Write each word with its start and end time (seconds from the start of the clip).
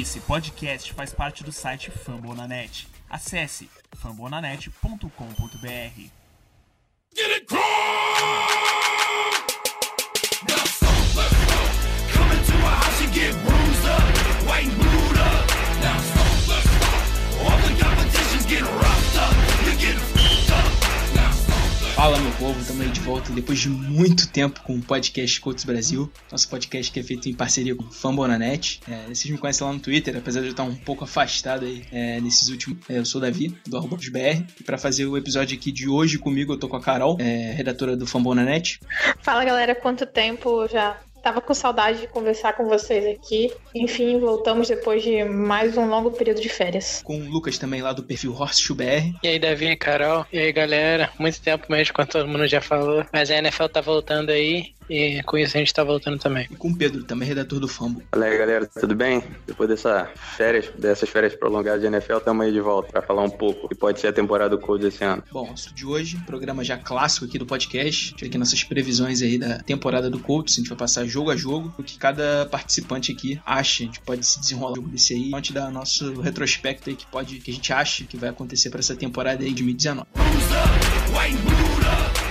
Esse 0.00 0.20
podcast 0.20 0.90
faz 0.94 1.12
parte 1.12 1.44
do 1.44 1.52
site 1.52 1.90
Fambonanet. 1.90 2.86
Acesse 3.10 3.68
fambonanet.com.br. 4.02 6.00
Get 7.14 7.30
it! 7.30 7.46
Now 10.48 10.64
so 10.64 10.86
let's 11.14 11.34
go. 11.44 11.60
Come 12.14 12.32
into 12.32 12.54
a 12.54 12.70
house 12.70 13.02
and 13.02 13.12
get 13.12 13.34
bruised 13.44 13.86
up, 13.86 14.00
white. 14.48 14.72
Now 15.82 15.98
so 16.00 16.22
let's 16.50 16.68
go. 16.78 16.86
All 17.44 17.58
the 17.58 17.74
competition's 17.78 18.46
getting 18.46 18.64
roughed 18.64 18.91
Fala 22.02 22.18
meu 22.18 22.32
povo, 22.32 22.58
estamos 22.58 22.82
aí 22.82 22.88
de 22.88 22.98
volta 22.98 23.32
depois 23.32 23.60
de 23.60 23.68
muito 23.68 24.28
tempo 24.28 24.60
com 24.62 24.74
o 24.74 24.82
podcast 24.82 25.40
Coaches 25.40 25.62
Brasil, 25.62 26.12
nosso 26.32 26.48
podcast 26.48 26.90
que 26.90 26.98
é 26.98 27.02
feito 27.04 27.28
em 27.28 27.32
parceria 27.32 27.76
com 27.76 27.84
o 27.84 27.92
Fambonanet. 27.92 28.80
É, 28.90 29.04
vocês 29.04 29.30
me 29.30 29.38
conhecem 29.38 29.64
lá 29.64 29.72
no 29.72 29.78
Twitter, 29.78 30.16
apesar 30.16 30.40
de 30.40 30.46
eu 30.46 30.50
estar 30.50 30.64
um 30.64 30.74
pouco 30.74 31.04
afastado 31.04 31.64
aí 31.64 31.84
é, 31.92 32.20
nesses 32.20 32.48
últimos. 32.48 32.78
É, 32.90 32.98
eu 32.98 33.04
sou 33.04 33.20
o 33.20 33.22
Davi, 33.22 33.56
do 33.68 33.80
BR, 33.80 34.44
e 34.60 34.64
para 34.64 34.76
fazer 34.78 35.06
o 35.06 35.16
episódio 35.16 35.56
aqui 35.56 35.70
de 35.70 35.88
hoje 35.88 36.18
comigo 36.18 36.52
eu 36.52 36.58
tô 36.58 36.68
com 36.68 36.74
a 36.74 36.80
Carol, 36.80 37.16
é, 37.20 37.52
redatora 37.52 37.96
do 37.96 38.04
Fambonanet. 38.04 38.80
Fala 39.20 39.44
galera, 39.44 39.72
quanto 39.72 40.04
tempo 40.04 40.66
já 40.66 40.98
Tava 41.22 41.40
com 41.40 41.54
saudade 41.54 42.00
de 42.00 42.06
conversar 42.08 42.54
com 42.54 42.66
vocês 42.66 43.06
aqui. 43.06 43.52
Enfim, 43.74 44.18
voltamos 44.18 44.68
depois 44.68 45.02
de 45.02 45.22
mais 45.22 45.76
um 45.78 45.86
longo 45.86 46.10
período 46.10 46.40
de 46.40 46.48
férias. 46.48 47.00
Com 47.04 47.16
o 47.18 47.30
Lucas 47.30 47.58
também 47.58 47.80
lá 47.80 47.92
do 47.92 48.02
perfil 48.02 48.34
Horst 48.34 48.72
BR. 48.72 49.14
E 49.22 49.28
aí, 49.28 49.38
Davi 49.38 49.66
e 49.66 49.76
Carol. 49.76 50.26
E 50.32 50.38
aí, 50.38 50.52
galera. 50.52 51.10
Muito 51.18 51.40
tempo 51.40 51.66
mesmo, 51.70 51.94
como 51.94 52.08
todo 52.08 52.26
mundo 52.26 52.48
já 52.48 52.60
falou. 52.60 53.06
Mas 53.12 53.30
a 53.30 53.36
NFL 53.36 53.66
tá 53.66 53.80
voltando 53.80 54.30
aí. 54.30 54.74
E 54.88 55.22
com 55.22 55.38
isso 55.38 55.56
a 55.56 55.60
gente 55.60 55.72
tá 55.72 55.84
voltando 55.84 56.18
também. 56.18 56.46
E 56.50 56.56
com 56.56 56.68
o 56.68 56.76
Pedro, 56.76 57.04
também 57.04 57.28
redator 57.28 57.60
do 57.60 57.68
Fambo. 57.68 58.02
Fala 58.10 58.26
aí, 58.26 58.38
galera, 58.38 58.66
tudo 58.66 58.94
bem? 58.94 59.22
Depois 59.46 59.68
dessa 59.68 60.10
férias, 60.36 60.70
dessas 60.78 61.08
férias 61.08 61.34
prolongadas 61.34 61.80
de 61.80 61.86
NFL, 61.86 62.18
estamos 62.18 62.44
aí 62.44 62.52
de 62.52 62.60
volta 62.60 62.90
para 62.90 63.02
falar 63.02 63.22
um 63.22 63.30
pouco 63.30 63.68
que 63.68 63.74
pode 63.74 64.00
ser 64.00 64.08
a 64.08 64.12
temporada 64.12 64.56
do 64.56 64.58
Colts 64.58 64.86
esse 64.86 65.04
ano. 65.04 65.22
Bom, 65.30 65.52
isso 65.54 65.74
de 65.74 65.86
hoje, 65.86 66.16
programa 66.26 66.64
já 66.64 66.76
clássico 66.76 67.26
aqui 67.26 67.38
do 67.38 67.46
podcast. 67.46 68.14
Tive 68.14 68.28
aqui 68.28 68.38
nossas 68.38 68.62
previsões 68.64 69.22
aí 69.22 69.38
da 69.38 69.58
temporada 69.58 70.10
do 70.10 70.18
Colts. 70.18 70.54
A 70.54 70.56
gente 70.60 70.68
vai 70.68 70.78
passar 70.78 71.04
jogo 71.06 71.30
a 71.30 71.36
jogo, 71.36 71.72
o 71.78 71.82
que 71.82 71.98
cada 71.98 72.46
participante 72.46 73.12
aqui 73.12 73.40
acha. 73.46 73.82
A 73.82 73.86
gente 73.86 74.00
pode 74.00 74.26
se 74.26 74.40
desenrolar 74.40 74.74
jogo 74.76 74.88
desse 74.88 75.14
aí. 75.14 75.30
A 75.32 75.36
gente 75.36 75.52
dá 75.52 75.70
nosso 75.70 76.20
retrospecto 76.20 76.90
aí 76.90 76.96
que 76.96 77.06
pode, 77.06 77.40
que 77.40 77.50
a 77.50 77.54
gente 77.54 77.72
acha 77.72 78.04
que 78.04 78.16
vai 78.16 78.30
acontecer 78.30 78.70
para 78.70 78.80
essa 78.80 78.94
temporada 78.94 79.42
aí 79.42 79.52
de 79.52 79.62
2019. 79.62 80.06
Yeah. 81.82 82.21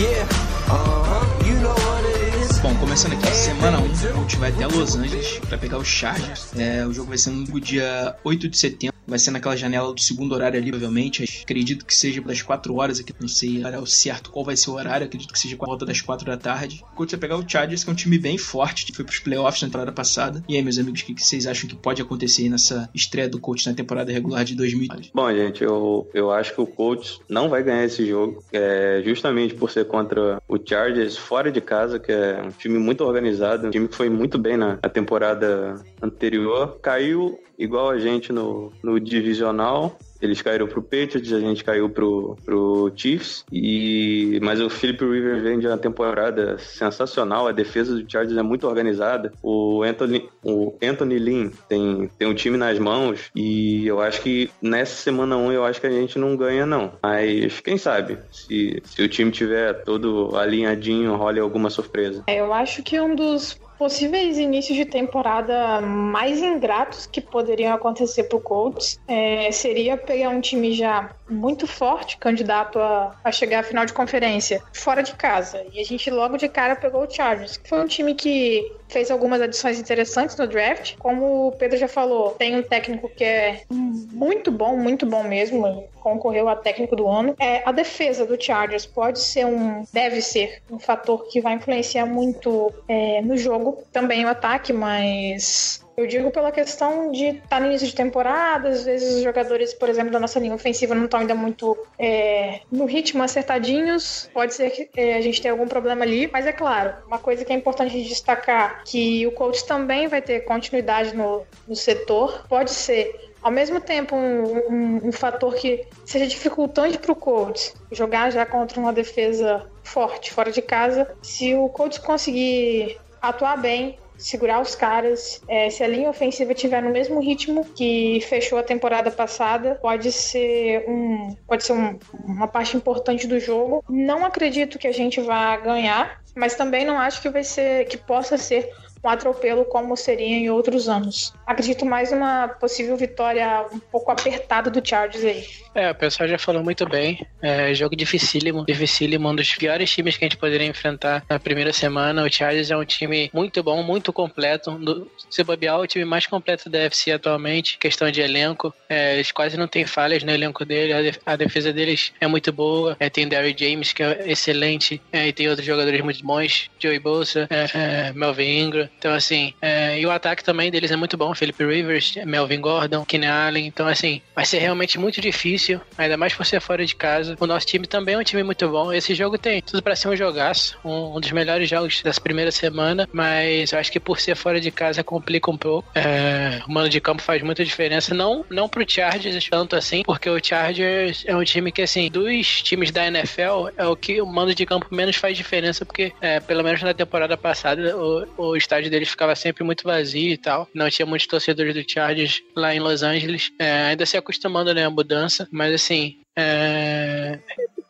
Yeah, 0.00 0.24
uh 0.70 1.04
huh. 1.04 1.44
You 1.46 1.60
know 1.60 1.74
what 1.74 2.06
it 2.08 2.42
is. 2.42 2.58
Bom, 2.60 2.74
começando 2.76 3.12
aqui, 3.12 3.26
semana 3.34 3.78
1, 3.80 3.82
um, 3.82 3.84
a 3.84 4.20
gente 4.22 4.36
vai 4.38 4.48
até 4.50 4.66
Los 4.66 4.96
Angeles 4.96 5.38
para 5.40 5.58
pegar 5.58 5.76
os 5.76 5.86
Chargers. 5.86 6.56
É, 6.56 6.86
o 6.86 6.92
jogo 6.94 7.10
vai 7.10 7.18
ser 7.18 7.28
no 7.28 7.60
dia 7.60 8.16
8 8.24 8.48
de 8.48 8.56
setembro 8.56 8.89
vai 9.10 9.18
ser 9.18 9.30
naquela 9.32 9.56
janela 9.56 9.92
do 9.92 10.00
segundo 10.00 10.32
horário 10.32 10.58
ali, 10.58 10.70
provavelmente. 10.70 11.42
Acredito 11.42 11.84
que 11.84 11.94
seja 11.94 12.20
das 12.22 12.40
4 12.40 12.74
horas 12.74 13.00
aqui, 13.00 13.12
não 13.20 13.28
sei 13.28 13.62
o 13.64 13.86
certo 13.86 14.30
qual 14.30 14.44
vai 14.44 14.56
ser 14.56 14.70
o 14.70 14.74
horário, 14.74 15.06
acredito 15.06 15.32
que 15.32 15.38
seja 15.38 15.56
por 15.56 15.66
volta 15.66 15.84
das 15.84 16.00
4 16.00 16.24
da 16.24 16.36
tarde. 16.36 16.82
O 16.92 16.96
Colts 16.96 17.12
vai 17.12 17.20
pegar 17.20 17.36
o 17.36 17.48
Chargers, 17.48 17.84
que 17.84 17.90
é 17.90 17.92
um 17.92 17.96
time 17.96 18.18
bem 18.18 18.38
forte, 18.38 18.92
foi 18.94 19.04
pros 19.04 19.18
playoffs 19.18 19.62
na 19.62 19.68
temporada 19.68 19.92
passada. 19.92 20.42
E 20.48 20.56
aí, 20.56 20.62
meus 20.62 20.78
amigos, 20.78 21.00
o 21.00 21.04
que 21.04 21.20
vocês 21.20 21.46
acham 21.46 21.68
que 21.68 21.76
pode 21.76 22.00
acontecer 22.00 22.48
nessa 22.48 22.88
estreia 22.94 23.28
do 23.28 23.40
Colts 23.40 23.66
na 23.66 23.74
temporada 23.74 24.12
regular 24.12 24.44
de 24.44 24.54
2020? 24.54 25.10
Bom, 25.12 25.32
gente, 25.32 25.62
eu, 25.62 26.08
eu 26.14 26.30
acho 26.30 26.54
que 26.54 26.60
o 26.60 26.66
Colts 26.66 27.20
não 27.28 27.48
vai 27.48 27.62
ganhar 27.62 27.84
esse 27.84 28.06
jogo, 28.06 28.42
é, 28.52 29.02
justamente 29.04 29.54
por 29.54 29.70
ser 29.70 29.86
contra 29.86 30.40
o 30.48 30.58
Chargers 30.62 31.16
fora 31.16 31.50
de 31.50 31.60
casa, 31.60 31.98
que 31.98 32.12
é 32.12 32.40
um 32.42 32.50
time 32.50 32.78
muito 32.78 33.04
organizado, 33.04 33.66
um 33.66 33.70
time 33.70 33.88
que 33.88 33.96
foi 33.96 34.08
muito 34.08 34.38
bem 34.38 34.56
na, 34.56 34.78
na 34.82 34.88
temporada 34.88 35.82
anterior. 36.02 36.78
Caiu 36.80 37.38
igual 37.58 37.90
a 37.90 37.98
gente 37.98 38.32
no, 38.32 38.72
no 38.82 38.98
divisional. 39.04 39.96
Eles 40.20 40.42
caíram 40.42 40.66
pro 40.66 40.82
Patriots, 40.82 41.32
a 41.32 41.40
gente 41.40 41.64
caiu 41.64 41.88
pro, 41.88 42.36
pro 42.44 42.92
Chiefs. 42.94 43.44
E, 43.52 44.38
mas 44.42 44.60
o 44.60 44.68
Philip 44.68 45.04
Rivers 45.04 45.42
vem 45.42 45.58
de 45.58 45.66
uma 45.66 45.78
temporada 45.78 46.58
sensacional. 46.58 47.46
A 47.46 47.52
defesa 47.52 47.94
do 47.94 48.10
Chargers 48.10 48.38
é 48.38 48.42
muito 48.42 48.66
organizada. 48.66 49.32
O 49.42 49.82
Anthony, 49.82 50.28
o 50.42 50.74
Anthony 50.82 51.18
Lynn 51.18 51.50
tem, 51.68 52.10
tem 52.18 52.28
um 52.28 52.34
time 52.34 52.56
nas 52.56 52.78
mãos. 52.78 53.30
E 53.34 53.86
eu 53.86 54.00
acho 54.00 54.22
que 54.22 54.50
nessa 54.60 54.94
semana 54.94 55.36
1 55.36 55.52
eu 55.52 55.64
acho 55.64 55.80
que 55.80 55.86
a 55.86 55.90
gente 55.90 56.18
não 56.18 56.36
ganha, 56.36 56.66
não. 56.66 56.92
Mas 57.02 57.60
quem 57.60 57.78
sabe? 57.78 58.18
Se, 58.30 58.82
se 58.84 59.02
o 59.02 59.08
time 59.08 59.30
tiver 59.30 59.84
todo 59.84 60.36
alinhadinho, 60.36 61.16
role 61.16 61.40
alguma 61.40 61.70
surpresa. 61.70 62.24
É, 62.26 62.40
eu 62.40 62.52
acho 62.52 62.82
que 62.82 63.00
um 63.00 63.14
dos 63.14 63.58
possíveis 63.80 64.36
inícios 64.36 64.76
de 64.76 64.84
temporada 64.84 65.80
mais 65.80 66.42
ingratos 66.42 67.06
que 67.06 67.18
poderiam 67.18 67.72
acontecer 67.72 68.24
para 68.24 68.36
o 68.36 68.40
Colts 68.40 69.00
é, 69.08 69.50
seria 69.52 69.96
pegar 70.10 70.30
um 70.30 70.40
time 70.40 70.72
já 70.72 71.08
muito 71.28 71.68
forte, 71.68 72.16
candidato 72.16 72.80
a, 72.80 73.14
a, 73.22 73.30
chegar 73.30 73.60
à 73.60 73.62
final 73.62 73.86
de 73.86 73.92
conferência, 73.92 74.60
fora 74.72 75.04
de 75.04 75.14
casa. 75.14 75.64
E 75.72 75.80
a 75.80 75.84
gente 75.84 76.10
logo 76.10 76.36
de 76.36 76.48
cara 76.48 76.74
pegou 76.74 77.04
o 77.04 77.08
Chargers, 77.08 77.56
que 77.56 77.68
foi 77.68 77.80
um 77.80 77.86
time 77.86 78.12
que 78.16 78.72
fez 78.88 79.08
algumas 79.08 79.40
adições 79.40 79.78
interessantes 79.78 80.36
no 80.36 80.48
draft. 80.48 80.96
Como 80.98 81.46
o 81.46 81.52
Pedro 81.52 81.78
já 81.78 81.86
falou, 81.86 82.30
tem 82.32 82.56
um 82.56 82.62
técnico 82.62 83.08
que 83.08 83.22
é 83.22 83.62
muito 83.70 84.50
bom, 84.50 84.76
muito 84.76 85.06
bom 85.06 85.22
mesmo. 85.22 85.88
Concorreu 86.00 86.48
a 86.48 86.56
técnico 86.56 86.96
do 86.96 87.06
ano. 87.06 87.36
É, 87.38 87.62
a 87.64 87.70
defesa 87.70 88.26
do 88.26 88.42
Chargers 88.42 88.86
pode 88.86 89.20
ser 89.20 89.46
um, 89.46 89.84
deve 89.92 90.20
ser 90.20 90.60
um 90.68 90.80
fator 90.80 91.28
que 91.28 91.40
vai 91.40 91.54
influenciar 91.54 92.04
muito 92.04 92.72
é, 92.88 93.22
no 93.22 93.36
jogo. 93.36 93.84
Também 93.92 94.24
o 94.24 94.28
ataque, 94.28 94.72
mas 94.72 95.86
eu 96.00 96.06
digo 96.06 96.30
pela 96.30 96.50
questão 96.50 97.12
de 97.12 97.26
estar 97.26 97.48
tá 97.48 97.60
no 97.60 97.66
início 97.66 97.86
de 97.86 97.94
temporada, 97.94 98.70
às 98.70 98.84
vezes 98.84 99.16
os 99.16 99.22
jogadores, 99.22 99.74
por 99.74 99.88
exemplo, 99.88 100.10
da 100.10 100.18
nossa 100.18 100.40
linha 100.40 100.54
ofensiva 100.54 100.94
não 100.94 101.04
estão 101.04 101.20
ainda 101.20 101.34
muito 101.34 101.76
é, 101.98 102.60
no 102.72 102.86
ritmo 102.86 103.22
acertadinhos. 103.22 104.30
Pode 104.32 104.54
ser 104.54 104.70
que 104.70 104.88
é, 104.96 105.16
a 105.16 105.20
gente 105.20 105.42
tenha 105.42 105.52
algum 105.52 105.68
problema 105.68 106.02
ali, 106.02 106.28
mas 106.32 106.46
é 106.46 106.52
claro, 106.52 106.94
uma 107.06 107.18
coisa 107.18 107.44
que 107.44 107.52
é 107.52 107.56
importante 107.56 108.02
destacar 108.02 108.82
que 108.84 109.26
o 109.26 109.32
coach 109.32 109.66
também 109.66 110.08
vai 110.08 110.22
ter 110.22 110.40
continuidade 110.40 111.14
no, 111.14 111.42
no 111.68 111.76
setor. 111.76 112.46
Pode 112.48 112.70
ser 112.70 113.30
ao 113.42 113.50
mesmo 113.50 113.80
tempo 113.80 114.16
um, 114.16 114.72
um, 114.72 115.08
um 115.08 115.12
fator 115.12 115.54
que 115.54 115.86
seja 116.04 116.26
dificultante 116.26 116.98
para 116.98 117.12
o 117.12 117.16
coach 117.16 117.74
jogar 117.92 118.30
já 118.30 118.46
contra 118.46 118.80
uma 118.80 118.92
defesa 118.92 119.66
forte 119.82 120.32
fora 120.32 120.50
de 120.50 120.62
casa. 120.62 121.14
Se 121.22 121.54
o 121.54 121.68
coach 121.68 122.00
conseguir 122.00 122.98
atuar 123.20 123.58
bem, 123.58 123.98
segurar 124.20 124.60
os 124.60 124.74
caras. 124.74 125.40
É, 125.48 125.70
se 125.70 125.82
a 125.82 125.88
linha 125.88 126.10
ofensiva 126.10 126.54
tiver 126.54 126.82
no 126.82 126.90
mesmo 126.90 127.20
ritmo 127.20 127.64
que 127.64 128.20
fechou 128.28 128.58
a 128.58 128.62
temporada 128.62 129.10
passada, 129.10 129.76
pode 129.80 130.12
ser 130.12 130.84
um, 130.88 131.34
pode 131.46 131.64
ser 131.64 131.72
um, 131.72 131.98
uma 132.24 132.46
parte 132.46 132.76
importante 132.76 133.26
do 133.26 133.40
jogo. 133.40 133.82
Não 133.88 134.24
acredito 134.24 134.78
que 134.78 134.86
a 134.86 134.92
gente 134.92 135.20
vá 135.20 135.56
ganhar, 135.56 136.20
mas 136.34 136.54
também 136.54 136.84
não 136.84 136.98
acho 136.98 137.20
que 137.22 137.28
vai 137.28 137.42
ser 137.42 137.86
que 137.86 137.96
possa 137.96 138.36
ser 138.36 138.70
um 139.02 139.08
atropelo 139.08 139.64
como 139.64 139.96
seria 139.96 140.26
em 140.26 140.50
outros 140.50 140.88
anos. 140.88 141.32
Acredito 141.46 141.84
mais 141.86 142.12
numa 142.12 142.48
possível 142.48 142.96
vitória 142.96 143.66
um 143.72 143.78
pouco 143.78 144.10
apertada 144.10 144.70
do 144.70 144.86
Chargers 144.86 145.24
aí. 145.24 145.46
É, 145.74 145.90
o 145.90 145.94
pessoal 145.94 146.28
já 146.28 146.38
falou 146.38 146.62
muito 146.62 146.86
bem. 146.88 147.26
É, 147.40 147.72
jogo 147.74 147.96
dificílimo, 147.96 148.64
dificílimo, 148.66 149.28
um 149.28 149.34
dos 149.34 149.54
piores 149.54 149.90
times 149.90 150.16
que 150.16 150.24
a 150.24 150.28
gente 150.28 150.36
poderia 150.36 150.66
enfrentar 150.66 151.24
na 151.28 151.38
primeira 151.38 151.72
semana. 151.72 152.24
O 152.24 152.30
Chargers 152.30 152.70
é 152.70 152.76
um 152.76 152.84
time 152.84 153.30
muito 153.32 153.62
bom, 153.62 153.82
muito 153.82 154.12
completo. 154.12 154.72
Do, 154.72 155.10
se 155.28 155.42
bobear, 155.42 155.78
o 155.78 155.86
time 155.86 156.04
mais 156.04 156.26
completo 156.26 156.68
da 156.68 156.80
UFC 156.80 157.12
atualmente. 157.12 157.78
Questão 157.78 158.10
de 158.10 158.20
elenco, 158.20 158.74
é, 158.88 159.14
eles 159.14 159.30
quase 159.32 159.56
não 159.56 159.68
têm 159.68 159.86
falhas 159.86 160.22
no 160.22 160.30
elenco 160.30 160.64
dele. 160.64 161.12
A 161.24 161.36
defesa 161.36 161.72
deles 161.72 162.12
é 162.20 162.26
muito 162.26 162.52
boa. 162.52 162.96
É, 162.98 163.08
tem 163.08 163.28
Derry 163.28 163.54
James, 163.56 163.92
que 163.92 164.02
é 164.02 164.24
excelente. 164.26 165.00
É, 165.12 165.28
e 165.28 165.32
tem 165.32 165.48
outros 165.48 165.66
jogadores 165.66 166.00
muito 166.00 166.24
bons. 166.24 166.70
Joey 166.78 166.98
Bolsa, 166.98 167.48
é, 167.48 168.08
é, 168.08 168.12
Melvin 168.12 168.58
Ingram. 168.58 168.89
Então, 168.98 169.14
assim, 169.14 169.54
é, 169.62 169.98
e 169.98 170.04
o 170.04 170.10
ataque 170.10 170.44
também 170.44 170.70
deles 170.70 170.90
é 170.90 170.96
muito 170.96 171.16
bom. 171.16 171.34
Felipe 171.34 171.64
Rivers, 171.64 172.16
Melvin 172.26 172.60
Gordon, 172.60 173.04
Keenan 173.04 173.32
Allen. 173.32 173.66
Então, 173.66 173.86
assim, 173.88 174.20
vai 174.34 174.44
ser 174.44 174.58
realmente 174.58 174.98
muito 174.98 175.20
difícil, 175.20 175.80
ainda 175.96 176.16
mais 176.16 176.34
por 176.34 176.44
ser 176.44 176.60
fora 176.60 176.84
de 176.84 176.94
casa. 176.94 177.36
O 177.40 177.46
nosso 177.46 177.66
time 177.66 177.86
também 177.86 178.14
é 178.14 178.18
um 178.18 178.22
time 178.22 178.42
muito 178.42 178.68
bom. 178.68 178.92
Esse 178.92 179.14
jogo 179.14 179.38
tem 179.38 179.62
tudo 179.62 179.82
para 179.82 179.96
ser 179.96 180.08
um 180.08 180.16
jogaço, 180.16 180.78
um, 180.84 181.16
um, 181.16 181.20
dos 181.20 181.32
melhores 181.32 181.68
jogos 181.68 182.02
dessa 182.02 182.20
primeira 182.20 182.50
semana, 182.50 183.08
mas 183.12 183.72
eu 183.72 183.78
acho 183.78 183.90
que 183.90 183.98
por 183.98 184.20
ser 184.20 184.36
fora 184.36 184.60
de 184.60 184.70
casa 184.70 185.02
complica 185.02 185.50
um 185.50 185.56
pouco. 185.56 185.88
É, 185.94 186.60
o 186.66 186.72
mano 186.72 186.88
de 186.88 187.00
campo 187.00 187.22
faz 187.22 187.42
muita 187.42 187.64
diferença, 187.64 188.14
não, 188.14 188.44
não 188.50 188.68
pro 188.68 188.84
Chargers 188.86 189.48
tanto 189.48 189.76
assim, 189.76 190.02
porque 190.02 190.28
o 190.28 190.42
Chargers 190.42 191.24
é 191.26 191.34
um 191.34 191.44
time 191.44 191.72
que, 191.72 191.82
assim, 191.82 192.10
dos 192.10 192.62
times 192.62 192.90
da 192.90 193.06
NFL, 193.06 193.68
é 193.76 193.86
o 193.86 193.96
que 193.96 194.20
o 194.20 194.26
mano 194.26 194.54
de 194.54 194.66
campo 194.66 194.86
menos 194.90 195.16
faz 195.16 195.36
diferença, 195.36 195.84
porque, 195.86 196.12
é, 196.20 196.38
pelo 196.40 196.62
menos 196.62 196.82
na 196.82 196.92
temporada 196.92 197.36
passada, 197.36 197.96
o, 197.96 198.26
o 198.36 198.56
estádio 198.56 198.79
estádio 198.80 198.90
deles 198.90 199.08
ficava 199.08 199.34
sempre 199.36 199.62
muito 199.62 199.84
vazio 199.84 200.32
e 200.32 200.36
tal. 200.36 200.68
Não 200.74 200.88
tinha 200.88 201.06
muitos 201.06 201.26
torcedores 201.26 201.74
do 201.74 201.84
Chargers 201.86 202.42
lá 202.56 202.74
em 202.74 202.80
Los 202.80 203.02
Angeles. 203.02 203.52
É, 203.58 203.88
ainda 203.88 204.06
se 204.06 204.16
acostumando 204.16 204.74
né, 204.74 204.84
à 204.84 204.90
mudança, 204.90 205.46
mas 205.50 205.74
assim, 205.74 206.16
é, 206.40 207.38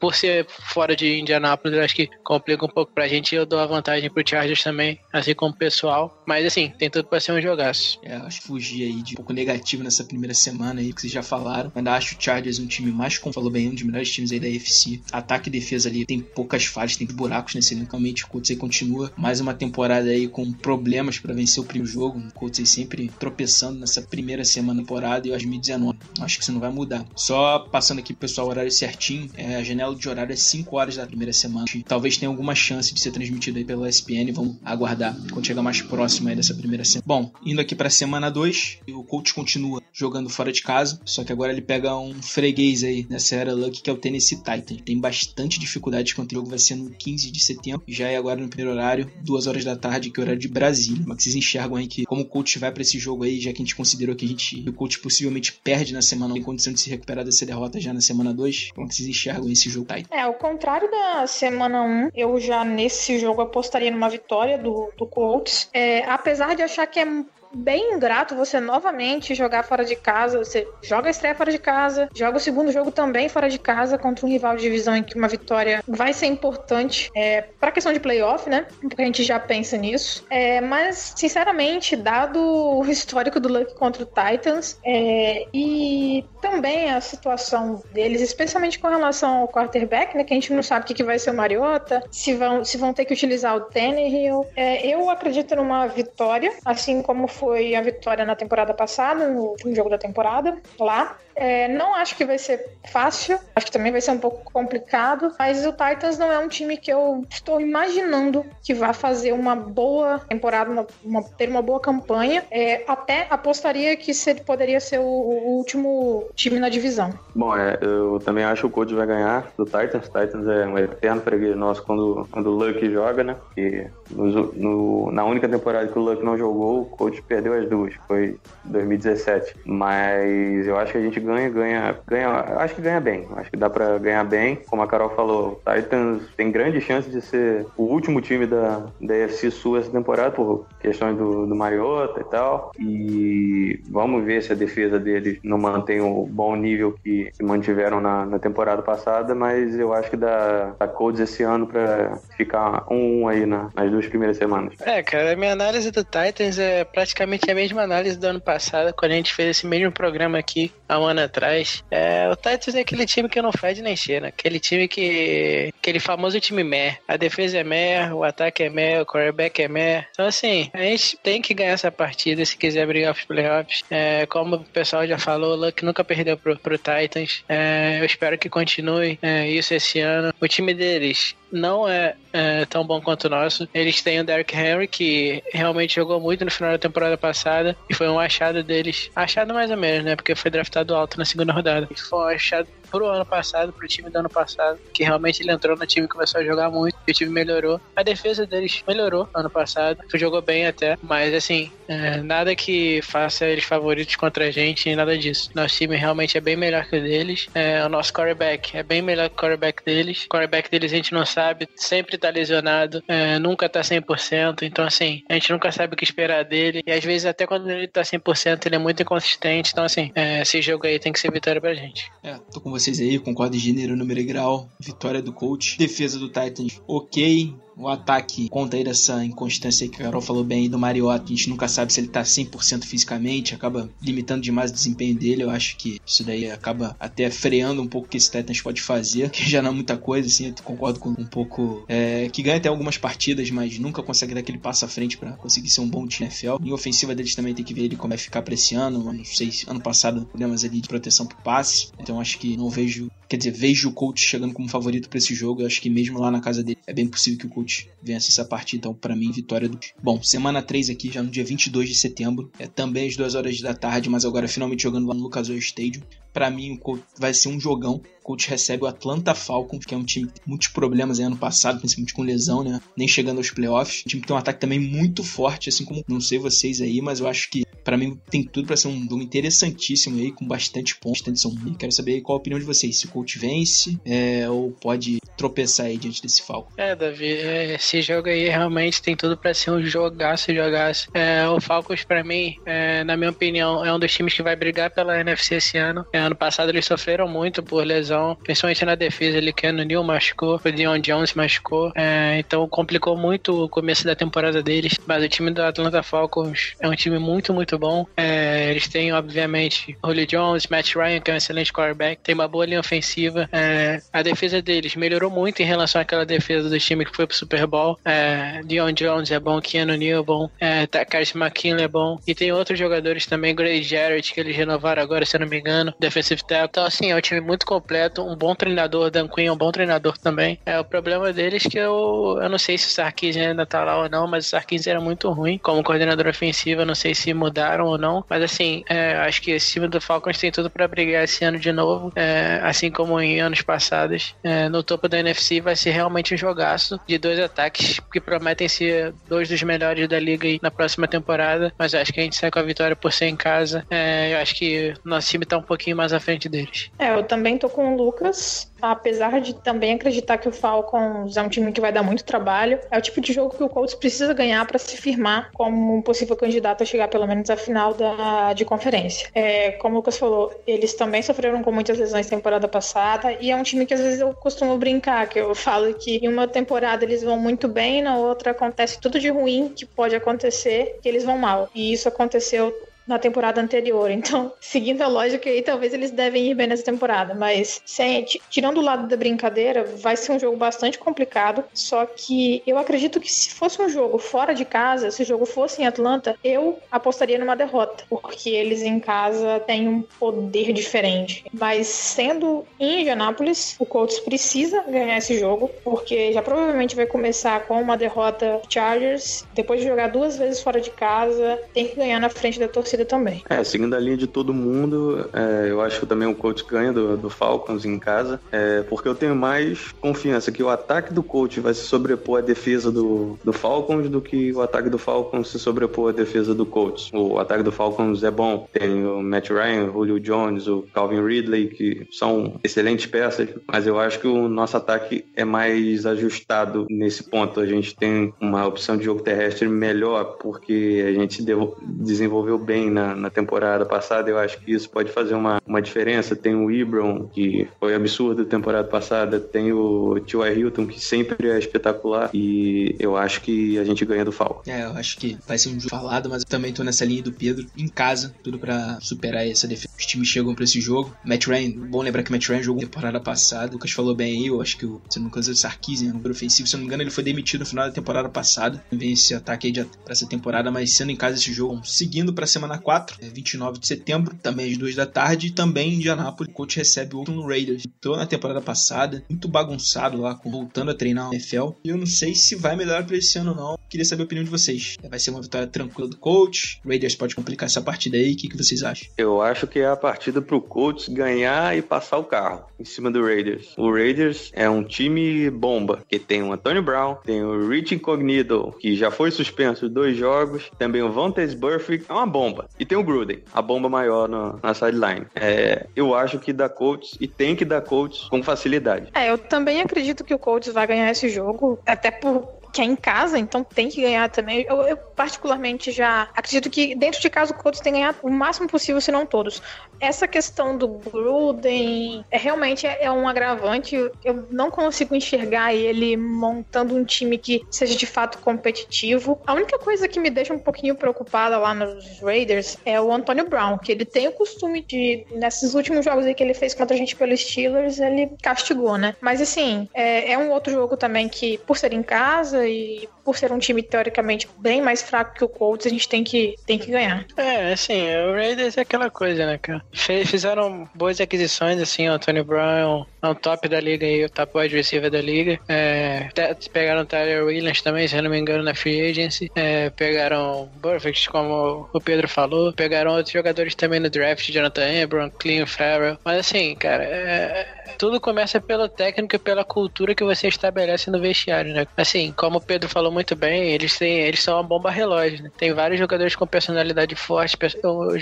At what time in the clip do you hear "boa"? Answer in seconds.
109.57-110.19, 111.63-111.81, 312.49-312.67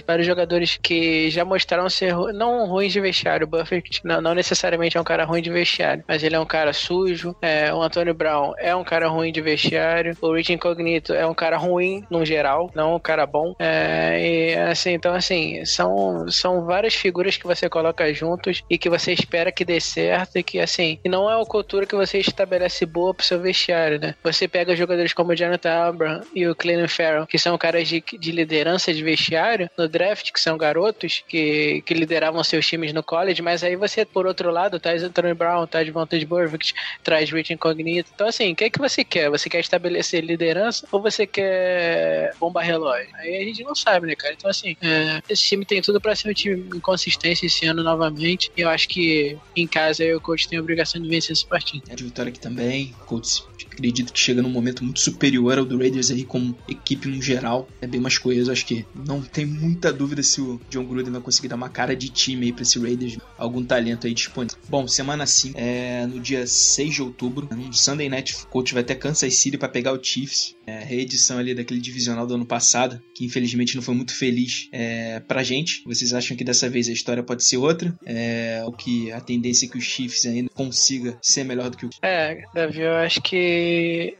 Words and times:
vários 0.07 0.27
jogadores 0.27 0.79
que 0.83 1.31
já 1.31 1.45
mostraram 1.45 1.89
ser 1.89 2.15
não 2.35 2.67
ruins 2.67 2.93
de 2.93 3.01
vestiário. 3.01 3.47
O 3.47 3.51
Buffett 3.51 4.01
não, 4.05 4.21
não, 4.21 4.35
necessariamente 4.35 4.97
é 4.97 5.01
um 5.01 5.05
cara 5.05 5.25
ruim 5.25 5.43
de 5.43 5.51
vestiário, 5.51 6.05
mas 6.07 6.23
ele 6.23 6.37
é 6.37 6.41
um 6.41 6.47
cara 6.47 6.73
sujo. 6.73 7.35
É, 7.41 7.73
o 7.73 7.83
Antônio 7.83 8.15
Brown 8.15 8.53
é 8.59 8.75
um 8.75 8.85
cara 8.85 9.09
ruim 9.09 9.33
de 9.33 9.41
vestiário. 9.41 10.17
O 10.21 10.35
Rich 10.35 10.53
Incognito 10.53 11.13
é 11.13 11.27
um 11.27 11.35
cara 11.35 11.57
ruim 11.57 12.05
no 12.11 12.25
geral, 12.25 12.71
não 12.75 12.97
um 12.97 13.01
cara 13.01 13.27
bom. 13.27 13.55
É, 13.59 14.21
e 14.21 14.55
assim, 14.57 14.93
então 14.93 15.15
assim, 15.15 15.65
são, 15.65 16.29
são 16.29 16.65
várias 16.65 16.95
figuras 16.95 17.37
que 17.37 17.47
você 17.47 17.69
coloca 17.69 18.13
juntos 18.13 18.63
e 18.69 18.79
que 18.79 18.91
você 18.91 19.13
espera 19.13 19.53
que 19.53 19.65
dê 19.65 19.81
certo 19.81 20.39
e 20.39 20.43
que 20.43 20.59
assim, 20.59 20.99
não 21.05 21.31
é 21.31 21.37
uma 21.37 21.47
cultura 21.47 21.87
que 21.87 21.95
você 21.95 22.19
estabelece 22.19 22.85
boa 22.87 23.15
pro 23.15 23.25
seu 23.25 23.41
vestiário, 23.41 23.99
né? 23.99 24.15
Você 24.23 24.49
pega 24.49 24.77
jogadores 24.79 25.13
como 25.13 25.33
o 25.33 25.37
Jonathan 25.37 25.71
Abram 25.71 26.21
e 26.35 26.47
o 26.47 26.55
Clayton 26.55 26.89
Farrell, 26.89 27.27
que 27.27 27.39
são 27.39 27.57
caras 27.59 27.89
de, 27.89 28.03
de 28.19 28.33
liderança 28.33 28.93
de 28.93 29.03
vestiário 29.03 29.69
no 29.77 29.89
draft, 29.89 30.33
que 30.33 30.41
são 30.41 30.57
garotos 30.57 31.25
que, 31.29 31.83
que 31.85 31.95
lideravam 31.95 32.43
seus 32.45 32.67
times 32.67 32.93
no 32.93 33.03
college, 33.03 33.43
mas 33.43 33.63
aí 33.63 33.77
você, 33.77 34.05
por 34.05 34.27
outro 34.27 34.51
lado, 34.51 34.79
traz 34.79 35.03
Anthony 35.03 35.35
Brown, 35.35 35.67
traz 35.67 35.89
Vontaze 35.89 36.25
Burfict, 36.25 36.75
traz 37.03 37.31
Rich 37.31 37.53
Incognito. 37.53 38.11
Então, 38.15 38.27
assim, 38.27 38.53
o 38.53 38.57
que 38.57 38.65
é 38.65 38.71
que 38.71 38.79
você 38.79 39.05
quer? 39.05 39.31
Você 39.31 39.49
quer 39.49 39.61
estabelecer 39.61 40.25
liderança 40.25 40.87
ou 40.91 41.03
você 41.03 41.27
quer 41.27 42.33
bomba 42.39 42.63
relógio? 42.63 43.09
Aí 43.15 43.43
a 43.43 43.45
gente 43.45 43.63
não 43.63 43.75
sabe, 43.75 44.07
né, 44.07 44.15
cara? 44.15 44.35
Então, 44.35 44.51
assim, 44.51 44.77
é, 44.83 45.23
esse 45.29 45.43
time 45.43 45.65
tem 45.65 45.83
tudo 45.83 46.01
para 46.01 46.15
ser 46.15 46.31
um 46.31 46.35
time 46.35 46.69
em 46.75 46.81
consistência 46.81 47.47
esse 47.47 47.67
ano 47.67 47.83
novamente. 47.83 48.51
E 48.57 48.61
eu 48.61 48.69
acho 48.69 48.89
que 48.89 49.37
em 49.57 49.67
casa 49.67 50.05
o 50.17 50.21
coach 50.21 50.49
tem 50.49 50.59
a 50.59 50.63
obrigação 50.63 51.01
de 51.01 51.09
vencer 51.09 51.33
essa 51.33 51.47
partida. 51.47 51.93
É 51.93 51.95
de 51.95 52.05
vitória 52.05 52.31
aqui 52.31 52.41
também. 52.41 52.95
Coach 53.07 53.43
acredito 53.79 54.13
que 54.13 54.19
chega 54.19 54.43
num 54.43 54.51
momento 54.51 54.85
muito 54.85 55.01
superior 55.01 55.59
ao 55.59 55.65
do 55.65 55.79
Raiders 55.79 56.11
aí 56.11 56.25
como 56.25 56.57
equipe 56.69 57.09
no 57.09 57.23
geral. 57.23 57.69
É 57.81 57.87
bem 57.87 58.01
mais 58.01 58.19
coeso, 58.19 58.51
acho 58.51 58.67
que 58.67 58.85
não 59.07 59.23
tem 59.23 59.47
muita 59.47 59.93
dúvida 59.93 60.23
se 60.23 60.41
o 60.41 60.61
John 60.69 60.85
Gruden 60.85 61.13
vai 61.13 61.21
conseguir 61.21 61.49
dar 61.49 61.57
uma 61.57 61.69
cara 61.69 61.95
de 61.95 62.09
time 62.09 62.47
aí 62.47 62.53
pra 62.53 62.63
esse 62.63 62.79
Raiders, 62.79 63.19
algum 63.37 63.65
talento 63.65 64.07
aí 64.07 64.15
disponível. 64.15 64.59
Bom, 64.69 64.87
semana 64.89 65.27
5, 65.27 65.59
é, 65.59 66.07
no 66.07 66.21
dia 66.21 66.47
6 66.47 66.95
de 66.95 67.03
outubro, 67.03 67.49
no 67.55 67.73
Sunday 67.73 68.09
Night, 68.09 68.35
coach 68.47 68.75
vai 68.75 68.83
até 68.83 68.95
Kansas 68.95 69.35
City 69.35 69.57
para 69.57 69.69
pegar 69.69 69.93
o 69.93 70.03
Chiefs, 70.03 70.57
é, 70.67 70.83
reedição 70.83 71.39
ali 71.39 71.55
daquele 71.55 71.81
divisional 71.81 72.27
do 72.27 72.35
ano 72.35 72.47
passado, 72.47 73.01
que 73.15 73.25
infelizmente 73.25 73.77
não 73.77 73.83
foi 73.83 73.95
muito 73.95 74.15
feliz 74.15 74.69
é, 74.73 75.21
pra 75.21 75.43
gente. 75.43 75.83
Vocês 75.85 76.13
acham 76.13 76.37
que 76.37 76.45
dessa 76.45 76.69
vez 76.69 76.89
a 76.89 76.93
história 76.93 77.23
pode 77.23 77.45
ser 77.45 77.57
outra? 77.57 77.97
É, 78.05 78.63
o 78.67 78.73
que 78.73 79.13
a 79.13 79.21
tendência 79.21 79.67
é 79.67 79.69
que 79.69 79.79
os 79.79 79.85
Chiefs 79.85 80.27
ainda 80.27 80.51
consiga 80.51 81.19
ser 81.23 81.45
melhor 81.45 81.71
do 81.71 81.77
que 81.77 81.87
o 81.87 81.91
É, 82.03 82.43
Davi, 82.55 82.81
eu 82.81 82.95
acho 82.97 83.21
que 83.23 83.68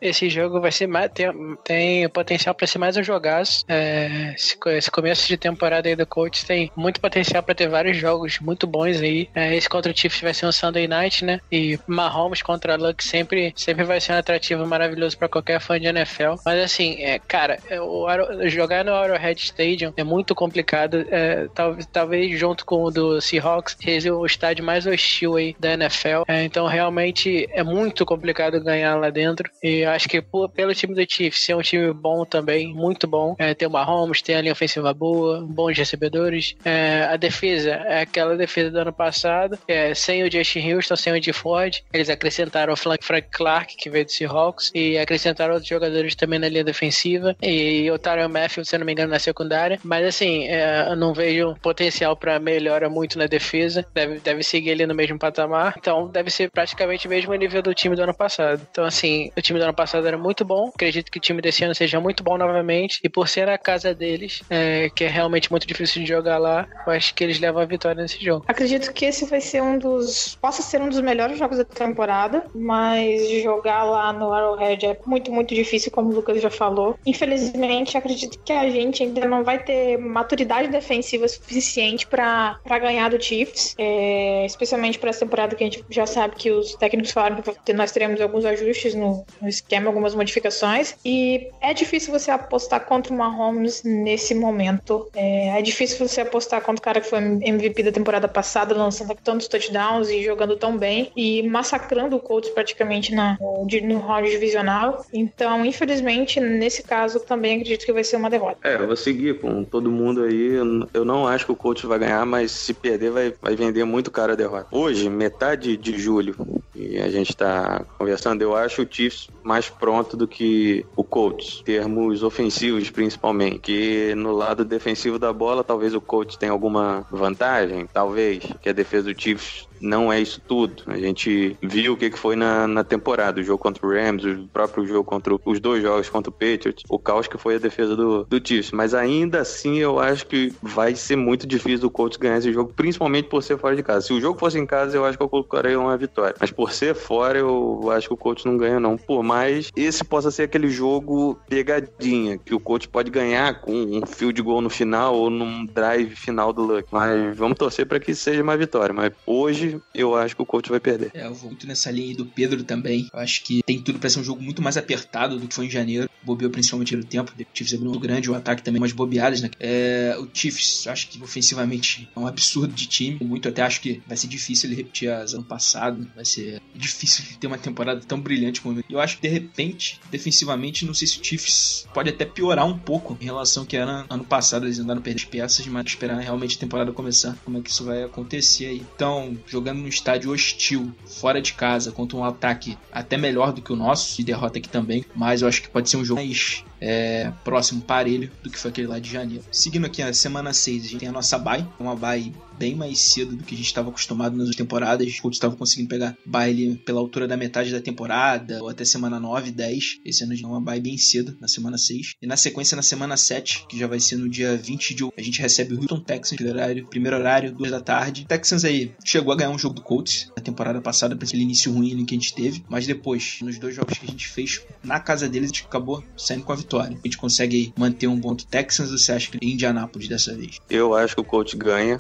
esse 0.01 0.29
jogo 0.29 0.61
vai 0.61 0.73
ser 0.73 0.87
mais. 0.87 1.11
Tem, 1.13 1.29
tem 1.65 2.09
potencial 2.09 2.55
para 2.55 2.67
ser 2.67 2.79
mais 2.79 2.97
um 2.97 3.03
jogaço. 3.03 3.65
É, 3.69 4.35
esse, 4.35 4.57
esse, 4.67 4.91
começo 4.91 5.27
de 5.29 5.37
temporada 5.37 5.89
aí 5.89 5.97
do 5.97 6.07
Colts 6.07 6.45
tem 6.45 6.71
muito 6.77 7.01
potencial 7.01 7.43
para 7.43 7.55
ter 7.55 7.69
vários 7.69 7.97
jogos 7.97 8.39
muito 8.41 8.67
bons 8.67 9.01
aí. 9.01 9.29
É, 9.35 9.55
esse 9.55 9.69
contra 9.69 9.93
o 9.93 9.97
Chiefs 9.97 10.21
vai 10.21 10.35
ser 10.35 10.47
um 10.47 10.53
Sunday 10.53 10.87
night, 10.89 11.25
né? 11.25 11.41
E 11.51 11.79
Mahomes 11.87 12.43
contra 12.43 12.77
Luck 12.77 13.03
sempre, 13.03 13.53
sempre 13.57 13.85
vai 13.85 14.01
ser 14.01 14.13
um 14.13 14.17
atrativo 14.17 14.67
maravilhoso 14.67 15.17
para 15.17 15.29
qualquer 15.29 15.61
fã 15.61 15.79
de 15.79 15.87
NFL. 15.87 16.35
Mas 16.45 16.63
assim, 16.63 17.03
é, 17.03 17.19
cara, 17.19 17.59
é, 17.69 17.81
o, 17.81 18.07
jogar 18.49 18.85
no 18.85 18.93
Arrowhead 18.95 19.41
Stadium 19.41 19.93
é 19.97 20.05
muito 20.05 20.35
complicado. 20.35 21.07
É, 21.11 21.49
talvez, 21.55 21.87
talvez 21.87 22.39
junto 22.39 22.65
com 22.65 22.85
o 22.85 22.91
do 22.91 23.21
Seahawks, 23.21 23.77
seja 23.81 24.15
o 24.15 24.25
estádio 24.27 24.65
mais 24.65 24.87
hostil 24.87 25.37
aí 25.37 25.57
da 25.59 25.73
NFL. 25.73 26.23
É, 26.27 26.45
então 26.45 26.67
realmente 26.67 27.49
é 27.51 27.63
muito 27.63 28.05
complicado 28.05 28.61
ganhar 28.63 28.97
lá 28.97 29.11
dentro 29.11 29.38
dentro. 29.39 29.51
E 29.63 29.85
acho 29.85 30.09
que 30.09 30.23
pelo 30.55 30.75
time 30.75 30.95
do 30.95 31.13
Chiefs 31.13 31.45
ser 31.45 31.55
um 31.55 31.63
time 31.63 31.93
bom 31.93 32.25
também, 32.25 32.73
muito 32.73 33.07
bom. 33.07 33.35
É, 33.39 33.55
tem 33.55 33.69
o 33.69 33.71
Mahomes, 33.71 34.23
tem 34.23 34.35
a 34.37 34.41
linha 34.41 34.53
ofensiva 34.53 34.93
boa, 34.93 35.41
bons 35.41 35.77
recebedores. 35.77 36.57
É, 36.65 37.05
a 37.05 37.17
defesa 37.17 37.71
é 37.71 38.03
aquela 38.03 38.37
defesa 38.37 38.71
do 38.71 38.79
ano 38.79 38.93
passado, 38.93 39.59
é, 39.69 39.95
sem 39.95 40.23
o 40.23 40.31
Justin 40.31 40.73
Houston, 40.73 40.97
sem 40.97 41.13
o 41.13 41.21
D. 41.21 41.33
Ford. 41.33 41.83
Eles 41.93 42.11
acrescentaram 42.11 42.73
o 42.73 42.77
Frank 42.77 43.29
Clark, 43.31 43.77
que 43.77 43.91
veio 43.91 44.05
do 44.05 44.13
Seahawks, 44.13 44.71
e 44.75 44.99
acrescentaram 44.99 45.55
outros 45.55 45.69
jogadores 45.69 46.15
também 46.15 46.39
na 46.39 46.49
linha 46.49 46.65
defensiva. 46.65 47.37
E 47.43 47.91
o 47.91 47.99
Tyron 47.99 48.29
Matthew, 48.29 48.65
se 48.65 48.77
não 48.77 48.87
me 48.87 48.93
engano, 48.93 49.11
na 49.11 49.19
secundária. 49.19 49.79
Mas 49.85 50.07
assim, 50.07 50.49
é, 50.49 50.87
eu 50.89 50.97
não 50.97 51.13
vejo 51.13 51.55
potencial 51.63 52.17
para 52.17 52.39
melhora 52.39 52.89
muito 52.89 53.19
na 53.19 53.27
defesa. 53.27 53.87
Deve, 53.95 54.19
deve 54.21 54.43
seguir 54.43 54.73
ali 54.73 54.87
no 54.87 54.95
mesmo 54.95 55.19
patamar. 55.19 55.75
Então 55.79 56.09
deve 56.09 56.31
ser 56.31 56.51
praticamente 56.51 57.07
o 57.07 57.11
mesmo 57.11 57.35
nível 57.35 57.63
do 57.63 57.75
time 57.75 57.95
do 57.95 58.03
ano 58.03 58.15
passado. 58.15 58.67
Então, 58.71 58.85
assim, 58.85 59.18
o 59.37 59.43
time 59.43 59.59
do 59.59 59.65
ano 59.65 59.75
passado 59.75 60.07
era 60.07 60.19
muito 60.19 60.45
bom. 60.45 60.71
Acredito 60.75 61.11
que 61.11 61.19
o 61.19 61.21
time 61.21 61.41
desse 61.41 61.65
ano 61.65 61.75
seja 61.75 62.01
muito 62.01 62.23
bom 62.23 62.37
novamente. 62.37 63.01
E 63.03 63.09
por 63.09 63.29
ser 63.29 63.49
a 63.49 63.59
casa 63.59 63.95
deles, 63.95 64.43
é, 64.51 64.91
que 64.95 65.05
é 65.05 65.09
realmente 65.09 65.51
muito 65.51 65.67
difícil 65.67 66.03
de 66.03 66.09
jogar 66.09 66.39
lá, 66.39 66.67
eu 66.87 66.93
acho 66.93 67.15
que 67.15 67.25
eles 67.25 67.39
levam 67.41 67.63
a 67.63 67.67
vitória 67.67 68.01
nesse 68.01 68.23
jogo. 68.25 68.45
Acredito 68.47 68.93
que 68.93 69.05
esse 69.05 69.25
vai 69.27 69.41
ser 69.41 69.63
um 69.63 69.79
dos. 69.79 70.37
possa 70.41 70.63
ser 70.63 70.81
um 70.81 70.89
dos 70.89 71.01
melhores 71.01 71.39
jogos 71.39 71.59
da 71.59 71.65
temporada, 71.65 72.45
mas 72.55 73.29
jogar 73.43 73.85
lá 73.85 74.13
no 74.13 74.33
Arrowhead 74.33 74.87
é 74.87 74.99
muito, 75.07 75.33
muito 75.33 75.55
difícil, 75.55 75.91
como 75.91 76.11
o 76.11 76.15
Lucas 76.15 76.41
já 76.41 76.51
falou. 76.51 76.99
Infelizmente, 77.07 77.97
acredito 77.97 78.39
que 78.45 78.53
a 78.53 78.69
gente 78.71 79.03
ainda 79.03 79.27
não 79.27 79.45
vai 79.45 79.63
ter 79.63 79.99
maturidade 79.99 80.69
defensiva 80.69 81.27
suficiente 81.29 82.07
para 82.07 82.59
ganhar 82.81 83.11
do 83.11 83.23
Chiefs, 83.23 83.75
é, 83.79 84.45
especialmente 84.47 84.99
para 84.99 85.11
essa 85.11 85.21
temporada 85.21 85.55
que 85.55 85.63
a 85.63 85.67
gente 85.67 85.85
já 85.91 86.07
sabe 86.07 86.37
que 86.37 86.51
os 86.51 86.75
técnicos 86.75 87.13
falaram 87.13 87.43
que 87.43 87.73
nós 87.73 87.93
teremos 87.93 88.21
alguns 88.21 88.45
ajustes 88.45 88.95
no, 88.95 89.08
esquema, 89.43 89.89
algumas 89.89 90.15
modificações. 90.15 90.97
E 91.05 91.49
é 91.61 91.73
difícil 91.75 92.13
você 92.13 92.31
apostar 92.31 92.85
contra 92.85 93.13
o 93.13 93.17
Mahomes 93.17 93.83
nesse 93.83 94.35
momento. 94.35 95.09
É, 95.15 95.59
é 95.59 95.63
difícil 95.63 96.07
você 96.07 96.21
apostar 96.21 96.61
contra 96.61 96.81
o 96.81 96.85
cara 96.85 97.01
que 97.01 97.09
foi 97.09 97.19
MVP 97.19 97.83
da 97.83 97.93
temporada 97.93 98.29
passada, 98.29 98.75
lançando 98.75 99.15
tantos 99.23 99.49
touchdowns 99.49 100.09
e 100.09 100.23
jogando 100.23 100.57
tão 100.57 100.77
bem 100.77 101.11
e 101.17 101.43
massacrando 101.49 102.17
o 102.17 102.21
Colts 102.21 102.51
praticamente 102.51 103.15
na, 103.15 103.37
no, 103.41 103.67
no 103.83 103.99
round 103.99 104.31
divisional. 104.31 105.05
Então, 105.13 105.65
infelizmente, 105.65 106.41
nesse 106.41 106.83
caso, 106.83 107.21
também 107.21 107.55
acredito 107.55 107.85
que 107.85 107.93
vai 107.93 108.05
ser 108.05 108.17
uma 108.17 108.31
derrota. 108.31 108.59
É, 108.65 108.75
eu 108.75 108.87
vou 108.87 108.97
seguir 108.97 109.39
com 109.41 109.65
todo 109.65 109.91
mundo 109.91 110.23
aí. 110.23 110.55
Eu 110.93 111.05
não 111.05 111.27
acho 111.27 111.47
que 111.47 111.53
o 111.53 111.57
Colts 111.57 111.85
vai 111.85 111.99
ganhar, 111.99 112.25
mas 112.27 112.51
se 112.51 112.75
perder, 112.75 113.11
vai, 113.11 113.35
vai 113.41 113.57
vender 113.57 113.85
muito 113.85 114.11
caro 114.11 114.33
a 114.33 114.37
derrota. 114.37 114.67
Hoje, 114.71 115.09
metade 115.09 115.77
de 115.77 115.99
julho, 115.99 116.35
e 116.75 116.99
a 116.99 117.09
gente 117.11 117.37
tá 117.37 117.85
conversando, 117.99 118.43
eu 118.43 118.55
acho 118.57 118.83
o 118.83 118.87
Chiefs 118.99 119.29
mais 119.45 119.69
pronto 119.71 120.17
do 120.17 120.27
que 120.27 120.85
o 120.97 121.05
Colts, 121.05 121.63
termos 121.65 122.25
ofensivos 122.25 122.91
principalmente, 122.91 123.61
que 123.61 124.13
no 124.17 124.33
lado 124.33 124.65
defensivo 124.65 125.21
da 125.21 125.33
bola 125.33 125.63
talvez 125.63 125.95
o 125.95 126.01
Colts 126.01 126.37
tenha 126.37 126.51
alguma 126.51 127.07
vantagem, 127.09 127.87
talvez, 127.87 128.43
que 128.61 128.69
a 128.69 128.73
defesa 128.73 129.13
do 129.13 129.21
Chiefs 129.21 129.68
não 129.81 130.13
é 130.13 130.21
isso 130.21 130.41
tudo. 130.41 130.83
A 130.87 130.97
gente 130.97 131.57
viu 131.63 131.95
o 131.95 131.97
que 131.97 132.11
foi 132.11 132.37
na, 132.37 132.67
na 132.67 132.85
temporada, 132.85 133.41
o 133.41 133.45
jogo 133.45 133.63
contra 133.63 133.87
o 133.87 133.91
Rams, 133.91 134.25
o 134.25 134.49
próprio 134.49 134.87
jogo 134.87 135.05
contra 135.05 135.35
os 135.45 135.61
dois 135.61 135.83
jogos 135.83 136.09
contra 136.09 136.31
o 136.31 136.33
Patriots, 136.33 136.85
o 136.89 136.99
caos 136.99 137.27
que 137.27 137.39
foi 137.39 137.57
a 137.57 137.59
defesa 137.59 137.97
do, 137.97 138.25
do 138.25 138.41
Chiefs. 138.47 138.73
Mas 138.73 138.95
ainda 138.95 139.41
assim, 139.41 139.79
eu 139.79 139.99
acho 139.99 140.27
que 140.27 140.53
vai 140.63 140.95
ser 140.95 141.17
muito 141.17 141.47
difícil 141.47 141.87
o 141.87 141.91
Colts 141.91 142.17
ganhar 142.17 142.39
esse 142.39 142.53
jogo, 142.53 142.73
principalmente 142.75 143.29
por 143.29 143.43
ser 143.43 143.59
fora 143.59 143.77
de 143.77 143.83
casa. 143.83 144.07
Se 144.07 144.13
o 144.13 144.21
jogo 144.21 144.39
fosse 144.39 144.59
em 144.59 144.67
casa, 144.67 144.97
eu 144.97 145.05
acho 145.05 145.17
que 145.17 145.23
eu 145.23 145.29
colocaria 145.29 145.79
uma 145.79 145.97
vitória. 145.97 146.35
Mas 146.41 146.51
por 146.51 146.73
ser 146.73 146.95
fora, 146.95 147.39
eu 147.39 147.91
acho 147.91 148.09
que 148.09 148.15
o 148.15 148.17
Colts 148.17 148.45
não 148.45 148.57
ganha, 148.57 148.81
não. 148.81 148.97
Por 148.97 149.23
mais 149.23 149.71
esse 149.77 150.05
possa 150.05 150.31
ser 150.31 150.45
aquele 150.45 150.69
jogo 150.69 151.39
pegadinha, 151.49 152.39
que 152.39 152.55
o 152.55 152.61
Colts 152.61 152.87
pode 152.87 153.11
ganhar 153.11 153.61
com 153.61 153.73
um 153.73 154.07
field 154.07 154.41
goal 154.43 154.61
no 154.61 154.71
final 154.71 155.15
ou 155.15 155.31
num 155.31 155.65
drive 155.67 156.15
final 156.15 156.53
do 156.53 156.63
Luck. 156.63 156.89
Mas 156.91 157.37
vamos 157.37 157.59
torcer 157.59 157.87
para 157.87 158.01
que 158.01 158.15
seja 158.15 158.43
uma 158.43 158.57
vitória. 158.57 158.93
Mas 158.93 159.13
hoje 159.27 159.68
eu 159.95 160.15
acho 160.15 160.35
que 160.35 160.43
o 160.43 160.47
Colts 160.47 160.71
vai 160.71 160.81
perder. 160.81 161.11
É, 161.15 161.27
eu 161.27 161.35
vou 161.35 161.51
muito 161.51 161.67
nessa 161.67 161.91
linha 161.91 162.09
aí 162.09 162.15
do 162.15 162.27
Pedro 162.27 162.63
também. 162.65 163.09
Eu 163.13 163.19
acho 163.19 163.43
que 163.43 163.63
tem 163.63 163.81
tudo 163.81 163.99
para 163.99 164.09
ser 164.09 164.21
um 164.21 164.25
jogo 164.25 164.43
muito 164.43 164.63
mais 164.63 164.77
apertado 164.77 165.39
do 165.39 165.47
que 165.47 165.55
foi 165.55 165.67
em 165.67 165.71
janeiro. 165.71 166.09
Bobeou 166.23 166.51
principalmente 166.51 166.95
no 166.97 167.05
tempo. 167.05 167.33
O 167.33 167.45
Chiefs 167.55 167.75
é 167.75 167.79
muito 167.79 167.99
grande, 167.99 168.31
o 168.31 168.35
ataque 168.35 168.63
também 168.63 168.81
umas 168.81 168.93
bobeadas, 168.93 169.41
né? 169.41 169.51
É, 169.59 170.17
o 170.19 170.29
Chiefs, 170.33 170.87
acho 170.87 171.09
que 171.09 171.23
ofensivamente 171.23 172.09
é 172.15 172.19
um 172.19 172.27
absurdo 172.27 172.73
de 172.73 172.87
time. 172.87 173.19
Muito 173.23 173.49
até 173.49 173.63
acho 173.63 173.81
que 173.81 174.03
vai 174.07 174.17
ser 174.17 174.29
difícil 174.29 174.69
ele 174.69 174.77
repetir 174.77 175.11
as 175.11 175.35
ano 175.35 175.45
passado. 175.45 176.09
Vai 176.15 176.25
ser 176.25 176.61
difícil 176.75 177.25
ter 177.39 177.47
uma 177.47 177.59
temporada 177.59 178.01
tão 178.01 178.21
brilhante 178.21 178.61
como 178.61 178.83
Eu 178.89 179.01
acho 179.01 179.17
que 179.17 179.23
de 179.23 179.29
repente, 179.29 180.01
defensivamente, 180.11 180.85
não 180.85 180.95
sei 180.95 181.09
se 181.09 181.21
o 181.21 181.25
Chiefs 181.25 181.87
pode 181.93 182.11
até 182.11 182.25
piorar 182.25 182.67
um 182.67 182.79
pouco 182.79 183.17
em 183.21 183.25
relação 183.25 183.63
ao 183.63 183.67
que 183.67 183.77
era 183.77 184.07
ano 184.09 184.25
passado. 184.25 184.67
Eles 184.67 184.79
andaram 184.79 185.01
perdendo 185.01 185.29
peças, 185.29 185.67
mas 185.67 185.87
esperar 185.87 186.19
realmente 186.19 186.57
a 186.57 186.61
temporada 186.61 186.93
começar, 186.93 187.37
como 187.45 187.59
é 187.59 187.61
que 187.61 187.71
isso 187.71 187.85
vai 187.85 188.03
acontecer 188.03 188.67
aí. 188.67 188.83
Então, 188.95 189.37
jogando 189.59 189.81
num 189.81 189.89
estádio 189.89 190.31
hostil, 190.31 190.93
fora 191.05 191.43
de 191.43 191.53
casa, 191.53 191.91
contra 191.91 192.17
um 192.17 192.25
ataque 192.25 192.79
até 192.93 193.17
melhor 193.17 193.53
do 193.53 193.61
que 193.61 193.73
o 193.73 193.77
nosso, 193.77 194.21
e 194.21 194.25
derrota 194.25 194.59
aqui 194.59 194.69
também, 194.69 195.05
mas 195.15 195.43
eu 195.43 195.49
acho 195.49 195.63
que 195.63 195.69
pode 195.69 195.91
ser 195.91 195.97
um 195.97 196.05
jogo 196.05 196.21
mais 196.21 196.65
é, 196.81 197.33
próximo, 197.45 197.83
parelho, 197.83 198.31
do 198.43 198.51
que 198.51 198.59
foi 198.59 198.71
aquele 198.71 198.87
lá 198.87 198.99
de 198.99 199.11
janeiro. 199.11 199.45
Seguindo 199.51 199.87
aqui 199.87 200.01
a 200.01 200.15
semana 200.15 200.53
6, 200.53 200.85
a 200.85 200.89
gente 200.89 201.01
tem 201.01 201.09
a 201.09 201.13
nossa 201.13 201.39
bye, 201.39 201.67
uma 201.79 201.97
bye 201.97 202.33
bem 202.59 202.75
mais 202.75 202.99
cedo 202.99 203.37
do 203.37 203.45
que 203.45 203.55
a 203.55 203.59
gente 203.59 203.67
estava 203.67 203.89
acostumado 203.89 204.37
nas 204.37 204.55
temporadas. 204.55 205.07
Os 205.07 205.21
Colts 205.21 205.37
estavam 205.37 205.57
conseguindo 205.57 205.89
pegar 205.89 206.17
baile 206.25 206.77
pela 206.85 207.01
altura 207.01 207.29
da 207.29 207.37
metade 207.37 207.71
da 207.71 207.81
temporada, 207.81 208.63
ou 208.63 208.69
até 208.69 208.85
semana 208.85 209.21
9, 209.21 209.51
10. 209.51 210.01
Esse 210.05 210.25
ano 210.25 210.33
a 210.33 210.37
gente 210.37 210.47
uma 210.47 210.61
bye 210.61 210.81
bem 210.81 210.97
cedo, 210.97 211.37
na 211.41 211.49
semana 211.49 211.79
6. 211.79 212.15
E 212.21 212.27
na 212.27 212.37
sequência, 212.37 212.77
na 212.77 212.83
semana 212.83 213.17
7, 213.17 213.67
que 213.69 213.79
já 213.79 213.87
vai 213.87 214.01
ser 214.01 214.17
no 214.17 214.29
dia 214.29 214.57
20 214.57 214.95
de 214.95 215.09
a 215.17 215.23
gente 215.23 215.41
recebe 215.41 215.75
o 215.75 215.79
Houston 215.79 216.01
Texans, 216.01 216.41
horário, 216.41 216.87
primeiro 216.87 217.17
horário, 217.17 217.53
2 217.53 217.71
da 217.71 217.81
tarde. 217.81 218.27
Texans 218.27 218.65
aí 218.65 218.93
chegou 219.05 219.33
a 219.33 219.37
ganhar 219.37 219.51
um 219.51 219.59
jogo 219.59 219.75
do 219.75 219.83
Colts 219.83 220.31
na 220.37 220.43
temporada 220.43 220.81
passada, 220.81 221.17
por 221.17 221.25
aquele 221.25 221.43
início 221.43 221.73
ruim 221.73 222.05
que 222.05 222.15
a 222.15 222.19
gente 222.19 222.35
teve, 222.35 222.65
mas 222.69 222.87
depois, 222.87 223.39
nos 223.43 223.59
dois 223.59 223.75
jogos 223.75 223.99
que 223.99 224.07
a 224.07 224.11
gente 224.11 224.29
fez 224.29 224.63
na 224.83 225.01
casa 225.01 225.29
deles, 225.29 225.51
a 225.51 225.55
gente 225.55 225.67
acabou 225.67 226.03
saindo 226.17 226.45
com 226.45 226.53
a 226.53 226.57
vitória. 226.57 226.97
A 226.97 227.07
gente 227.07 227.19
consegue 227.19 227.73
manter 227.77 228.07
um 228.07 228.21
ponto 228.21 228.47
Texans 228.47 228.91
você 228.91 229.13
acha 229.13 229.31
que 229.31 229.39
Indianápolis 229.45 230.09
dessa 230.09 230.35
vez? 230.35 230.59
Eu 230.69 230.95
acho 230.95 231.15
que 231.15 231.21
o 231.21 231.25
Colts 231.25 231.55
ganha 231.55 231.99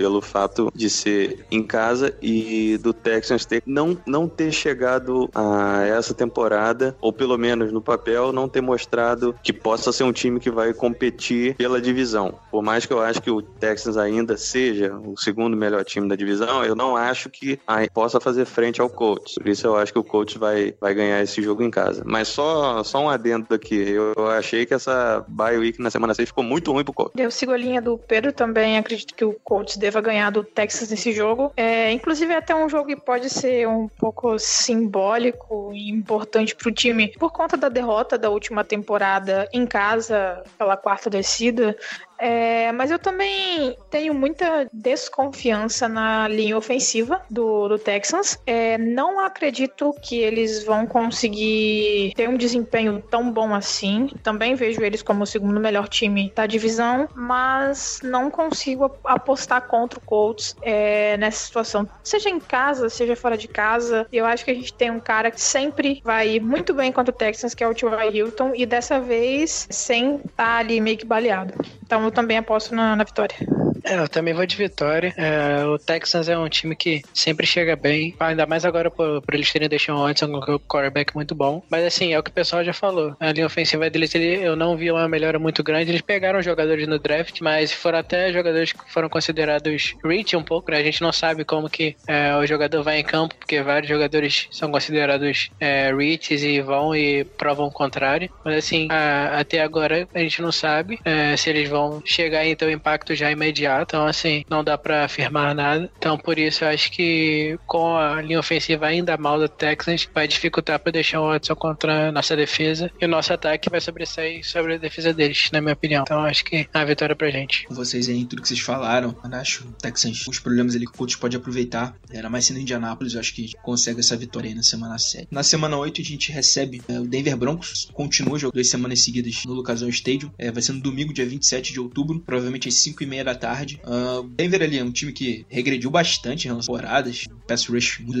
pelo 0.00 0.22
fato 0.22 0.72
de 0.74 0.88
ser 0.88 1.44
em 1.50 1.62
casa 1.62 2.16
e 2.22 2.78
do 2.78 2.94
Texans 2.94 3.44
ter, 3.44 3.62
não, 3.66 3.98
não 4.06 4.26
ter 4.26 4.50
chegado 4.50 5.28
a 5.34 5.84
essa 5.84 6.14
temporada, 6.14 6.96
ou 7.02 7.12
pelo 7.12 7.36
menos 7.36 7.70
no 7.70 7.82
papel, 7.82 8.32
não 8.32 8.48
ter 8.48 8.62
mostrado 8.62 9.34
que 9.42 9.52
possa 9.52 9.92
ser 9.92 10.04
um 10.04 10.12
time 10.12 10.40
que 10.40 10.50
vai 10.50 10.72
competir 10.72 11.54
pela 11.56 11.78
divisão. 11.82 12.32
Por 12.50 12.62
mais 12.62 12.86
que 12.86 12.94
eu 12.94 13.02
acho 13.02 13.20
que 13.20 13.30
o 13.30 13.42
Texans 13.42 13.98
ainda 13.98 14.38
seja 14.38 14.96
o 15.04 15.18
segundo 15.18 15.54
melhor 15.54 15.84
time 15.84 16.08
da 16.08 16.16
divisão, 16.16 16.64
eu 16.64 16.74
não 16.74 16.96
acho 16.96 17.28
que 17.28 17.60
possa 17.92 18.18
fazer 18.18 18.46
frente 18.46 18.80
ao 18.80 18.88
Colts. 18.88 19.34
Por 19.34 19.48
isso 19.48 19.66
eu 19.66 19.76
acho 19.76 19.92
que 19.92 19.98
o 19.98 20.04
Colts 20.04 20.36
vai, 20.36 20.74
vai 20.80 20.94
ganhar 20.94 21.22
esse 21.22 21.42
jogo 21.42 21.62
em 21.62 21.70
casa. 21.70 22.02
Mas 22.06 22.28
só, 22.28 22.82
só 22.82 23.04
um 23.04 23.10
adendo 23.10 23.54
aqui. 23.54 23.76
Eu, 23.76 24.14
achei 24.30 24.64
que 24.64 24.72
essa 24.72 25.22
bye 25.28 25.58
week 25.58 25.78
na 25.82 25.90
semana 25.90 26.14
6 26.14 26.30
ficou 26.30 26.42
muito 26.42 26.72
ruim 26.72 26.84
pro 26.84 26.94
Colts. 26.94 27.20
Eu 27.20 27.30
sigo 27.30 27.52
a 27.52 27.56
linha 27.58 27.82
do 27.82 27.98
Pedro 27.98 28.32
também. 28.32 28.78
Acredito 28.78 29.14
que 29.14 29.24
o 29.24 29.34
Colts 29.44 29.76
deve 29.76 29.89
deva 29.90 30.00
ganhar 30.00 30.30
do 30.30 30.44
Texas 30.44 30.88
nesse 30.88 31.12
jogo. 31.12 31.52
É, 31.56 31.90
inclusive, 31.90 32.32
é 32.32 32.36
até 32.36 32.54
um 32.54 32.68
jogo 32.68 32.86
que 32.86 32.96
pode 32.96 33.28
ser 33.28 33.66
um 33.66 33.88
pouco 33.88 34.38
simbólico 34.38 35.72
e 35.74 35.90
importante 35.90 36.54
para 36.54 36.68
o 36.68 36.72
time 36.72 37.08
por 37.18 37.32
conta 37.32 37.56
da 37.56 37.68
derrota 37.68 38.16
da 38.16 38.30
última 38.30 38.64
temporada 38.64 39.48
em 39.52 39.66
casa 39.66 40.42
pela 40.56 40.76
quarta 40.76 41.10
descida. 41.10 41.76
É, 42.20 42.70
mas 42.72 42.90
eu 42.90 42.98
também 42.98 43.76
tenho 43.88 44.12
muita 44.12 44.68
desconfiança 44.72 45.88
na 45.88 46.28
linha 46.28 46.56
ofensiva 46.56 47.22
do, 47.30 47.68
do 47.68 47.78
Texans. 47.78 48.38
É, 48.46 48.76
não 48.76 49.18
acredito 49.20 49.94
que 50.02 50.18
eles 50.18 50.62
vão 50.64 50.86
conseguir 50.86 52.12
ter 52.14 52.28
um 52.28 52.36
desempenho 52.36 53.02
tão 53.10 53.32
bom 53.32 53.54
assim. 53.54 54.10
Também 54.22 54.54
vejo 54.54 54.82
eles 54.82 55.02
como 55.02 55.22
o 55.22 55.26
segundo 55.26 55.58
melhor 55.58 55.88
time 55.88 56.30
da 56.36 56.46
divisão, 56.46 57.08
mas 57.14 58.00
não 58.02 58.30
consigo 58.30 58.90
apostar 59.04 59.62
contra 59.66 59.98
o 59.98 60.02
Colts 60.02 60.54
é, 60.62 61.16
nessa 61.16 61.46
situação. 61.46 61.88
Seja 62.04 62.28
em 62.28 62.38
casa, 62.38 62.90
seja 62.90 63.16
fora 63.16 63.36
de 63.36 63.48
casa. 63.48 64.06
Eu 64.12 64.26
acho 64.26 64.44
que 64.44 64.50
a 64.50 64.54
gente 64.54 64.74
tem 64.74 64.90
um 64.90 65.00
cara 65.00 65.30
que 65.30 65.40
sempre 65.40 66.02
vai 66.04 66.36
ir 66.36 66.40
muito 66.40 66.74
bem 66.74 66.92
contra 66.92 67.14
o 67.14 67.16
Texans, 67.16 67.54
que 67.54 67.64
é 67.64 67.68
o 67.68 67.74
T.Y. 67.74 68.10
Hilton, 68.12 68.52
e 68.54 68.66
dessa 68.66 69.00
vez 69.00 69.66
sem 69.70 70.16
estar 70.16 70.30
tá 70.36 70.56
ali 70.56 70.80
meio 70.80 70.98
que 70.98 71.06
baleado. 71.06 71.54
Então 71.82 72.09
também 72.10 72.38
aposto 72.38 72.74
na, 72.74 72.96
na 72.96 73.04
vitória. 73.04 73.36
É, 73.84 73.98
eu 73.98 74.08
também 74.08 74.34
vou 74.34 74.44
de 74.46 74.56
vitória. 74.56 75.14
É, 75.16 75.64
o 75.64 75.78
Texans 75.78 76.28
é 76.28 76.36
um 76.36 76.48
time 76.48 76.74
que 76.76 77.02
sempre 77.14 77.46
chega 77.46 77.76
bem, 77.76 78.14
ainda 78.20 78.46
mais 78.46 78.64
agora 78.64 78.90
por, 78.90 79.22
por 79.22 79.34
eles 79.34 79.52
terem 79.52 79.68
deixado 79.68 79.98
o 79.98 80.02
Watson 80.06 80.40
com 80.40 80.54
o 80.54 80.60
quarterback 80.60 81.14
muito 81.14 81.34
bom. 81.34 81.62
Mas 81.70 81.84
assim, 81.84 82.12
é 82.12 82.18
o 82.18 82.22
que 82.22 82.30
o 82.30 82.34
pessoal 82.34 82.64
já 82.64 82.72
falou. 82.72 83.16
A 83.18 83.32
linha 83.32 83.46
ofensiva 83.46 83.88
deles, 83.88 84.14
ele, 84.14 84.44
eu 84.44 84.56
não 84.56 84.76
vi 84.76 84.90
uma 84.90 85.08
melhora 85.08 85.38
muito 85.38 85.62
grande. 85.62 85.90
Eles 85.90 86.02
pegaram 86.02 86.42
jogadores 86.42 86.86
no 86.86 86.98
draft, 86.98 87.40
mas 87.40 87.72
foram 87.72 87.98
até 87.98 88.32
jogadores 88.32 88.72
que 88.72 88.92
foram 88.92 89.08
considerados 89.08 89.94
reach 90.04 90.36
um 90.36 90.42
pouco, 90.42 90.70
né? 90.70 90.78
A 90.78 90.82
gente 90.82 91.02
não 91.02 91.12
sabe 91.12 91.44
como 91.44 91.68
que 91.68 91.96
é, 92.06 92.34
o 92.36 92.46
jogador 92.46 92.82
vai 92.82 92.98
em 92.98 93.04
campo, 93.04 93.34
porque 93.36 93.62
vários 93.62 93.88
jogadores 93.88 94.48
são 94.50 94.70
considerados 94.70 95.50
é, 95.60 95.90
e 95.90 96.60
vão 96.60 96.94
e 96.94 97.24
provam 97.24 97.66
o 97.66 97.72
contrário. 97.72 98.30
Mas 98.44 98.56
assim, 98.56 98.88
a, 98.90 99.40
até 99.40 99.60
agora 99.60 100.08
a 100.14 100.18
gente 100.18 100.42
não 100.42 100.52
sabe 100.52 100.98
é, 101.04 101.36
se 101.36 101.50
eles 101.50 101.68
vão 101.68 102.02
chegar 102.04 102.44
e 102.44 102.56
um 102.62 102.70
impacto 102.70 103.14
já 103.14 103.30
imediato 103.30 103.69
então 103.82 104.06
assim, 104.06 104.44
não 104.48 104.64
dá 104.64 104.76
para 104.76 105.04
afirmar 105.04 105.54
nada. 105.54 105.90
Então 105.98 106.16
por 106.16 106.38
isso 106.38 106.64
eu 106.64 106.68
acho 106.68 106.90
que 106.90 107.58
com 107.66 107.96
a 107.96 108.20
linha 108.20 108.38
ofensiva 108.38 108.86
ainda 108.86 109.16
mal 109.16 109.38
do 109.38 109.48
Texans, 109.48 110.08
vai 110.12 110.26
dificultar 110.26 110.78
para 110.78 110.92
deixar 110.92 111.20
o 111.20 111.28
Watson 111.28 111.54
contra 111.54 112.08
a 112.08 112.12
nossa 112.12 112.36
defesa 112.36 112.90
e 113.00 113.04
o 113.04 113.08
nosso 113.08 113.32
ataque 113.32 113.70
vai 113.70 113.80
sobressair 113.80 114.44
sobre 114.44 114.74
a 114.74 114.78
defesa 114.78 115.12
deles, 115.12 115.50
na 115.52 115.60
minha 115.60 115.74
opinião. 115.74 116.02
Então 116.02 116.24
acho 116.24 116.44
que 116.44 116.68
é 116.72 116.78
uma 116.78 116.86
vitória 116.86 117.14
pra 117.14 117.30
gente. 117.30 117.66
Vocês 117.70 118.08
aí, 118.08 118.24
tudo 118.24 118.42
que 118.42 118.48
vocês 118.48 118.60
falaram, 118.60 119.16
eu 119.22 119.38
acho 119.38 119.68
o 119.68 119.72
Texans, 119.72 120.26
os 120.26 120.38
problemas 120.38 120.74
ali 120.74 120.86
que 120.86 120.92
o 120.92 120.96
coach 120.96 121.18
pode 121.18 121.36
aproveitar, 121.36 121.94
era 122.10 122.28
mais 122.28 122.46
sendo 122.46 122.60
Indianápolis, 122.60 123.14
eu 123.14 123.20
acho 123.20 123.34
que 123.34 123.52
consegue 123.62 124.00
essa 124.00 124.16
vitória 124.16 124.48
aí 124.48 124.54
na 124.54 124.62
semana 124.62 124.98
7. 124.98 125.28
Na 125.30 125.42
semana 125.42 125.76
8 125.76 126.00
a 126.00 126.04
gente 126.04 126.32
recebe 126.32 126.82
é, 126.88 126.98
o 126.98 127.06
Denver 127.06 127.36
Broncos, 127.36 127.88
continua 127.92 128.38
jogando 128.38 128.54
duas 128.54 128.68
semanas 128.68 129.02
seguidas 129.02 129.44
no 129.44 129.54
Lucasão 129.54 129.88
Stadium, 129.88 130.30
é, 130.38 130.50
vai 130.50 130.62
ser 130.62 130.72
no 130.72 130.80
domingo, 130.80 131.12
dia 131.12 131.26
27 131.26 131.72
de 131.72 131.80
outubro, 131.80 132.20
provavelmente 132.20 132.68
às 132.68 132.74
5 132.74 133.02
e 133.02 133.06
meia 133.06 133.24
da 133.24 133.34
tarde 133.34 133.59
tarde. 133.60 133.80
Uh, 133.84 134.22
Denver 134.22 134.62
ali 134.62 134.78
é 134.78 134.84
um 134.84 134.90
time 134.90 135.12
que 135.12 135.46
regrediu 135.48 135.90
bastante 135.90 136.48
às 136.48 136.66
temporadas, 136.66 137.24
pass 137.46 137.66
rush 137.66 137.98
muito 138.00 138.20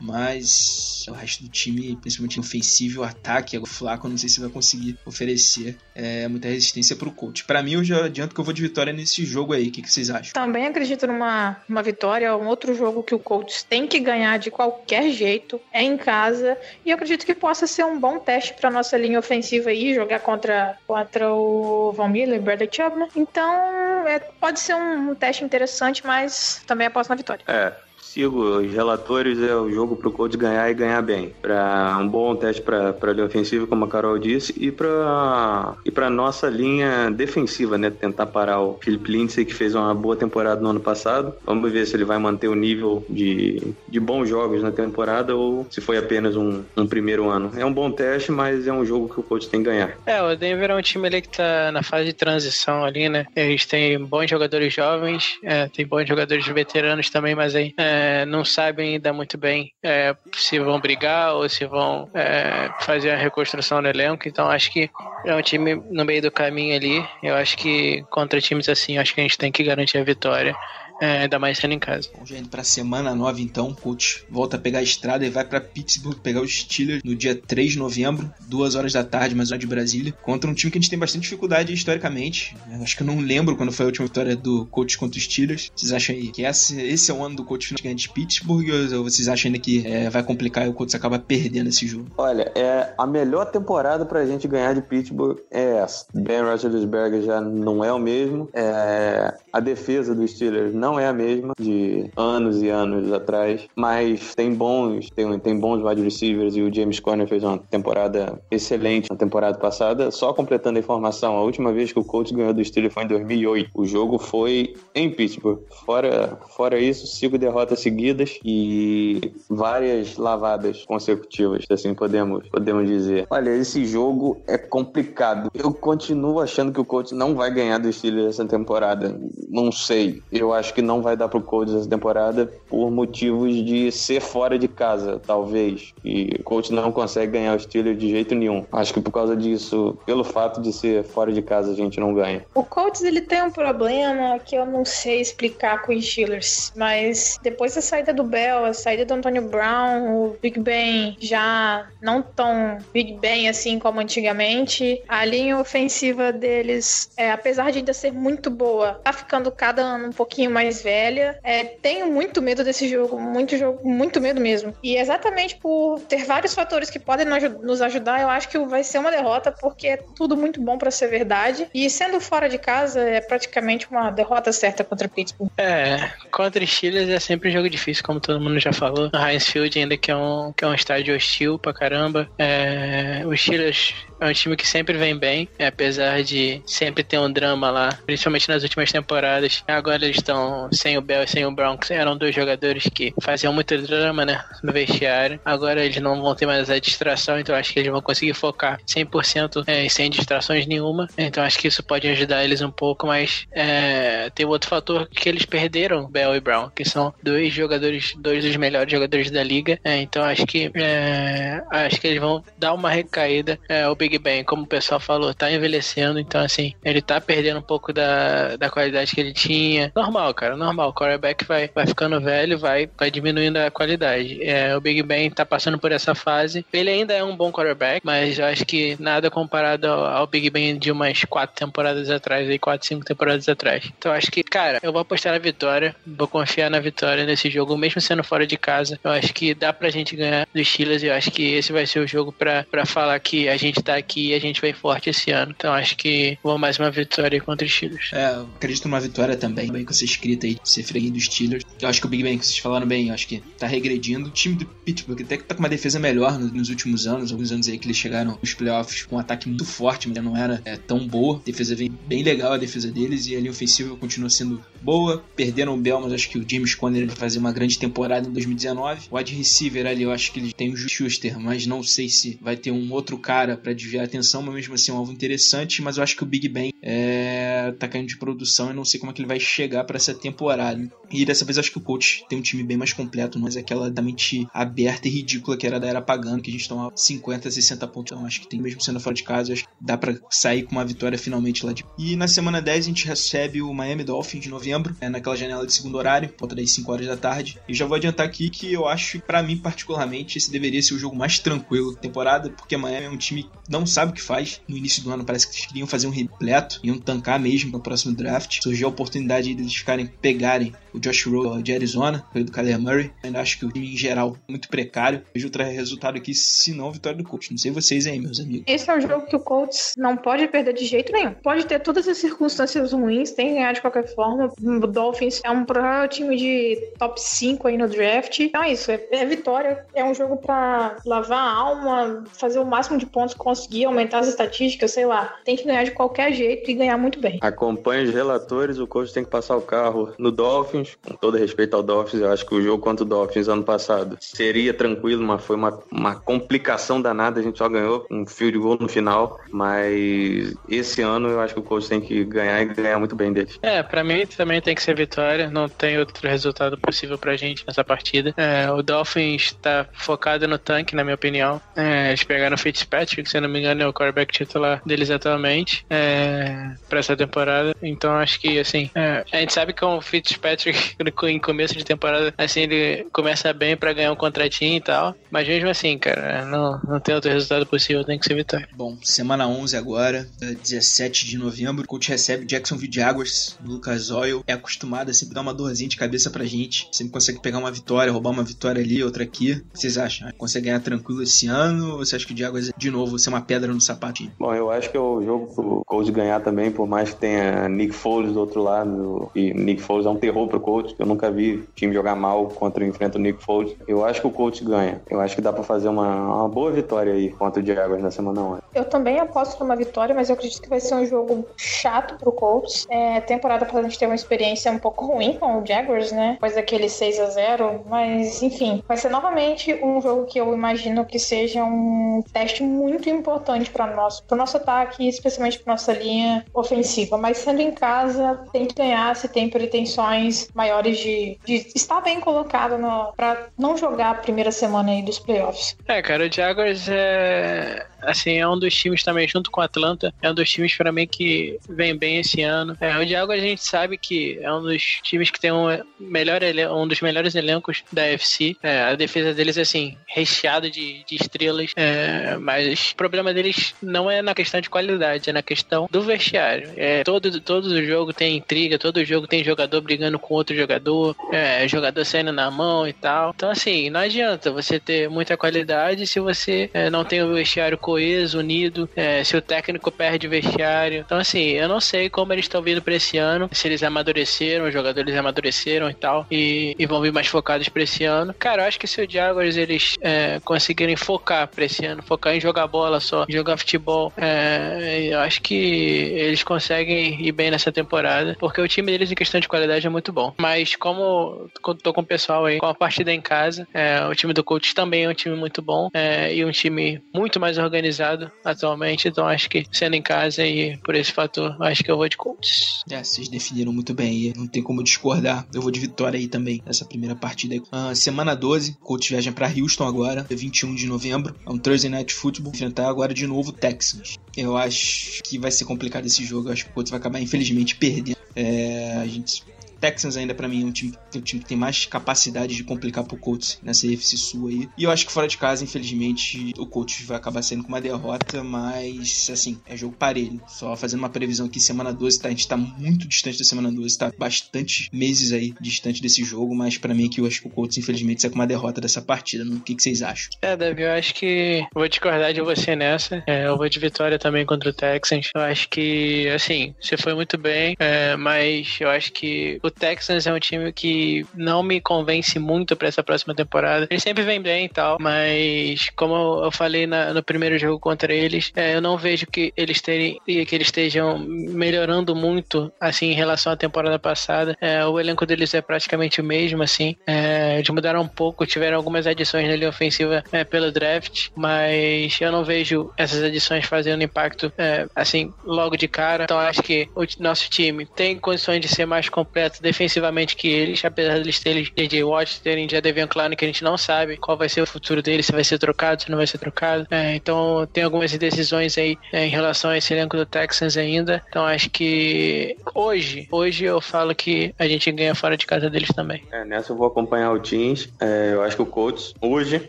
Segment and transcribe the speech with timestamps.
[0.00, 4.98] mas o resto do time, principalmente ofensivo, ataque, o Flaco, não sei se vai conseguir
[5.06, 7.44] oferecer é, muita resistência pro coach.
[7.44, 9.68] Para mim, eu já adianto que eu vou de vitória nesse jogo aí.
[9.68, 10.32] O que, que vocês acham?
[10.32, 14.50] Também acredito numa uma vitória, um outro jogo que o coach tem que ganhar de
[14.50, 18.70] qualquer jeito, é em casa, e eu acredito que possa ser um bom teste para
[18.70, 23.08] nossa linha ofensiva aí, jogar contra, contra o Von Miller Bradley Chubb, né?
[23.16, 27.44] Então, é, pode ser um teste interessante, mas também aposto na vitória.
[27.46, 27.72] É,
[28.08, 31.32] sigo os relatórios, é o jogo para o Colts ganhar e ganhar bem.
[31.42, 35.90] Para um bom teste para a linha ofensiva, como a Carol disse, e para e
[35.90, 37.90] para nossa linha defensiva, né?
[37.90, 41.34] Tentar parar o Philip Lindsay, que fez uma boa temporada no ano passado.
[41.44, 45.66] Vamos ver se ele vai manter o nível de, de bons jogos na temporada ou
[45.70, 47.52] se foi apenas um, um primeiro ano.
[47.56, 49.96] É um bom teste, mas é um jogo que o Colts tem que ganhar.
[50.06, 53.26] É, o Denver é um time ali que tá na fase de transição ali, né?
[53.36, 58.24] Gente tem bons jogadores jovens, é, tem bons jogadores veteranos também, mas aí é, é,
[58.24, 63.16] não sabem ainda muito bem é, se vão brigar ou se vão é, fazer a
[63.16, 64.28] reconstrução do elenco.
[64.28, 64.88] Então acho que
[65.26, 67.04] é um time no meio do caminho ali.
[67.22, 70.54] Eu acho que contra times assim, acho que a gente tem que garantir a vitória.
[71.00, 72.08] É, ainda mais sendo em casa.
[72.16, 75.44] Bom, gente, pra semana 9 então, o coach volta a pegar a estrada e vai
[75.44, 79.50] para Pittsburgh pegar os Steelers no dia 3 de novembro, 2 horas da tarde, mais
[79.50, 82.56] uma de Brasília, contra um time que a gente tem bastante dificuldade historicamente.
[82.70, 85.24] Eu acho que eu não lembro quando foi a última vitória do coach contra os
[85.24, 85.70] Steelers.
[85.74, 89.04] Vocês acham aí que esse, esse é o ano do coach ganhar de Pittsburgh ou
[89.04, 92.06] vocês acham ainda que é, vai complicar e o coach acaba perdendo esse jogo?
[92.16, 96.06] Olha, é a melhor temporada pra gente ganhar de Pittsburgh é essa.
[96.14, 98.48] Ben Roethlisberger já não é o mesmo.
[98.52, 103.68] É, a defesa dos Steelers não não é a mesma de anos e anos atrás,
[103.76, 108.40] mas tem bons, tem, tem bons wide receivers e o James Conner fez uma temporada
[108.50, 110.10] excelente na temporada passada.
[110.10, 113.08] Só completando a informação, a última vez que o Colts ganhou do Steelers foi em
[113.08, 113.70] 2008.
[113.74, 115.60] O jogo foi em Pittsburgh.
[115.84, 123.26] Fora, fora isso, cinco derrotas seguidas e várias lavadas consecutivas, assim podemos, podemos dizer.
[123.28, 125.50] Olha, esse jogo é complicado.
[125.52, 129.20] Eu continuo achando que o Colts não vai ganhar do Steelers essa temporada.
[129.50, 130.22] Não sei.
[130.32, 134.58] Eu acho que não vai dar pro Colts essa temporada por motivos de ser fora
[134.58, 135.92] de casa, talvez.
[136.04, 138.64] E o Colts não consegue ganhar o Steelers de jeito nenhum.
[138.72, 142.14] Acho que por causa disso, pelo fato de ser fora de casa, a gente não
[142.14, 142.44] ganha.
[142.54, 147.38] O Colts ele tem um problema que eu não sei explicar com os Steelers, mas
[147.42, 152.22] depois da saída do Bell, a saída do Antonio Brown, o Big Ben já não
[152.22, 155.02] tão Big Ben assim como antigamente.
[155.08, 160.08] A linha ofensiva deles, é, apesar de ainda ser muito boa, tá ficando cada ano
[160.08, 161.38] um pouquinho mais velha.
[161.42, 164.74] É, tenho muito medo desse jogo, muito jogo, muito medo mesmo.
[164.82, 167.26] E exatamente por ter vários fatores que podem
[167.62, 170.90] nos ajudar, eu acho que vai ser uma derrota, porque é tudo muito bom para
[170.90, 171.68] ser verdade.
[171.74, 175.50] E sendo fora de casa, é praticamente uma derrota certa contra Pittsburgh.
[175.56, 179.10] É, contra Steelers é sempre um jogo difícil, como todo mundo já falou.
[179.12, 182.28] No Heinz Field ainda que é um, que é um estádio hostil pra caramba.
[182.38, 187.30] É, os Steelers é um time que sempre vem bem, apesar de sempre ter um
[187.30, 189.62] drama lá, principalmente nas últimas temporadas.
[189.66, 193.14] Agora eles estão sem o Bell e sem o Brown, que eram dois jogadores que
[193.20, 195.40] faziam muito drama, né, no vestiário.
[195.44, 198.80] Agora eles não vão ter mais a distração, então acho que eles vão conseguir focar
[198.86, 201.08] 100% é, sem distrações nenhuma.
[201.16, 205.28] Então acho que isso pode ajudar eles um pouco, mas é, tem outro fator que
[205.28, 209.78] eles perderam, Bell e Brown, que são dois jogadores, dois dos melhores jogadores da liga.
[209.84, 213.58] É, então acho que é, acho que eles vão dar uma recaída.
[213.68, 217.58] É, o Big Ben, como o pessoal falou, tá envelhecendo, então assim, ele tá perdendo
[217.58, 219.92] um pouco da, da qualidade que ele tinha.
[219.94, 220.88] Normal, cara, normal.
[220.88, 224.42] O quarterback vai, vai ficando velho, vai, vai diminuindo a qualidade.
[224.42, 226.64] É, o Big Ben tá passando por essa fase.
[226.72, 230.48] Ele ainda é um bom quarterback, mas eu acho que nada comparado ao, ao Big
[230.48, 233.90] Ben de umas quatro temporadas atrás, aí, quatro, cinco temporadas atrás.
[233.98, 237.76] Então acho que, cara, eu vou apostar na vitória, vou confiar na vitória nesse jogo,
[237.76, 238.98] mesmo sendo fora de casa.
[239.04, 241.86] Eu acho que dá pra gente ganhar dos Steelers e eu acho que esse vai
[241.86, 245.10] ser o jogo pra, pra falar que a gente tá aqui a gente vem forte
[245.10, 245.54] esse ano.
[245.56, 248.10] Então acho que vou mais uma vitória contra os Steelers.
[248.12, 251.64] É, eu acredito numa vitória também, bem com essa escrita aí ser freguinho dos Steelers.
[251.80, 254.28] Eu acho que o Big Ben, que vocês falaram bem, eu acho que tá regredindo.
[254.28, 257.52] O time do Pittsburgh até que tá com uma defesa melhor nos últimos anos, alguns
[257.52, 260.60] anos aí que eles chegaram nos playoffs com um ataque muito forte, mas não era
[260.64, 261.38] é, tão boa.
[261.38, 265.22] A defesa vem bem legal, a defesa deles, e a linha ofensiva continua sendo boa.
[265.36, 268.32] Perderam o Bell, mas acho que o James Conner vai fazer uma grande temporada em
[268.32, 269.08] 2019.
[269.10, 272.38] O wide receiver ali, eu acho que ele tem o Schuster, mas não sei se
[272.40, 275.12] vai ter um outro cara para desviar a atenção, mas mesmo assim é um alvo
[275.12, 275.82] interessante.
[275.82, 279.00] Mas eu acho que o Big Ben é, tá caindo de produção e não sei
[279.00, 280.88] como é que ele vai chegar para essa temporada.
[281.10, 283.60] E dessa vez acho que o coach tem um time bem mais completo, mas é
[283.60, 286.92] aquela da mente aberta e ridícula que era da era pagando, que a gente toma
[286.94, 288.12] 50, 60 pontos.
[288.12, 290.72] Então acho que tem, mesmo sendo fora de casa, acho que dá para sair com
[290.72, 291.84] uma vitória finalmente lá de.
[291.98, 295.66] E na semana 10 a gente recebe o Miami Dolphins de novembro, é, naquela janela
[295.66, 297.58] de segundo horário, volta das 5 horas da tarde.
[297.68, 300.98] E já vou adiantar aqui que eu acho, para mim particularmente, esse deveria ser o
[300.98, 304.60] jogo mais tranquilo da temporada, porque Miami é um time não sabe o que faz.
[304.66, 307.80] No início do ano parece que eles queriam fazer um repleto, iam tancar mesmo no
[307.80, 308.62] próximo draft.
[308.62, 312.78] Surgiu a oportunidade de eles ficarem, pegarem o Josh Rowe de Arizona, foi do Kyler
[312.78, 313.12] Murray.
[313.22, 315.22] Ainda acho que o time em geral é muito precário.
[315.32, 317.50] Vejo outro resultado aqui, se não vitória do Colts.
[317.50, 318.64] Não sei vocês aí, meus amigos.
[318.66, 321.32] Esse é um jogo que o Colts não pode perder de jeito nenhum.
[321.34, 324.52] Pode ter todas as circunstâncias ruins, tem que ganhar de qualquer forma.
[324.60, 328.38] O Dolphins é um provável time de top 5 aí no draft.
[328.40, 329.86] Então é isso, é, é vitória.
[329.94, 334.28] É um jogo para lavar a alma, fazer o máximo de pontos conseguir, aumentar as
[334.28, 335.36] estatísticas, sei lá.
[335.44, 337.38] Tem que ganhar de qualquer jeito e ganhar muito bem.
[337.40, 341.74] Acompanhe os relatores, o coach tem que passar o carro no Dolphins, com todo respeito
[341.74, 345.44] ao Dolphins, eu acho que o jogo contra o Dolphins ano passado seria tranquilo, mas
[345.44, 349.40] foi uma, uma complicação danada, a gente só ganhou um fio de gol no final,
[349.50, 353.32] mas esse ano eu acho que o coach tem que ganhar e ganhar muito bem
[353.32, 353.48] dele.
[353.62, 357.64] É, pra mim também tem que ser vitória, não tem outro resultado possível pra gente
[357.66, 358.34] nessa partida.
[358.36, 361.60] É, o Dolphins tá focado no tanque, na minha opinião.
[361.76, 365.10] É, eles pegaram o Fitzpatrick, que se não me engano é o quarterback titular deles
[365.10, 367.74] atualmente, é, pra essa temporada.
[367.82, 370.67] Então acho que, assim, é, a gente sabe que o Fitzpatrick,
[371.28, 375.46] em começo de temporada, assim, ele começa bem pra ganhar um contratinho e tal, mas
[375.46, 378.68] mesmo assim, cara, não, não tem outro resultado possível, tem que ser vitória.
[378.74, 384.52] Bom, semana 11 agora, 17 de novembro, o coach recebe Jacksonville Jaguars, Lucas Oil, é
[384.52, 388.12] acostumado a sempre dar uma dorzinha de cabeça pra gente, sempre consegue pegar uma vitória,
[388.12, 389.52] roubar uma vitória ali, outra aqui.
[389.52, 390.30] O que vocês acham?
[390.36, 393.40] Consegue ganhar tranquilo esse ano ou você acha que o Jaguars, de novo, ser uma
[393.40, 394.32] pedra no sapatinho?
[394.38, 397.68] Bom, eu acho que é o jogo pro Colts ganhar também, por mais que tenha
[397.68, 400.94] Nick Foles do outro lado, e Nick Foles é um terror pro o Colts.
[400.98, 403.74] Eu nunca vi time jogar mal contra enfrenta o Nick Foles.
[403.86, 405.00] Eu acho que o Colts ganha.
[405.08, 408.10] Eu acho que dá para fazer uma, uma boa vitória aí contra o Jaguars na
[408.10, 408.58] semana 1.
[408.74, 412.32] Eu também aposto numa vitória, mas eu acredito que vai ser um jogo chato pro
[412.32, 412.86] Colts.
[412.90, 416.32] É, temporada pra gente ter uma experiência um pouco ruim com o Jaguars, né?
[416.34, 421.04] Depois daquele 6 a 0 Mas, enfim, vai ser novamente um jogo que eu imagino
[421.04, 426.44] que seja um teste muito importante para nós, pro nosso ataque, especialmente pra nossa linha
[426.52, 427.16] ofensiva.
[427.16, 432.20] Mas sendo em casa, tem que ganhar se tem pretensões maiores de, de estar bem
[432.20, 432.78] colocado
[433.16, 435.76] para não jogar a primeira semana aí dos playoffs.
[435.86, 440.12] É, cara, o Jaguars é assim, é um dos times também, junto com o Atlanta,
[440.22, 442.76] é um dos times para mim que vem bem esse ano.
[442.80, 445.66] É, o Jaguars a gente sabe que é um dos times que tem um,
[445.98, 446.40] melhor,
[446.72, 448.56] um dos melhores elencos da FC.
[448.62, 454.10] É, a defesa deles, assim, recheada de, de estrelas, é, mas o problema deles não
[454.10, 456.70] é na questão de qualidade, é na questão do vestiário.
[456.76, 461.66] É, todo, todo jogo tem intriga, todo jogo tem jogador brigando com outro jogador, é,
[461.68, 463.32] jogador saindo na mão e tal.
[463.34, 467.78] Então, assim, não adianta você ter muita qualidade se você é, não tem o vestiário
[467.88, 471.02] coeso, unido, é, se o técnico perde vestiário.
[471.06, 474.66] Então, assim, eu não sei como eles estão vindo para esse ano, se eles amadureceram,
[474.66, 478.34] os jogadores amadureceram e tal, e, e vão vir mais focados para esse ano.
[478.38, 482.34] Cara, eu acho que se o Jaguars eles é, conseguirem focar para esse ano, focar
[482.34, 487.72] em jogar bola só, jogar futebol, é, eu acho que eles conseguem ir bem nessa
[487.72, 490.34] temporada, porque o time deles em questão de qualidade é muito bom.
[490.36, 491.48] Mas como
[491.82, 494.74] tô com o pessoal aí, com a partida em casa, é, o time do coach
[494.74, 499.08] também é um time muito bom é, e um time muito mais organizado organizado atualmente,
[499.08, 502.16] então acho que sendo em casa e por esse fator, acho que eu vou de
[502.16, 502.82] Colts.
[502.90, 505.46] É, vocês definiram muito bem aí, não tem como discordar.
[505.54, 507.56] Eu vou de vitória aí também, nessa primeira partida.
[507.56, 511.34] Uh, semana 12, Colts viaja para Houston agora, 21 de novembro.
[511.46, 514.18] É um Thursday Night Football, enfrentar agora de novo Texans.
[514.36, 517.20] Eu acho que vai ser complicado esse jogo, eu acho que o Colts vai acabar
[517.20, 518.18] infelizmente perdendo.
[518.34, 519.42] É, a gente
[519.80, 523.04] Texans ainda para mim é um time, um time que tem mais capacidade de complicar
[523.04, 524.68] pro Colts nessa UFC Sul aí.
[524.76, 527.80] E eu acho que fora de casa, infelizmente, o Colts vai acabar saindo com uma
[527.80, 530.40] derrota, mas assim, é jogo parelho.
[530.48, 532.28] Só fazendo uma previsão aqui, semana 12, tá?
[532.28, 536.54] A gente tá muito distante da semana 12, tá bastante meses aí distante desse jogo,
[536.54, 539.00] mas para mim aqui eu acho que o Colts, infelizmente, sai com uma derrota dessa
[539.00, 539.44] partida.
[539.44, 540.30] O que, que vocês acham?
[540.42, 543.22] É, Davi, eu acho que vou discordar de você nessa.
[543.26, 545.30] É, eu vou de vitória também contra o Texans.
[545.34, 550.26] Eu acho que, assim, você foi muito bem, é, mas eu acho que o Texans
[550.26, 553.86] é um time que não me convence muito para essa próxima temporada.
[553.90, 558.12] Ele sempre vem bem e tal, mas como eu falei na, no primeiro jogo contra
[558.12, 563.14] eles, é, eu não vejo que eles terem que eles estejam melhorando muito assim em
[563.14, 564.56] relação à temporada passada.
[564.60, 566.96] É, o elenco deles é praticamente o mesmo, assim.
[567.06, 572.20] É, eles mudaram um pouco, tiveram algumas adições na linha ofensiva é, pelo draft, mas
[572.20, 576.24] eu não vejo essas adições fazendo impacto é, assim logo de cara.
[576.24, 580.84] Então acho que o nosso time tem condições de ser mais completo defensivamente que eles,
[580.84, 582.04] apesar de eles terem J.J.
[582.04, 585.22] Watt, terem Jadevian Clown, que a gente não sabe qual vai ser o futuro dele,
[585.22, 586.86] se vai ser trocado, se não vai ser trocado.
[586.90, 591.22] É, então tem algumas indecisões aí é, em relação a esse elenco do Texans ainda.
[591.28, 595.88] Então acho que hoje, hoje eu falo que a gente ganha fora de casa deles
[595.94, 596.22] também.
[596.30, 597.88] É, nessa eu vou acompanhar o Teams.
[598.00, 599.68] É, eu acho que o Colts hoje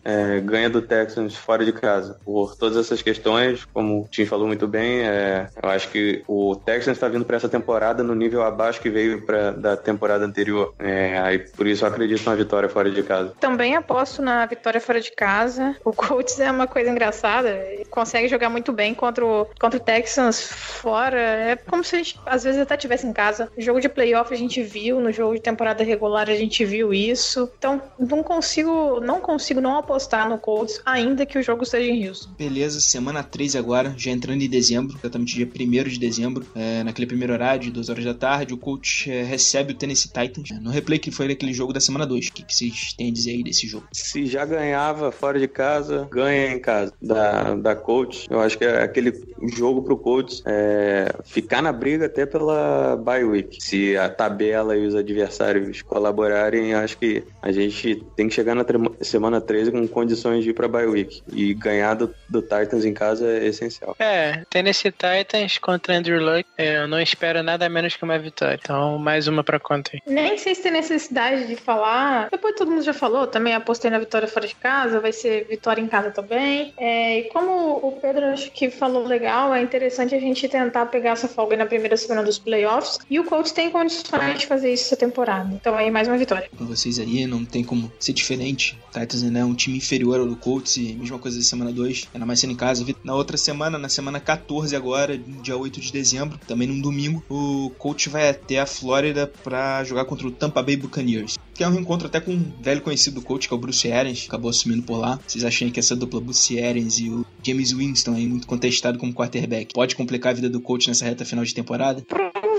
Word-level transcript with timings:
é, 0.03 0.39
ganha 0.39 0.69
do 0.69 0.81
Texans 0.81 1.35
fora 1.35 1.65
de 1.65 1.71
casa. 1.71 2.19
Por 2.23 2.55
todas 2.55 2.77
essas 2.77 3.01
questões, 3.01 3.65
como 3.73 4.01
o 4.01 4.07
Teams 4.07 4.29
falou 4.29 4.47
muito 4.47 4.67
bem, 4.67 5.01
é, 5.01 5.47
eu 5.61 5.69
acho 5.69 5.89
que 5.89 6.23
o 6.27 6.55
Texans 6.55 6.97
está 6.97 7.07
vindo 7.07 7.25
para 7.25 7.37
essa 7.37 7.49
temporada 7.49 8.03
no 8.03 8.15
nível 8.15 8.43
abaixo 8.43 8.81
que 8.81 8.89
veio 8.89 9.25
pra, 9.25 9.51
da 9.51 9.75
temporada 9.79 10.25
anterior. 10.25 10.73
É, 10.79 11.19
aí 11.19 11.39
por 11.39 11.67
isso 11.67 11.83
eu 11.83 11.89
acredito 11.89 12.25
na 12.25 12.35
vitória 12.35 12.69
fora 12.69 12.91
de 12.91 13.03
casa. 13.03 13.33
Também 13.39 13.75
aposto 13.75 14.21
na 14.21 14.45
vitória 14.45 14.79
fora 14.79 15.01
de 15.01 15.11
casa. 15.11 15.75
O 15.83 15.93
Colts 15.93 16.39
é 16.39 16.51
uma 16.51 16.67
coisa 16.67 16.89
engraçada. 16.89 17.49
Ele 17.49 17.85
consegue 17.85 18.27
jogar 18.27 18.49
muito 18.49 18.71
bem 18.71 18.93
contra 18.93 19.25
o, 19.25 19.47
contra 19.59 19.79
o 19.79 19.83
Texans 19.83 20.41
fora. 20.41 21.19
É 21.19 21.55
como 21.55 21.83
se 21.83 21.95
a 21.95 21.97
gente 21.99 22.19
às 22.25 22.43
vezes 22.43 22.61
até 22.61 22.77
tivesse 22.77 23.05
em 23.05 23.13
casa. 23.13 23.51
No 23.55 23.63
jogo 23.63 23.79
de 23.79 23.89
playoff 23.89 24.33
a 24.33 24.37
gente 24.37 24.61
viu, 24.61 24.99
no 24.99 25.11
jogo 25.11 25.35
de 25.35 25.41
temporada 25.41 25.83
regular 25.83 26.29
a 26.29 26.35
gente 26.35 26.63
viu 26.65 26.93
isso. 26.93 27.49
Então 27.57 27.81
não 27.97 28.23
consigo, 28.23 28.99
não 28.99 29.19
consigo 29.19 29.61
não 29.61 29.77
apostar 29.77 30.29
no 30.29 30.37
Colts 30.37 30.81
ainda 30.85 31.25
que 31.25 31.37
o 31.37 31.43
jogo 31.43 31.63
esteja 31.63 31.91
em 31.91 32.07
Houston. 32.07 32.31
Beleza, 32.37 32.79
semana 32.79 33.23
3 33.23 33.55
agora, 33.55 33.93
já 33.97 34.11
entrando 34.11 34.41
em 34.41 34.49
dezembro, 34.49 34.97
exatamente 34.97 35.35
dia 35.35 35.47
1 35.47 35.83
de 35.89 35.99
dezembro, 35.99 36.45
é, 36.55 36.83
naquele 36.83 37.07
primeiro 37.07 37.33
horário 37.33 37.61
de 37.61 37.71
2 37.71 37.89
horas 37.89 38.05
da 38.05 38.13
tarde, 38.13 38.53
o 38.53 38.57
Colts 38.57 39.05
é, 39.07 39.23
recebe 39.23 39.68
o 39.71 39.75
Tennessee 39.75 40.11
Titans 40.11 40.49
no 40.61 40.69
replay 40.69 40.99
que 40.99 41.11
foi 41.11 41.27
naquele 41.27 41.53
jogo 41.53 41.73
da 41.73 41.79
semana 41.79 42.05
2. 42.05 42.27
O 42.27 42.33
que, 42.33 42.43
que 42.43 42.53
vocês 42.53 42.93
têm 42.93 43.09
a 43.09 43.13
dizer 43.13 43.31
aí 43.31 43.43
desse 43.43 43.67
jogo? 43.67 43.87
Se 43.91 44.25
já 44.25 44.45
ganhava 44.45 45.11
fora 45.11 45.39
de 45.39 45.47
casa, 45.47 46.07
ganha 46.11 46.53
em 46.53 46.59
casa 46.59 46.93
da, 47.01 47.55
da 47.55 47.75
Colts. 47.75 48.25
Eu 48.29 48.39
acho 48.39 48.57
que 48.57 48.65
é 48.65 48.83
aquele 48.83 49.13
jogo 49.55 49.83
pro 49.83 49.97
Colts 49.97 50.41
é, 50.45 51.13
ficar 51.25 51.61
na 51.61 51.71
briga 51.71 52.05
até 52.05 52.25
pela 52.25 52.95
bye 52.97 53.23
week. 53.23 53.61
Se 53.61 53.97
a 53.97 54.09
tabela 54.09 54.75
e 54.75 54.85
os 54.85 54.95
adversários 54.95 55.81
colaborarem, 55.81 56.73
acho 56.73 56.97
que 56.97 57.23
a 57.41 57.51
gente 57.51 58.03
tem 58.15 58.27
que 58.27 58.33
chegar 58.33 58.55
na 58.55 58.65
semana 59.01 59.41
13 59.41 59.71
com 59.71 59.87
condições 59.87 60.43
de 60.43 60.51
ir 60.51 60.53
pra 60.53 60.67
bye 60.67 60.85
week. 60.85 61.21
E 61.31 61.53
ganhar 61.53 61.93
do, 61.93 62.13
do 62.27 62.41
Titans 62.41 62.85
em 62.85 62.93
casa 62.93 63.27
é 63.27 63.47
essencial. 63.47 63.95
É, 63.99 64.43
Tennessee 64.49 64.91
Titans 64.91 65.57
contra 65.57 65.95
Andrew 65.95 66.19
Luck, 66.19 66.45
eu 66.57 66.87
não 66.87 66.99
espero 66.99 67.43
nada 67.43 67.67
menos 67.69 67.95
que 67.95 68.03
uma 68.03 68.17
vitória. 68.17 68.59
Então, 68.61 68.97
mais 68.97 69.27
uma 69.27 69.43
pra 69.43 69.58
conta 69.59 69.91
aí. 69.93 70.01
Nem 70.05 70.37
sei 70.37 70.55
se 70.55 70.61
tem 70.61 70.71
necessidade 70.71 71.47
de 71.47 71.55
falar. 71.55 72.29
Depois 72.29 72.55
todo 72.55 72.71
mundo 72.71 72.81
já 72.81 72.93
falou, 72.93 73.27
também 73.27 73.53
apostei 73.53 73.89
na 73.89 73.99
vitória 73.99 74.27
fora 74.27 74.47
de 74.47 74.55
casa, 74.55 74.99
vai 74.99 75.11
ser 75.11 75.45
vitória 75.47 75.81
em 75.81 75.87
casa 75.87 76.11
também. 76.11 76.73
É, 76.77 77.19
e 77.19 77.23
como 77.25 77.77
o 77.77 77.97
Pedro 78.01 78.25
acho 78.27 78.51
que 78.51 78.69
falou 78.69 79.05
legal, 79.05 79.53
é 79.53 79.61
interessante 79.61 80.15
a 80.15 80.19
gente 80.19 80.47
tentar 80.47 80.85
pegar 80.87 81.11
essa 81.11 81.27
folga 81.27 81.55
na 81.55 81.65
primeira 81.65 81.97
semana 81.97 82.23
dos 82.23 82.39
playoffs. 82.39 82.99
E 83.09 83.19
o 83.19 83.23
Colts 83.23 83.51
tem 83.51 83.69
condições 83.69 84.39
de 84.39 84.47
fazer 84.47 84.73
isso 84.73 84.85
essa 84.85 84.97
temporada. 84.97 85.53
Então 85.53 85.75
aí 85.75 85.91
mais 85.91 86.07
uma 86.07 86.17
vitória. 86.17 86.49
Com 86.57 86.65
vocês 86.65 86.99
aí, 86.99 87.25
não 87.25 87.45
tem 87.45 87.63
como 87.63 87.91
ser 87.99 88.13
diferente. 88.13 88.77
Titans 88.91 89.23
né, 89.23 89.39
é 89.41 89.45
um 89.45 89.53
time 89.53 89.77
inferior 89.77 90.19
ao 90.19 90.25
do 90.25 90.35
Colts 90.35 90.77
e 90.77 90.93
mesma 90.93 91.19
coisa 91.19 91.37
da 91.37 91.43
semana 91.43 91.71
2, 91.71 92.09
ainda 92.13 92.25
mais 92.25 92.39
sendo 92.39 92.53
em 92.53 92.55
casa. 92.55 92.85
Na 93.03 93.15
outra 93.15 93.37
semana, 93.37 93.77
na 93.77 93.89
semana 93.89 94.19
14 94.19 94.75
agora, 94.75 95.17
dia 95.17 95.57
8 95.57 95.79
de 95.79 95.91
dezembro, 95.91 96.39
também 96.47 96.67
num 96.67 96.81
domingo, 96.81 97.23
o 97.29 97.71
Colts 97.77 98.07
vai 98.11 98.29
até 98.29 98.59
a 98.59 98.65
Flórida 98.65 99.31
para 99.49 99.83
jogar 99.83 100.05
contra 100.05 100.27
o 100.27 100.31
Tampa 100.31 100.61
Bay 100.61 100.77
Buccaneers. 100.77 101.35
Que 101.55 101.63
é 101.63 101.67
um 101.67 101.71
reencontro 101.71 102.07
até 102.07 102.21
com 102.21 102.31
um 102.31 102.51
velho 102.61 102.81
conhecido 102.81 103.15
do 103.15 103.25
coach, 103.25 103.47
que 103.47 103.53
é 103.53 103.57
o 103.57 103.59
Bruce 103.59 103.91
Arians, 103.91 104.25
acabou 104.27 104.51
assumindo 104.51 104.83
por 104.83 104.97
lá. 104.97 105.19
Vocês 105.25 105.43
acham 105.43 105.71
que 105.71 105.79
essa 105.79 105.95
dupla 105.95 106.21
Bruce 106.21 106.61
Arians 106.61 106.99
e 106.99 107.09
o 107.09 107.25
James 107.43 107.71
Winston 107.71 108.13
aí, 108.13 108.27
muito 108.27 108.45
contestado 108.45 108.99
como 108.99 109.11
quarterback, 109.11 109.73
pode 109.73 109.95
complicar 109.95 110.31
a 110.31 110.35
vida 110.35 110.49
do 110.49 110.61
coach 110.61 110.87
nessa 110.87 111.03
reta 111.03 111.25
final 111.25 111.43
de 111.43 111.55
temporada? 111.55 112.03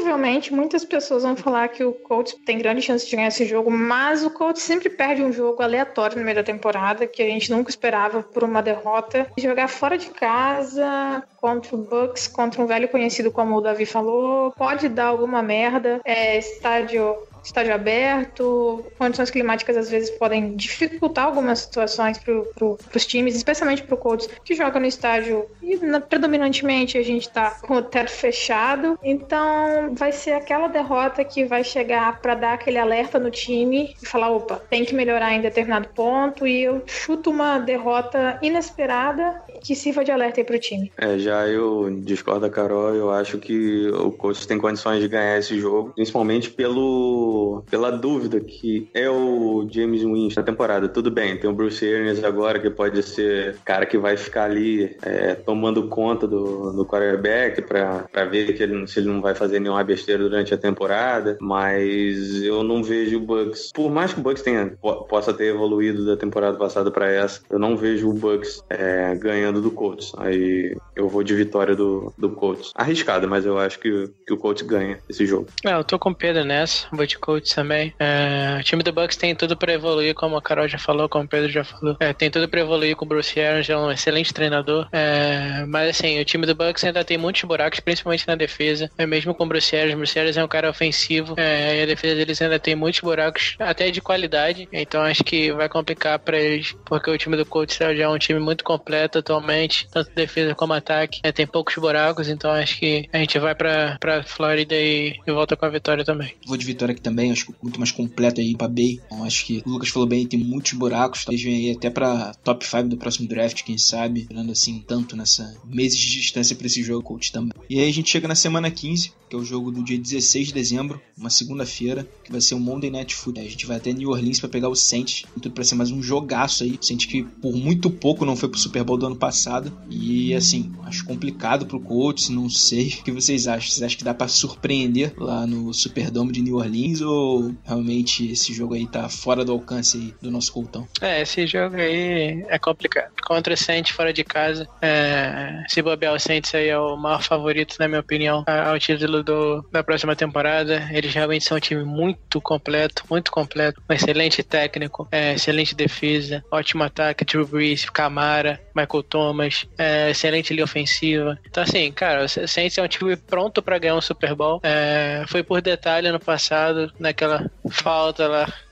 Provavelmente 0.00 0.50
muitas 0.50 0.82
pessoas 0.82 1.24
vão 1.24 1.36
falar 1.36 1.68
que 1.68 1.84
o 1.84 1.92
Colts 1.92 2.34
tem 2.46 2.56
grande 2.56 2.80
chance 2.80 3.06
de 3.06 3.14
ganhar 3.14 3.28
esse 3.28 3.44
jogo, 3.44 3.70
mas 3.70 4.24
o 4.24 4.30
Colts 4.30 4.62
sempre 4.62 4.88
perde 4.88 5.22
um 5.22 5.30
jogo 5.30 5.62
aleatório 5.62 6.16
no 6.16 6.24
meio 6.24 6.36
da 6.36 6.42
temporada, 6.42 7.06
que 7.06 7.22
a 7.22 7.26
gente 7.26 7.50
nunca 7.50 7.68
esperava 7.68 8.22
por 8.22 8.42
uma 8.42 8.62
derrota. 8.62 9.30
Jogar 9.38 9.68
fora 9.68 9.98
de 9.98 10.08
casa 10.08 11.22
contra 11.36 11.76
o 11.76 11.78
Bucks, 11.78 12.26
contra 12.28 12.62
um 12.62 12.66
velho 12.66 12.88
conhecido 12.88 13.30
como 13.30 13.56
o 13.56 13.60
Davi 13.60 13.84
falou, 13.84 14.52
pode 14.52 14.88
dar 14.88 15.08
alguma 15.08 15.42
merda. 15.42 16.00
É 16.02 16.38
estádio 16.38 17.14
estádio 17.42 17.74
aberto, 17.74 18.84
condições 18.98 19.30
climáticas 19.30 19.76
às 19.76 19.90
vezes 19.90 20.10
podem 20.10 20.56
dificultar 20.56 21.26
algumas 21.26 21.60
situações 21.60 22.18
para 22.18 22.40
pro, 22.54 22.78
os 22.94 23.06
times, 23.06 23.34
especialmente 23.34 23.82
para 23.82 23.94
o 23.94 23.98
Colts, 23.98 24.28
que 24.44 24.54
joga 24.54 24.78
no 24.78 24.86
estádio 24.86 25.46
e 25.62 25.76
na, 25.76 26.00
predominantemente 26.00 26.98
a 26.98 27.02
gente 27.02 27.28
está 27.28 27.52
com 27.62 27.74
o 27.74 27.82
teto 27.82 28.10
fechado. 28.10 28.98
Então 29.02 29.94
vai 29.94 30.12
ser 30.12 30.32
aquela 30.32 30.68
derrota 30.68 31.24
que 31.24 31.44
vai 31.44 31.64
chegar 31.64 32.20
para 32.20 32.34
dar 32.34 32.52
aquele 32.54 32.78
alerta 32.78 33.18
no 33.18 33.30
time 33.30 33.94
e 34.02 34.06
falar: 34.06 34.30
opa, 34.30 34.62
tem 34.70 34.84
que 34.84 34.94
melhorar 34.94 35.32
em 35.32 35.40
determinado 35.40 35.88
ponto. 35.88 36.46
E 36.46 36.62
eu 36.62 36.82
chuto 36.86 37.30
uma 37.30 37.58
derrota 37.58 38.38
inesperada 38.42 39.42
que 39.62 39.74
sirva 39.74 40.04
de 40.04 40.10
alerta 40.10 40.42
para 40.44 40.56
o 40.56 40.58
time. 40.58 40.90
É, 40.96 41.18
já 41.18 41.46
eu 41.46 41.90
discordo 42.00 42.40
da 42.40 42.50
Carol, 42.50 42.94
eu 42.94 43.10
acho 43.10 43.38
que 43.38 43.88
o 43.88 44.10
Colts 44.12 44.46
tem 44.46 44.58
condições 44.58 45.00
de 45.00 45.08
ganhar 45.08 45.38
esse 45.38 45.58
jogo, 45.58 45.92
principalmente 45.94 46.50
pelo 46.50 47.29
pela 47.70 47.90
dúvida 47.90 48.40
que 48.40 48.88
é 48.94 49.08
o 49.08 49.66
James 49.70 50.02
Winston 50.02 50.40
na 50.40 50.46
temporada. 50.46 50.88
Tudo 50.88 51.10
bem, 51.10 51.36
tem 51.36 51.50
o 51.50 51.52
Bruce 51.52 51.84
Arians 51.84 52.22
agora 52.24 52.58
que 52.58 52.70
pode 52.70 53.02
ser 53.02 53.56
cara 53.64 53.86
que 53.86 53.98
vai 53.98 54.16
ficar 54.16 54.44
ali 54.44 54.96
é, 55.02 55.34
tomando 55.34 55.88
conta 55.88 56.26
do, 56.26 56.72
do 56.72 56.86
quarterback 56.86 57.62
para 57.62 58.24
ver 58.24 58.54
que 58.54 58.62
ele, 58.62 58.86
se 58.86 59.00
ele 59.00 59.08
não 59.08 59.20
vai 59.20 59.34
fazer 59.34 59.60
nenhuma 59.60 59.84
besteira 59.84 60.22
durante 60.22 60.54
a 60.54 60.58
temporada, 60.58 61.36
mas 61.40 62.42
eu 62.42 62.62
não 62.62 62.82
vejo 62.82 63.18
o 63.18 63.20
Bucks. 63.20 63.72
Por 63.72 63.90
mais 63.90 64.12
que 64.12 64.20
o 64.20 64.22
Bucks 64.22 64.42
tenha, 64.42 64.72
possa 65.08 65.32
ter 65.32 65.46
evoluído 65.46 66.06
da 66.06 66.16
temporada 66.16 66.56
passada 66.56 66.90
para 66.90 67.10
essa, 67.10 67.40
eu 67.50 67.58
não 67.58 67.76
vejo 67.76 68.08
o 68.08 68.14
Bucks 68.14 68.62
é, 68.68 69.14
ganhando 69.16 69.60
do 69.60 69.70
Colts. 69.70 70.12
Aí 70.16 70.76
eu 70.96 71.08
vou 71.08 71.22
de 71.22 71.34
vitória 71.34 71.74
do, 71.74 72.12
do 72.16 72.30
Colts. 72.30 72.72
Arriscada, 72.74 73.26
mas 73.26 73.44
eu 73.44 73.58
acho 73.58 73.78
que, 73.78 74.10
que 74.26 74.32
o 74.32 74.36
Colts 74.36 74.62
ganha 74.62 74.98
esse 75.08 75.26
jogo. 75.26 75.46
É, 75.64 75.74
eu 75.74 75.84
tô 75.84 75.98
com 75.98 76.10
o 76.10 76.14
Pedro 76.14 76.44
nessa, 76.44 76.86
vou 76.92 77.06
de 77.06 77.18
Colts 77.20 77.54
também. 77.54 77.94
É, 77.98 78.56
o 78.58 78.64
time 78.64 78.82
do 78.82 78.92
Bucks 78.92 79.16
tem 79.16 79.34
tudo 79.34 79.56
para 79.56 79.72
evoluir, 79.72 80.14
como 80.14 80.36
a 80.36 80.42
Carol 80.42 80.66
já 80.68 80.78
falou, 80.78 81.08
como 81.08 81.24
o 81.24 81.28
Pedro 81.28 81.50
já 81.50 81.64
falou. 81.64 81.96
É, 82.00 82.12
tem 82.12 82.30
tudo 82.30 82.48
para 82.48 82.60
evoluir 82.60 82.96
com 82.96 83.04
o 83.04 83.08
Bruce 83.08 83.38
Arians, 83.38 83.68
é 83.68 83.76
um 83.76 83.90
excelente 83.90 84.32
treinador. 84.32 84.88
É, 84.92 85.64
mas 85.66 85.90
assim, 85.90 86.20
o 86.20 86.24
time 86.24 86.46
do 86.46 86.54
Bucks 86.54 86.82
ainda 86.84 87.04
tem 87.04 87.18
muitos 87.18 87.42
buracos, 87.42 87.80
principalmente 87.80 88.26
na 88.26 88.34
defesa. 88.34 88.90
É 88.96 89.06
mesmo 89.06 89.34
com 89.34 89.44
o 89.44 89.46
Bruce 89.46 89.74
Arians. 89.76 89.94
O 89.94 89.98
Bruce 89.98 90.18
Arians 90.18 90.36
é 90.36 90.44
um 90.44 90.48
cara 90.48 90.70
ofensivo 90.70 91.34
é, 91.36 91.78
e 91.78 91.82
a 91.82 91.86
defesa 91.86 92.16
deles 92.16 92.40
ainda 92.40 92.58
tem 92.58 92.74
muitos 92.74 93.00
buracos, 93.00 93.56
até 93.58 93.90
de 93.90 94.00
qualidade. 94.00 94.68
Então 94.72 95.02
acho 95.02 95.22
que 95.22 95.52
vai 95.52 95.68
complicar 95.68 96.18
para 96.18 96.38
eles, 96.38 96.74
porque 96.84 97.10
o 97.10 97.18
time 97.18 97.36
do 97.36 97.44
Colts 97.44 97.76
já 97.76 97.90
é 97.90 98.08
um 98.08 98.18
time 98.18 98.40
muito 98.40 98.64
completo 98.64 99.18
atualmente, 99.18 99.88
tanto 99.90 100.10
defesa 100.14 100.54
como 100.54 100.72
ataque. 100.72 101.20
É, 101.22 101.32
tem 101.32 101.46
poucos 101.46 101.74
buracos, 101.76 102.28
então 102.28 102.50
acho 102.50 102.78
que 102.78 103.08
a 103.12 103.18
gente 103.18 103.38
vai 103.38 103.54
para 103.54 104.22
Flórida 104.24 104.74
e, 104.74 105.18
e 105.26 105.32
volta 105.32 105.56
com 105.56 105.66
a 105.66 105.68
vitória 105.68 106.04
também. 106.04 106.34
Vou 106.46 106.56
de 106.56 106.64
vitória 106.64 106.92
aqui 106.92 107.02
também, 107.10 107.32
acho 107.32 107.46
que 107.46 107.54
muito 107.60 107.78
mais 107.78 107.90
completo 107.90 108.40
aí 108.40 108.56
pra 108.56 108.68
Bay. 108.68 109.00
Então, 109.06 109.24
acho 109.24 109.44
que 109.44 109.62
o 109.66 109.70
Lucas 109.70 109.88
falou 109.88 110.08
bem, 110.08 110.26
tem 110.26 110.38
muitos 110.38 110.72
buracos. 110.72 111.24
Talvez 111.24 111.42
venha 111.42 111.58
aí 111.58 111.76
até 111.76 111.90
pra 111.90 112.32
top 112.44 112.64
5 112.64 112.84
do 112.84 112.96
próximo 112.96 113.28
draft, 113.28 113.62
quem 113.64 113.76
sabe. 113.76 114.20
Esperando 114.20 114.52
assim 114.52 114.82
tanto 114.86 115.16
nessa 115.16 115.56
meses 115.64 115.98
de 115.98 116.10
distância 116.10 116.54
pra 116.54 116.66
esse 116.66 116.82
jogo, 116.82 117.02
coach 117.02 117.32
também. 117.32 117.52
E 117.68 117.78
aí 117.78 117.88
a 117.88 117.92
gente 117.92 118.08
chega 118.08 118.28
na 118.28 118.34
semana 118.34 118.70
15, 118.70 119.12
que 119.28 119.36
é 119.36 119.38
o 119.38 119.44
jogo 119.44 119.70
do 119.70 119.82
dia 119.82 119.98
16 119.98 120.48
de 120.48 120.54
dezembro, 120.54 121.00
uma 121.16 121.30
segunda-feira, 121.30 122.08
que 122.24 122.32
vai 122.32 122.40
ser 122.40 122.54
o 122.54 122.60
Monday 122.60 122.90
Night 122.90 123.14
Football. 123.14 123.44
A 123.44 123.48
gente 123.48 123.66
vai 123.66 123.76
até 123.76 123.92
New 123.92 124.10
Orleans 124.10 124.40
para 124.40 124.48
pegar 124.48 124.68
o 124.68 124.76
Saints, 124.76 125.24
tudo 125.34 125.50
para 125.50 125.64
ser 125.64 125.74
mais 125.74 125.90
um 125.90 126.02
jogaço 126.02 126.62
aí. 126.62 126.78
Saints 126.80 127.06
que 127.06 127.22
por 127.22 127.54
muito 127.54 127.90
pouco 127.90 128.24
não 128.24 128.36
foi 128.36 128.48
pro 128.48 128.58
Super 128.58 128.84
Bowl 128.84 128.96
do 128.96 129.06
ano 129.06 129.16
passado. 129.16 129.72
E 129.90 130.32
assim, 130.34 130.72
acho 130.84 131.04
complicado 131.04 131.66
pro 131.66 131.80
coach, 131.80 132.30
não 132.32 132.48
sei 132.48 132.88
o 133.00 133.04
que 133.04 133.12
vocês 133.12 133.46
acham. 133.48 133.70
Vocês 133.70 133.82
acham 133.82 133.98
que 133.98 134.04
dá 134.04 134.14
para 134.14 134.28
surpreender 134.28 135.14
lá 135.16 135.46
no 135.46 135.72
Superdome 135.72 136.32
de 136.32 136.42
New 136.42 136.56
Orleans 136.56 136.99
ou 137.00 137.54
realmente 137.64 138.32
esse 138.32 138.52
jogo 138.52 138.74
aí 138.74 138.86
tá 138.86 139.08
fora 139.08 139.44
do 139.44 139.52
alcance 139.52 140.14
do 140.20 140.30
nosso 140.30 140.52
coltão. 140.52 140.86
É, 141.00 141.22
esse 141.22 141.46
jogo 141.46 141.76
aí 141.76 142.44
é 142.48 142.58
complicado. 142.58 143.12
Contra 143.24 143.54
o 143.54 143.56
Saints 143.56 143.92
fora 143.92 144.12
de 144.12 144.24
casa, 144.24 144.68
é, 144.82 145.64
se 145.68 145.82
bobear 145.82 146.14
o 146.14 146.18
Saints 146.18 146.54
aí 146.54 146.68
é 146.68 146.78
o 146.78 146.96
maior 146.96 147.22
favorito, 147.22 147.76
na 147.78 147.88
minha 147.88 148.00
opinião, 148.00 148.44
ao 148.46 148.78
título 148.78 149.22
do, 149.22 149.64
da 149.70 149.82
próxima 149.82 150.16
temporada. 150.16 150.88
Eles 150.92 151.12
realmente 151.14 151.44
são 151.44 151.56
um 151.56 151.60
time 151.60 151.84
muito 151.84 152.40
completo, 152.40 153.04
muito 153.10 153.30
completo, 153.30 153.80
um 153.88 153.92
excelente 153.92 154.42
técnico, 154.42 155.08
é, 155.10 155.34
excelente 155.34 155.74
defesa, 155.74 156.44
ótimo 156.50 156.82
ataque, 156.82 157.24
Drew 157.24 157.46
Brees, 157.46 157.88
Camara, 157.88 158.60
Michael 158.74 159.02
Thomas, 159.04 159.66
é, 159.78 160.10
excelente 160.10 160.52
linha 160.52 160.64
ofensiva. 160.64 161.38
Então 161.48 161.62
assim, 161.62 161.90
cara, 161.92 162.24
o 162.24 162.28
Saints 162.28 162.78
é 162.78 162.82
um 162.82 162.88
time 162.88 163.16
pronto 163.16 163.62
para 163.62 163.78
ganhar 163.78 163.96
um 163.96 164.00
Super 164.00 164.34
Bowl. 164.34 164.60
É, 164.62 165.24
foi 165.28 165.42
por 165.42 165.60
detalhe 165.60 166.08
ano 166.08 166.20
passado, 166.20 166.89
naquela 166.98 167.50
falta 167.70 168.28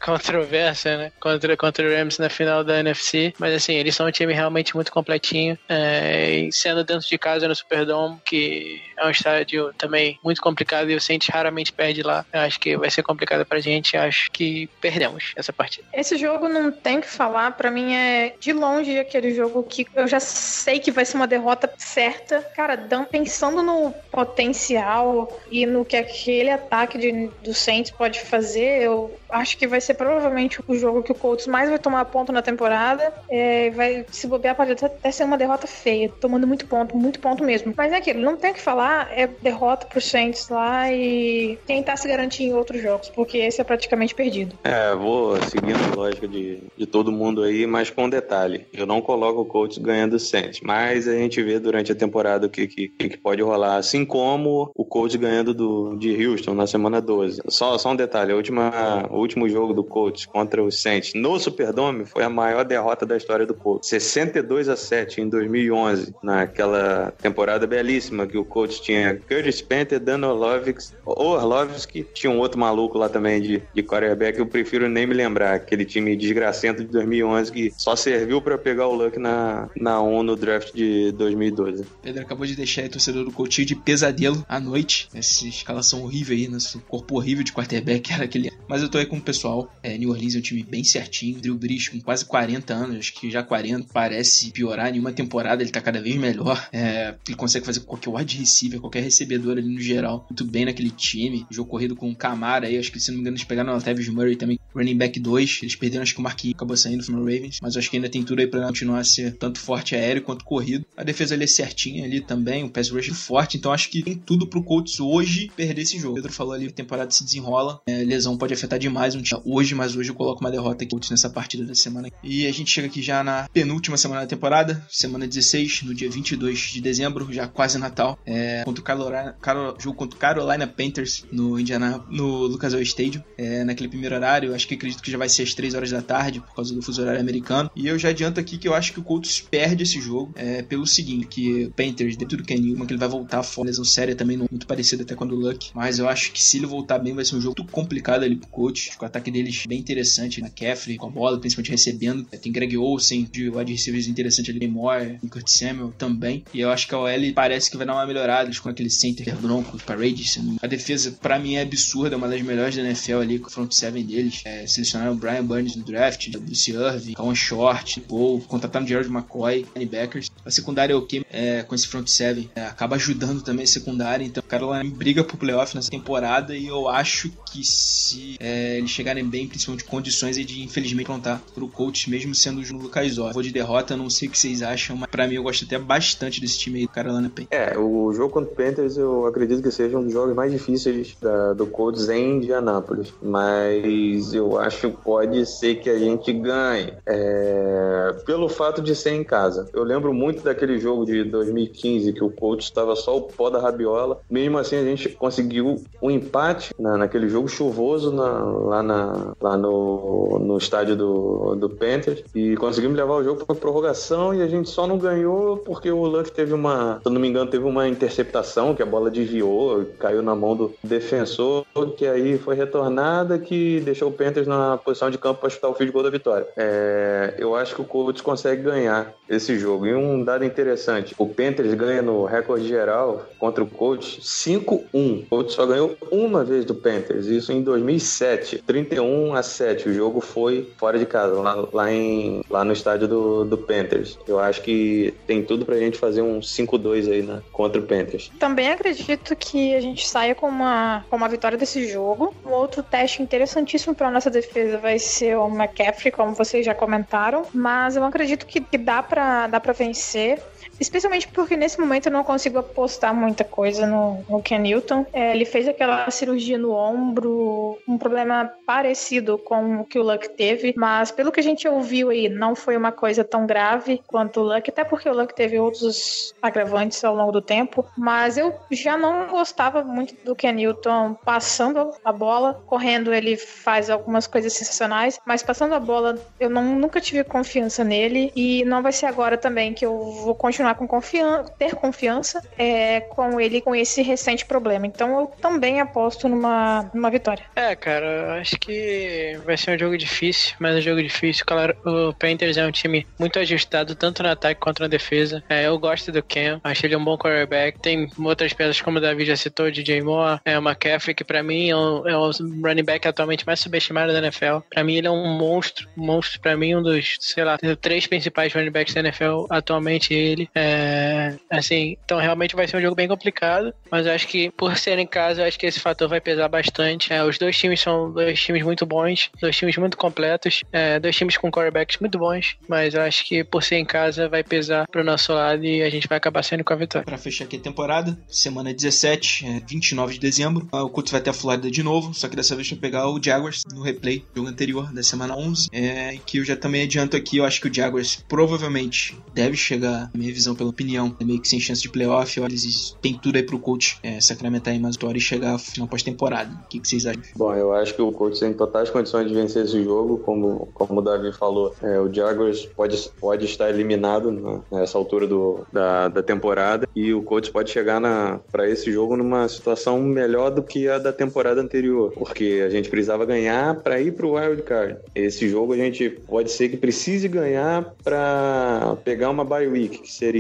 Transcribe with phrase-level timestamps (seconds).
[0.07, 1.13] lá controversa, né?
[1.21, 3.33] Contra, contra o Rams na final da NFC.
[3.39, 5.59] Mas assim, eles são um time realmente muito completinho.
[5.69, 10.91] É, e sendo dentro de casa no Superdome, que é um estádio também muito complicado
[10.91, 12.25] e o Saints raramente perde lá.
[12.33, 13.97] Eu acho que vai ser complicado pra gente.
[13.97, 15.87] Acho que perdemos essa partida.
[15.93, 17.53] Esse jogo não tem que falar.
[17.53, 21.27] Pra mim é de longe aquele jogo que eu já sei que vai ser uma
[21.27, 22.43] derrota certa.
[22.55, 22.77] Cara,
[23.11, 29.57] pensando no potencial e no que aquele ataque de, do Saints pode fazer, eu acho
[29.57, 33.13] que vai ser provavelmente o jogo que o Colts mais vai tomar ponto na temporada.
[33.29, 37.43] É, vai se bobear, pode até ser uma derrota feia, tomando muito ponto, muito ponto
[37.45, 37.73] mesmo.
[37.77, 41.97] Mas é aquilo, não tem o que falar, é derrota pro Saints lá e tentar
[41.97, 44.59] se garantir em outros jogos, porque esse é praticamente perdido.
[44.65, 48.67] É, vou seguindo a lógica de, de todo mundo aí, mas com um detalhe.
[48.73, 52.47] Eu não coloco o Colts ganhando o Saints, mas a gente vê durante a temporada
[52.47, 56.67] o que, que, que pode rolar, assim como o Colts ganhando do, de Houston na
[56.67, 57.43] semana 12.
[57.49, 61.39] Só, só um detalhe, a última, o último jogo do Colts contra o Saints no
[61.39, 63.89] Superdome foi a maior derrota da história do Colts.
[63.89, 70.21] 62 a 7 em 2011, naquela temporada belíssima que o Colts tinha Curtis Panther, Dan
[71.05, 75.55] Orlovsky, tinha um outro maluco lá também de, de quarterback, eu prefiro nem me lembrar,
[75.55, 80.03] aquele time desgracento de 2011 que só serviu para pegar o Luck na, na, na
[80.03, 81.85] 1 no draft de 2012.
[82.03, 85.09] Pedro acabou de deixar aí torcedor do Coutinho de pesadelo à noite.
[85.15, 88.51] Essa escalação horrível aí, nosso corpo horrível de quarterback era aquele.
[88.69, 89.68] Mas eu tô aí com o pessoal.
[89.83, 91.41] É, New Orleans é um time bem certinho.
[91.41, 94.91] Drew Brees com quase 40 anos, acho que já 40, parece piorar.
[94.91, 96.69] Nenhuma temporada ele tá cada vez melhor.
[96.73, 100.27] É, ele consegue fazer qualquer wide receiver, qualquer recebedor ali no geral.
[100.29, 101.47] Muito bem naquele time.
[101.51, 103.75] Jogo corrido com o Camara aí, acho que se não me engano eles pegaram o
[103.75, 104.59] Latavius Murray também.
[104.75, 105.61] Running back 2.
[105.63, 107.59] Eles perderam, acho que o Marquinhos acabou saindo no Ravens.
[107.63, 110.45] Mas acho que ainda tem tudo aí pra continuar a ser tanto forte aéreo quanto
[110.45, 110.85] corrido.
[110.97, 112.65] A defesa ali é certinha ali também.
[112.65, 113.57] O pass rush forte.
[113.57, 116.13] Então acho que tem tudo pro Colts hoje perder esse jogo.
[116.13, 117.81] O Pedro falou ali, a temporada se desenrola.
[117.87, 120.97] É, lesão pode afetar demais um time hoje, mas hoje eu coloco uma derrota aqui
[121.11, 122.09] nessa partida da semana.
[122.23, 126.09] E a gente chega aqui já na penúltima semana da temporada, semana 16, no dia
[126.09, 130.67] 22 de dezembro, já quase Natal, é, contra o Carolina, Carol, jogo contra o Carolina
[130.67, 135.11] Panthers no Indiana, no Lucas Oil Stadium, é, naquele primeiro horário, acho que acredito que
[135.11, 137.71] já vai ser às 3 horas da tarde, por causa do fuso horário americano.
[137.75, 140.63] E eu já adianto aqui que eu acho que o Colts perde esse jogo, é,
[140.63, 143.85] pelo seguinte, que o Panthers, dentro do Ken Newman, que ele vai voltar fora, lesão
[143.85, 146.99] séria também, muito parecida até com o Luck, mas eu acho que se ele voltar
[146.99, 150.41] bem, vai ser um jogo muito complicado ali pro Colts, o ataque deles bem interessante,
[150.41, 152.25] na McCaffrey com a bola, principalmente recebendo.
[152.25, 156.45] Tem Greg Olsen, de wide receivers interessante ali, Moore, Kurt Samuel também.
[156.53, 159.35] E eu acho que a OL parece que vai dar uma melhorada com aquele center
[159.37, 160.39] Broncos, Paredes.
[160.61, 163.51] A defesa, para mim, é absurda, é uma das melhores da NFL ali, com o
[163.51, 164.43] front seven deles.
[164.45, 169.11] É, selecionaram o Brian Burns no draft, Bruce Irving, Calvin Short, Paul, contrataram o George
[169.11, 170.31] McCoy, linebackers.
[170.45, 174.25] A secundária é ok é, com esse front seven, é, acaba ajudando também a secundária.
[174.25, 178.79] Então, o cara lá briga pro playoff nessa temporada e eu acho que se é,
[178.79, 183.43] eles chegarem bem, principalmente condições de infelizmente contar pro coach, mesmo sendo o Lucas Vou
[183.43, 186.41] de derrota, não sei o que vocês acham, mas pra mim eu gosto até bastante
[186.41, 187.49] desse time aí do Carolina Panthers.
[187.51, 191.17] É, o jogo contra o Panthers eu acredito que seja um dos jogos mais difíceis
[191.21, 196.93] da, do Colts em Indianápolis, mas eu acho que pode ser que a gente ganhe
[197.07, 199.69] é, pelo fato de ser em casa.
[199.73, 203.61] Eu lembro muito daquele jogo de 2015 que o Colts estava só o pó da
[203.61, 209.28] rabiola, mesmo assim a gente conseguiu um empate na, naquele jogo chuvoso na, lá, na,
[209.41, 214.43] lá no, no estádio do, do Panthers e conseguimos levar o jogo para prorrogação e
[214.43, 217.51] a gente só não ganhou porque o Luck teve uma, se eu não me engano,
[217.51, 221.65] teve uma interceptação que a bola desviou, caiu na mão do defensor,
[221.97, 225.75] que aí foi retornada que deixou o Panthers na posição de campo para chutar o
[225.75, 226.47] field goal da vitória.
[226.57, 229.87] É, eu acho que o Colts consegue ganhar esse jogo.
[229.87, 234.83] E um dado interessante, o Panthers ganha no recorde geral contra o Colts 5-1.
[234.95, 239.89] O Colts só ganhou uma vez do Panthers, isso em 2007, 31 a 7.
[239.89, 244.19] O jogo foi fora de casa, lá, lá, em, lá no estádio do, do Panthers.
[244.27, 248.31] Eu acho que tem tudo pra gente fazer um 5-2 aí né, contra o Panthers.
[248.39, 252.35] Também acredito que a gente saia com uma, com uma vitória desse jogo.
[252.45, 257.45] Um outro teste interessantíssimo para nossa defesa vai ser o McCaffrey, como vocês já comentaram.
[257.53, 260.41] Mas eu acredito que, que dá para dá pra vencer.
[260.81, 265.07] Especialmente porque nesse momento eu não consigo apostar muita coisa no, no Ken Newton.
[265.13, 270.29] É, ele fez aquela cirurgia no ombro, um problema parecido com o que o Luck
[270.31, 274.41] teve, mas pelo que a gente ouviu aí, não foi uma coisa tão grave quanto
[274.41, 277.85] o Luck, até porque o Luck teve outros agravantes ao longo do tempo.
[277.97, 283.91] Mas eu já não gostava muito do Ken Newton passando a bola, correndo ele faz
[283.91, 288.83] algumas coisas sensacionais, mas passando a bola eu não, nunca tive confiança nele e não
[288.83, 293.41] vai ser agora também que eu vou continuar continuar com confiança, ter confiança é, com
[293.41, 294.87] ele com esse recente problema.
[294.87, 297.45] Então eu também aposto numa, numa vitória.
[297.55, 301.45] É, cara, acho que vai ser um jogo difícil, mas um jogo difícil.
[301.47, 305.43] Claro, o Panthers é um time muito ajustado, tanto no ataque quanto na defesa.
[305.49, 307.79] É, eu gosto do Ken, acho ele um bom quarterback.
[307.81, 311.43] Tem outras peças, como o Davi já citou, DJ Moore, é o McCaffrey, que pra
[311.43, 312.31] mim é o, é o
[312.63, 314.59] running back atualmente mais subestimado da NFL.
[314.71, 318.07] Pra mim ele é um monstro, um monstro pra mim, um dos, sei lá, três
[318.07, 320.49] principais running backs da NFL atualmente ele.
[320.61, 324.77] É, assim, então realmente vai ser um jogo bem complicado, mas eu acho que por
[324.77, 327.13] ser em casa, eu acho que esse fator vai pesar bastante.
[327.13, 331.15] É, os dois times são dois times muito bons, dois times muito completos, é, dois
[331.15, 334.89] times com quarterbacks muito bons, mas eu acho que por ser em casa vai pesar
[334.89, 337.07] pro nosso lado e a gente vai acabar saindo com a vitória.
[337.07, 341.31] Para fechar aqui a temporada, semana 17, é, 29 de dezembro, o Colts vai ter
[341.31, 344.49] a Flórida de novo, só que dessa vez vai pegar o Jaguars no replay, jogo
[344.49, 347.75] anterior da semana 11, é, que eu já também adianto aqui, eu acho que o
[347.75, 351.15] Jaguars provavelmente deve chegar minha visão, pela opinião.
[351.21, 354.73] É meio que sem chance de playoff, eles tem tudo aí pro coach é, sacramentar
[354.73, 356.51] aí mais vitória e chegar na pós-temporada.
[356.65, 357.23] O que, que, vocês acham?
[357.37, 361.01] Bom, eu acho que o coach tem totais condições de vencer esse jogo, como, como
[361.01, 361.75] o Davi falou.
[361.83, 367.13] É, o Jaguars pode, pode estar eliminado né, nessa altura do, da, da temporada e
[367.13, 367.99] o coach pode chegar
[368.51, 372.89] para esse jogo numa situação melhor do que a da temporada anterior, porque a gente
[372.89, 374.99] precisava ganhar para ir pro wild card.
[375.15, 380.13] Esse jogo a gente pode ser que precise ganhar para pegar uma bye week, que
[380.13, 380.38] seria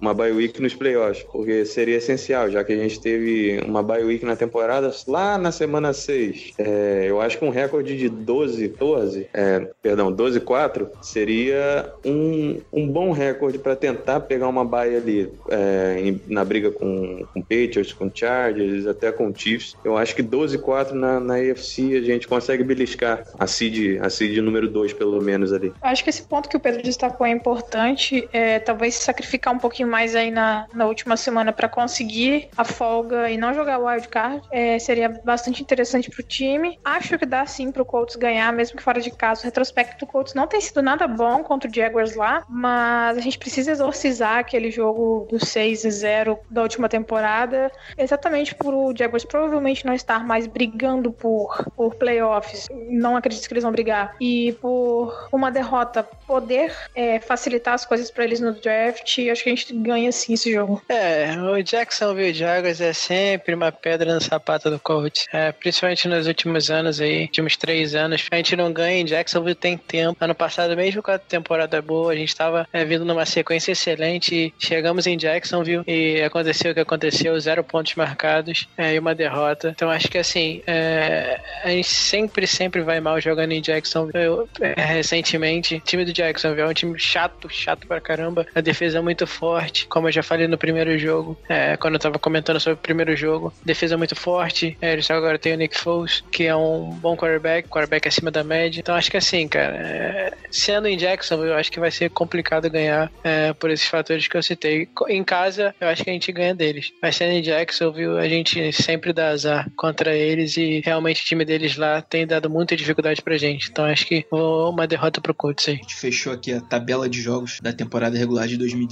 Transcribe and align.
uma 0.00 0.14
bye 0.14 0.32
week 0.32 0.60
nos 0.60 0.74
playoffs, 0.74 1.24
porque 1.30 1.64
seria 1.64 1.96
essencial, 1.96 2.50
já 2.50 2.62
que 2.64 2.72
a 2.72 2.76
gente 2.76 3.00
teve 3.00 3.60
uma 3.66 3.82
bye 3.82 4.02
week 4.02 4.24
na 4.24 4.36
temporada 4.36 4.92
lá 5.06 5.38
na 5.38 5.52
semana 5.52 5.92
6. 5.92 6.54
É, 6.58 7.06
eu 7.08 7.20
acho 7.20 7.38
que 7.38 7.44
um 7.44 7.50
recorde 7.50 7.96
de 7.96 8.08
12, 8.08 8.68
14, 8.70 9.28
é, 9.32 9.68
perdão, 9.82 10.12
12-4 10.14 10.88
seria 11.00 11.92
um, 12.04 12.60
um 12.72 12.86
bom 12.86 13.12
recorde 13.12 13.58
para 13.58 13.76
tentar 13.76 14.20
pegar 14.20 14.48
uma 14.48 14.64
bye 14.64 14.94
ali 14.94 15.32
é, 15.48 15.96
em, 15.98 16.20
na 16.26 16.44
briga 16.44 16.70
com, 16.70 17.26
com 17.32 17.40
Patriots, 17.40 17.92
com 17.92 18.10
Chargers, 18.12 18.86
até 18.86 19.10
com 19.10 19.32
Chiefs. 19.34 19.76
Eu 19.84 19.96
acho 19.96 20.14
que 20.14 20.22
12-4 20.22 20.92
na, 20.92 21.20
na 21.20 21.34
AFC 21.36 21.96
a 21.96 22.02
gente 22.02 22.28
consegue 22.28 22.62
beliscar 22.62 23.24
a 23.38 23.46
seed, 23.46 23.98
a 24.00 24.08
seed 24.08 24.38
número 24.38 24.68
2, 24.68 24.92
pelo 24.92 25.20
menos 25.20 25.52
ali. 25.52 25.72
Acho 25.82 26.04
que 26.04 26.10
esse 26.10 26.22
ponto 26.22 26.48
que 26.48 26.56
o 26.56 26.60
Pedro 26.60 26.82
destacou 26.82 27.26
é 27.26 27.30
importante. 27.30 28.28
É, 28.32 28.58
talvez 28.58 28.94
sacrificar 28.94 29.31
um 29.52 29.58
pouquinho 29.58 29.88
mais 29.88 30.14
aí 30.14 30.30
na, 30.30 30.66
na 30.74 30.86
última 30.86 31.16
semana 31.16 31.52
para 31.52 31.68
conseguir 31.68 32.48
a 32.56 32.64
folga 32.64 33.30
e 33.30 33.36
não 33.36 33.54
jogar 33.54 33.78
o 33.78 33.86
wildcard 33.86 34.42
é, 34.50 34.78
seria 34.78 35.08
bastante 35.08 35.62
interessante 35.62 36.10
pro 36.10 36.22
time. 36.22 36.78
Acho 36.84 37.18
que 37.18 37.26
dá 37.26 37.44
sim 37.46 37.70
pro 37.70 37.84
Colts 37.84 38.16
ganhar, 38.16 38.52
mesmo 38.52 38.76
que 38.76 38.82
fora 38.82 39.00
de 39.00 39.10
casa. 39.10 39.42
O 39.42 39.44
retrospecto 39.44 40.04
do 40.04 40.10
Colts 40.10 40.34
não 40.34 40.46
tem 40.46 40.60
sido 40.60 40.82
nada 40.82 41.06
bom 41.06 41.42
contra 41.42 41.70
o 41.70 41.74
Jaguars 41.74 42.14
lá, 42.14 42.44
mas 42.48 43.16
a 43.16 43.20
gente 43.20 43.38
precisa 43.38 43.72
exorcizar 43.72 44.38
aquele 44.38 44.70
jogo 44.70 45.26
do 45.30 45.44
6 45.44 45.82
0 45.90 46.38
da 46.50 46.62
última 46.62 46.88
temporada, 46.88 47.70
exatamente 47.96 48.54
por 48.54 48.74
o 48.74 48.94
Jaguars 48.96 49.24
provavelmente 49.24 49.84
não 49.84 49.94
estar 49.94 50.24
mais 50.24 50.46
brigando 50.46 51.12
por, 51.12 51.70
por 51.76 51.94
playoffs. 51.94 52.68
Não 52.88 53.16
acredito 53.16 53.46
que 53.46 53.54
eles 53.54 53.62
vão 53.62 53.72
brigar. 53.72 54.16
E 54.20 54.52
por 54.60 55.28
uma 55.32 55.50
derrota 55.50 56.02
poder 56.26 56.74
é, 56.94 57.20
facilitar 57.20 57.74
as 57.74 57.84
coisas 57.84 58.10
para 58.10 58.24
eles 58.24 58.40
no 58.40 58.52
draft, 58.52 59.11
acho 59.30 59.42
que 59.42 59.50
a 59.50 59.54
gente 59.54 59.72
ganha 59.74 60.10
sim 60.12 60.34
esse 60.34 60.52
jogo. 60.52 60.82
É, 60.88 61.36
o 61.38 61.62
Jacksonville 61.62 62.34
Jaguars 62.34 62.80
é 62.80 62.92
sempre 62.92 63.54
uma 63.54 63.70
pedra 63.70 64.14
no 64.14 64.20
sapato 64.20 64.70
do 64.70 64.78
coach. 64.78 65.26
É, 65.32 65.52
principalmente 65.52 66.08
nos 66.08 66.26
últimos 66.26 66.70
anos 66.70 67.00
aí, 67.00 67.22
últimos 67.22 67.56
três 67.56 67.94
anos. 67.94 68.26
A 68.30 68.36
gente 68.36 68.56
não 68.56 68.72
ganha 68.72 69.00
em 69.00 69.04
Jacksonville 69.04 69.54
tem 69.54 69.76
tempo. 69.76 70.16
Ano 70.20 70.34
passado, 70.34 70.76
mesmo 70.76 71.02
com 71.02 71.10
a 71.10 71.18
temporada 71.18 71.80
boa, 71.82 72.12
a 72.12 72.16
gente 72.16 72.28
estava 72.28 72.66
é, 72.72 72.84
vindo 72.84 73.04
numa 73.04 73.26
sequência 73.26 73.72
excelente. 73.72 74.54
Chegamos 74.58 75.06
em 75.06 75.16
Jacksonville 75.16 75.84
e 75.86 76.22
aconteceu 76.22 76.72
o 76.72 76.74
que 76.74 76.80
aconteceu, 76.80 77.38
zero 77.38 77.62
pontos 77.62 77.94
marcados 77.94 78.68
é, 78.76 78.94
e 78.94 78.98
uma 78.98 79.14
derrota. 79.14 79.72
Então 79.74 79.90
acho 79.90 80.08
que 80.08 80.18
assim, 80.18 80.62
é, 80.66 81.40
a 81.64 81.68
gente 81.68 81.88
sempre, 81.88 82.46
sempre 82.46 82.82
vai 82.82 83.00
mal 83.00 83.20
jogando 83.20 83.52
em 83.52 83.60
Jacksonville. 83.60 84.24
Eu, 84.24 84.48
é, 84.60 84.80
recentemente, 84.80 85.76
o 85.76 85.80
time 85.80 86.04
do 86.04 86.12
Jacksonville 86.12 86.62
é 86.62 86.70
um 86.70 86.74
time 86.74 86.98
chato, 86.98 87.48
chato 87.50 87.86
pra 87.86 88.00
caramba. 88.00 88.46
A 88.54 88.60
defesa 88.60 89.01
muito 89.02 89.26
forte, 89.26 89.86
como 89.86 90.08
eu 90.08 90.12
já 90.12 90.22
falei 90.22 90.46
no 90.46 90.58
primeiro 90.58 90.98
jogo, 90.98 91.36
é, 91.48 91.76
quando 91.76 91.94
eu 91.94 92.00
tava 92.00 92.18
comentando 92.18 92.60
sobre 92.60 92.74
o 92.74 92.82
primeiro 92.82 93.16
jogo. 93.16 93.52
Defesa 93.64 93.96
muito 93.96 94.14
forte. 94.14 94.76
É, 94.80 94.92
eles 94.92 95.10
agora 95.10 95.38
tem 95.38 95.54
o 95.54 95.56
Nick 95.56 95.78
Foles, 95.78 96.22
que 96.30 96.44
é 96.44 96.54
um 96.54 96.90
bom 96.90 97.16
quarterback, 97.16 97.68
quarterback 97.68 98.08
acima 98.08 98.30
da 98.30 98.44
média. 98.44 98.80
Então 98.80 98.94
acho 98.94 99.10
que 99.10 99.16
assim, 99.16 99.46
cara, 99.48 99.76
é, 99.76 100.32
sendo 100.50 100.88
em 100.88 100.96
Jacksonville, 100.96 101.50
eu 101.50 101.56
acho 101.56 101.70
que 101.70 101.80
vai 101.80 101.90
ser 101.90 102.10
complicado 102.10 102.70
ganhar 102.70 103.10
é, 103.24 103.52
por 103.52 103.70
esses 103.70 103.86
fatores 103.86 104.28
que 104.28 104.36
eu 104.36 104.42
citei. 104.42 104.88
Em 105.08 105.24
casa, 105.24 105.74
eu 105.80 105.88
acho 105.88 106.04
que 106.04 106.10
a 106.10 106.12
gente 106.12 106.32
ganha 106.32 106.54
deles. 106.54 106.92
Mas 107.02 107.16
sendo 107.16 107.32
em 107.32 107.42
Jacksonville, 107.42 108.18
a 108.18 108.28
gente 108.28 108.72
sempre 108.72 109.12
dá 109.12 109.30
azar 109.30 109.68
contra 109.76 110.14
eles 110.14 110.56
e 110.56 110.80
realmente 110.84 111.22
o 111.22 111.24
time 111.24 111.44
deles 111.44 111.76
lá 111.76 112.00
tem 112.00 112.26
dado 112.26 112.48
muita 112.48 112.76
dificuldade 112.76 113.22
pra 113.22 113.36
gente. 113.36 113.68
Então 113.70 113.84
acho 113.84 114.06
que 114.06 114.24
uma 114.30 114.86
derrota 114.86 115.20
pro 115.20 115.34
Colts 115.34 115.68
aí. 115.68 115.74
A 115.74 115.78
gente 115.78 115.94
fechou 115.94 116.32
aqui 116.32 116.52
a 116.52 116.60
tabela 116.60 117.08
de 117.08 117.20
jogos 117.20 117.58
da 117.60 117.72
temporada 117.72 118.16
regular 118.16 118.46
de 118.46 118.56
2019. 118.56 118.91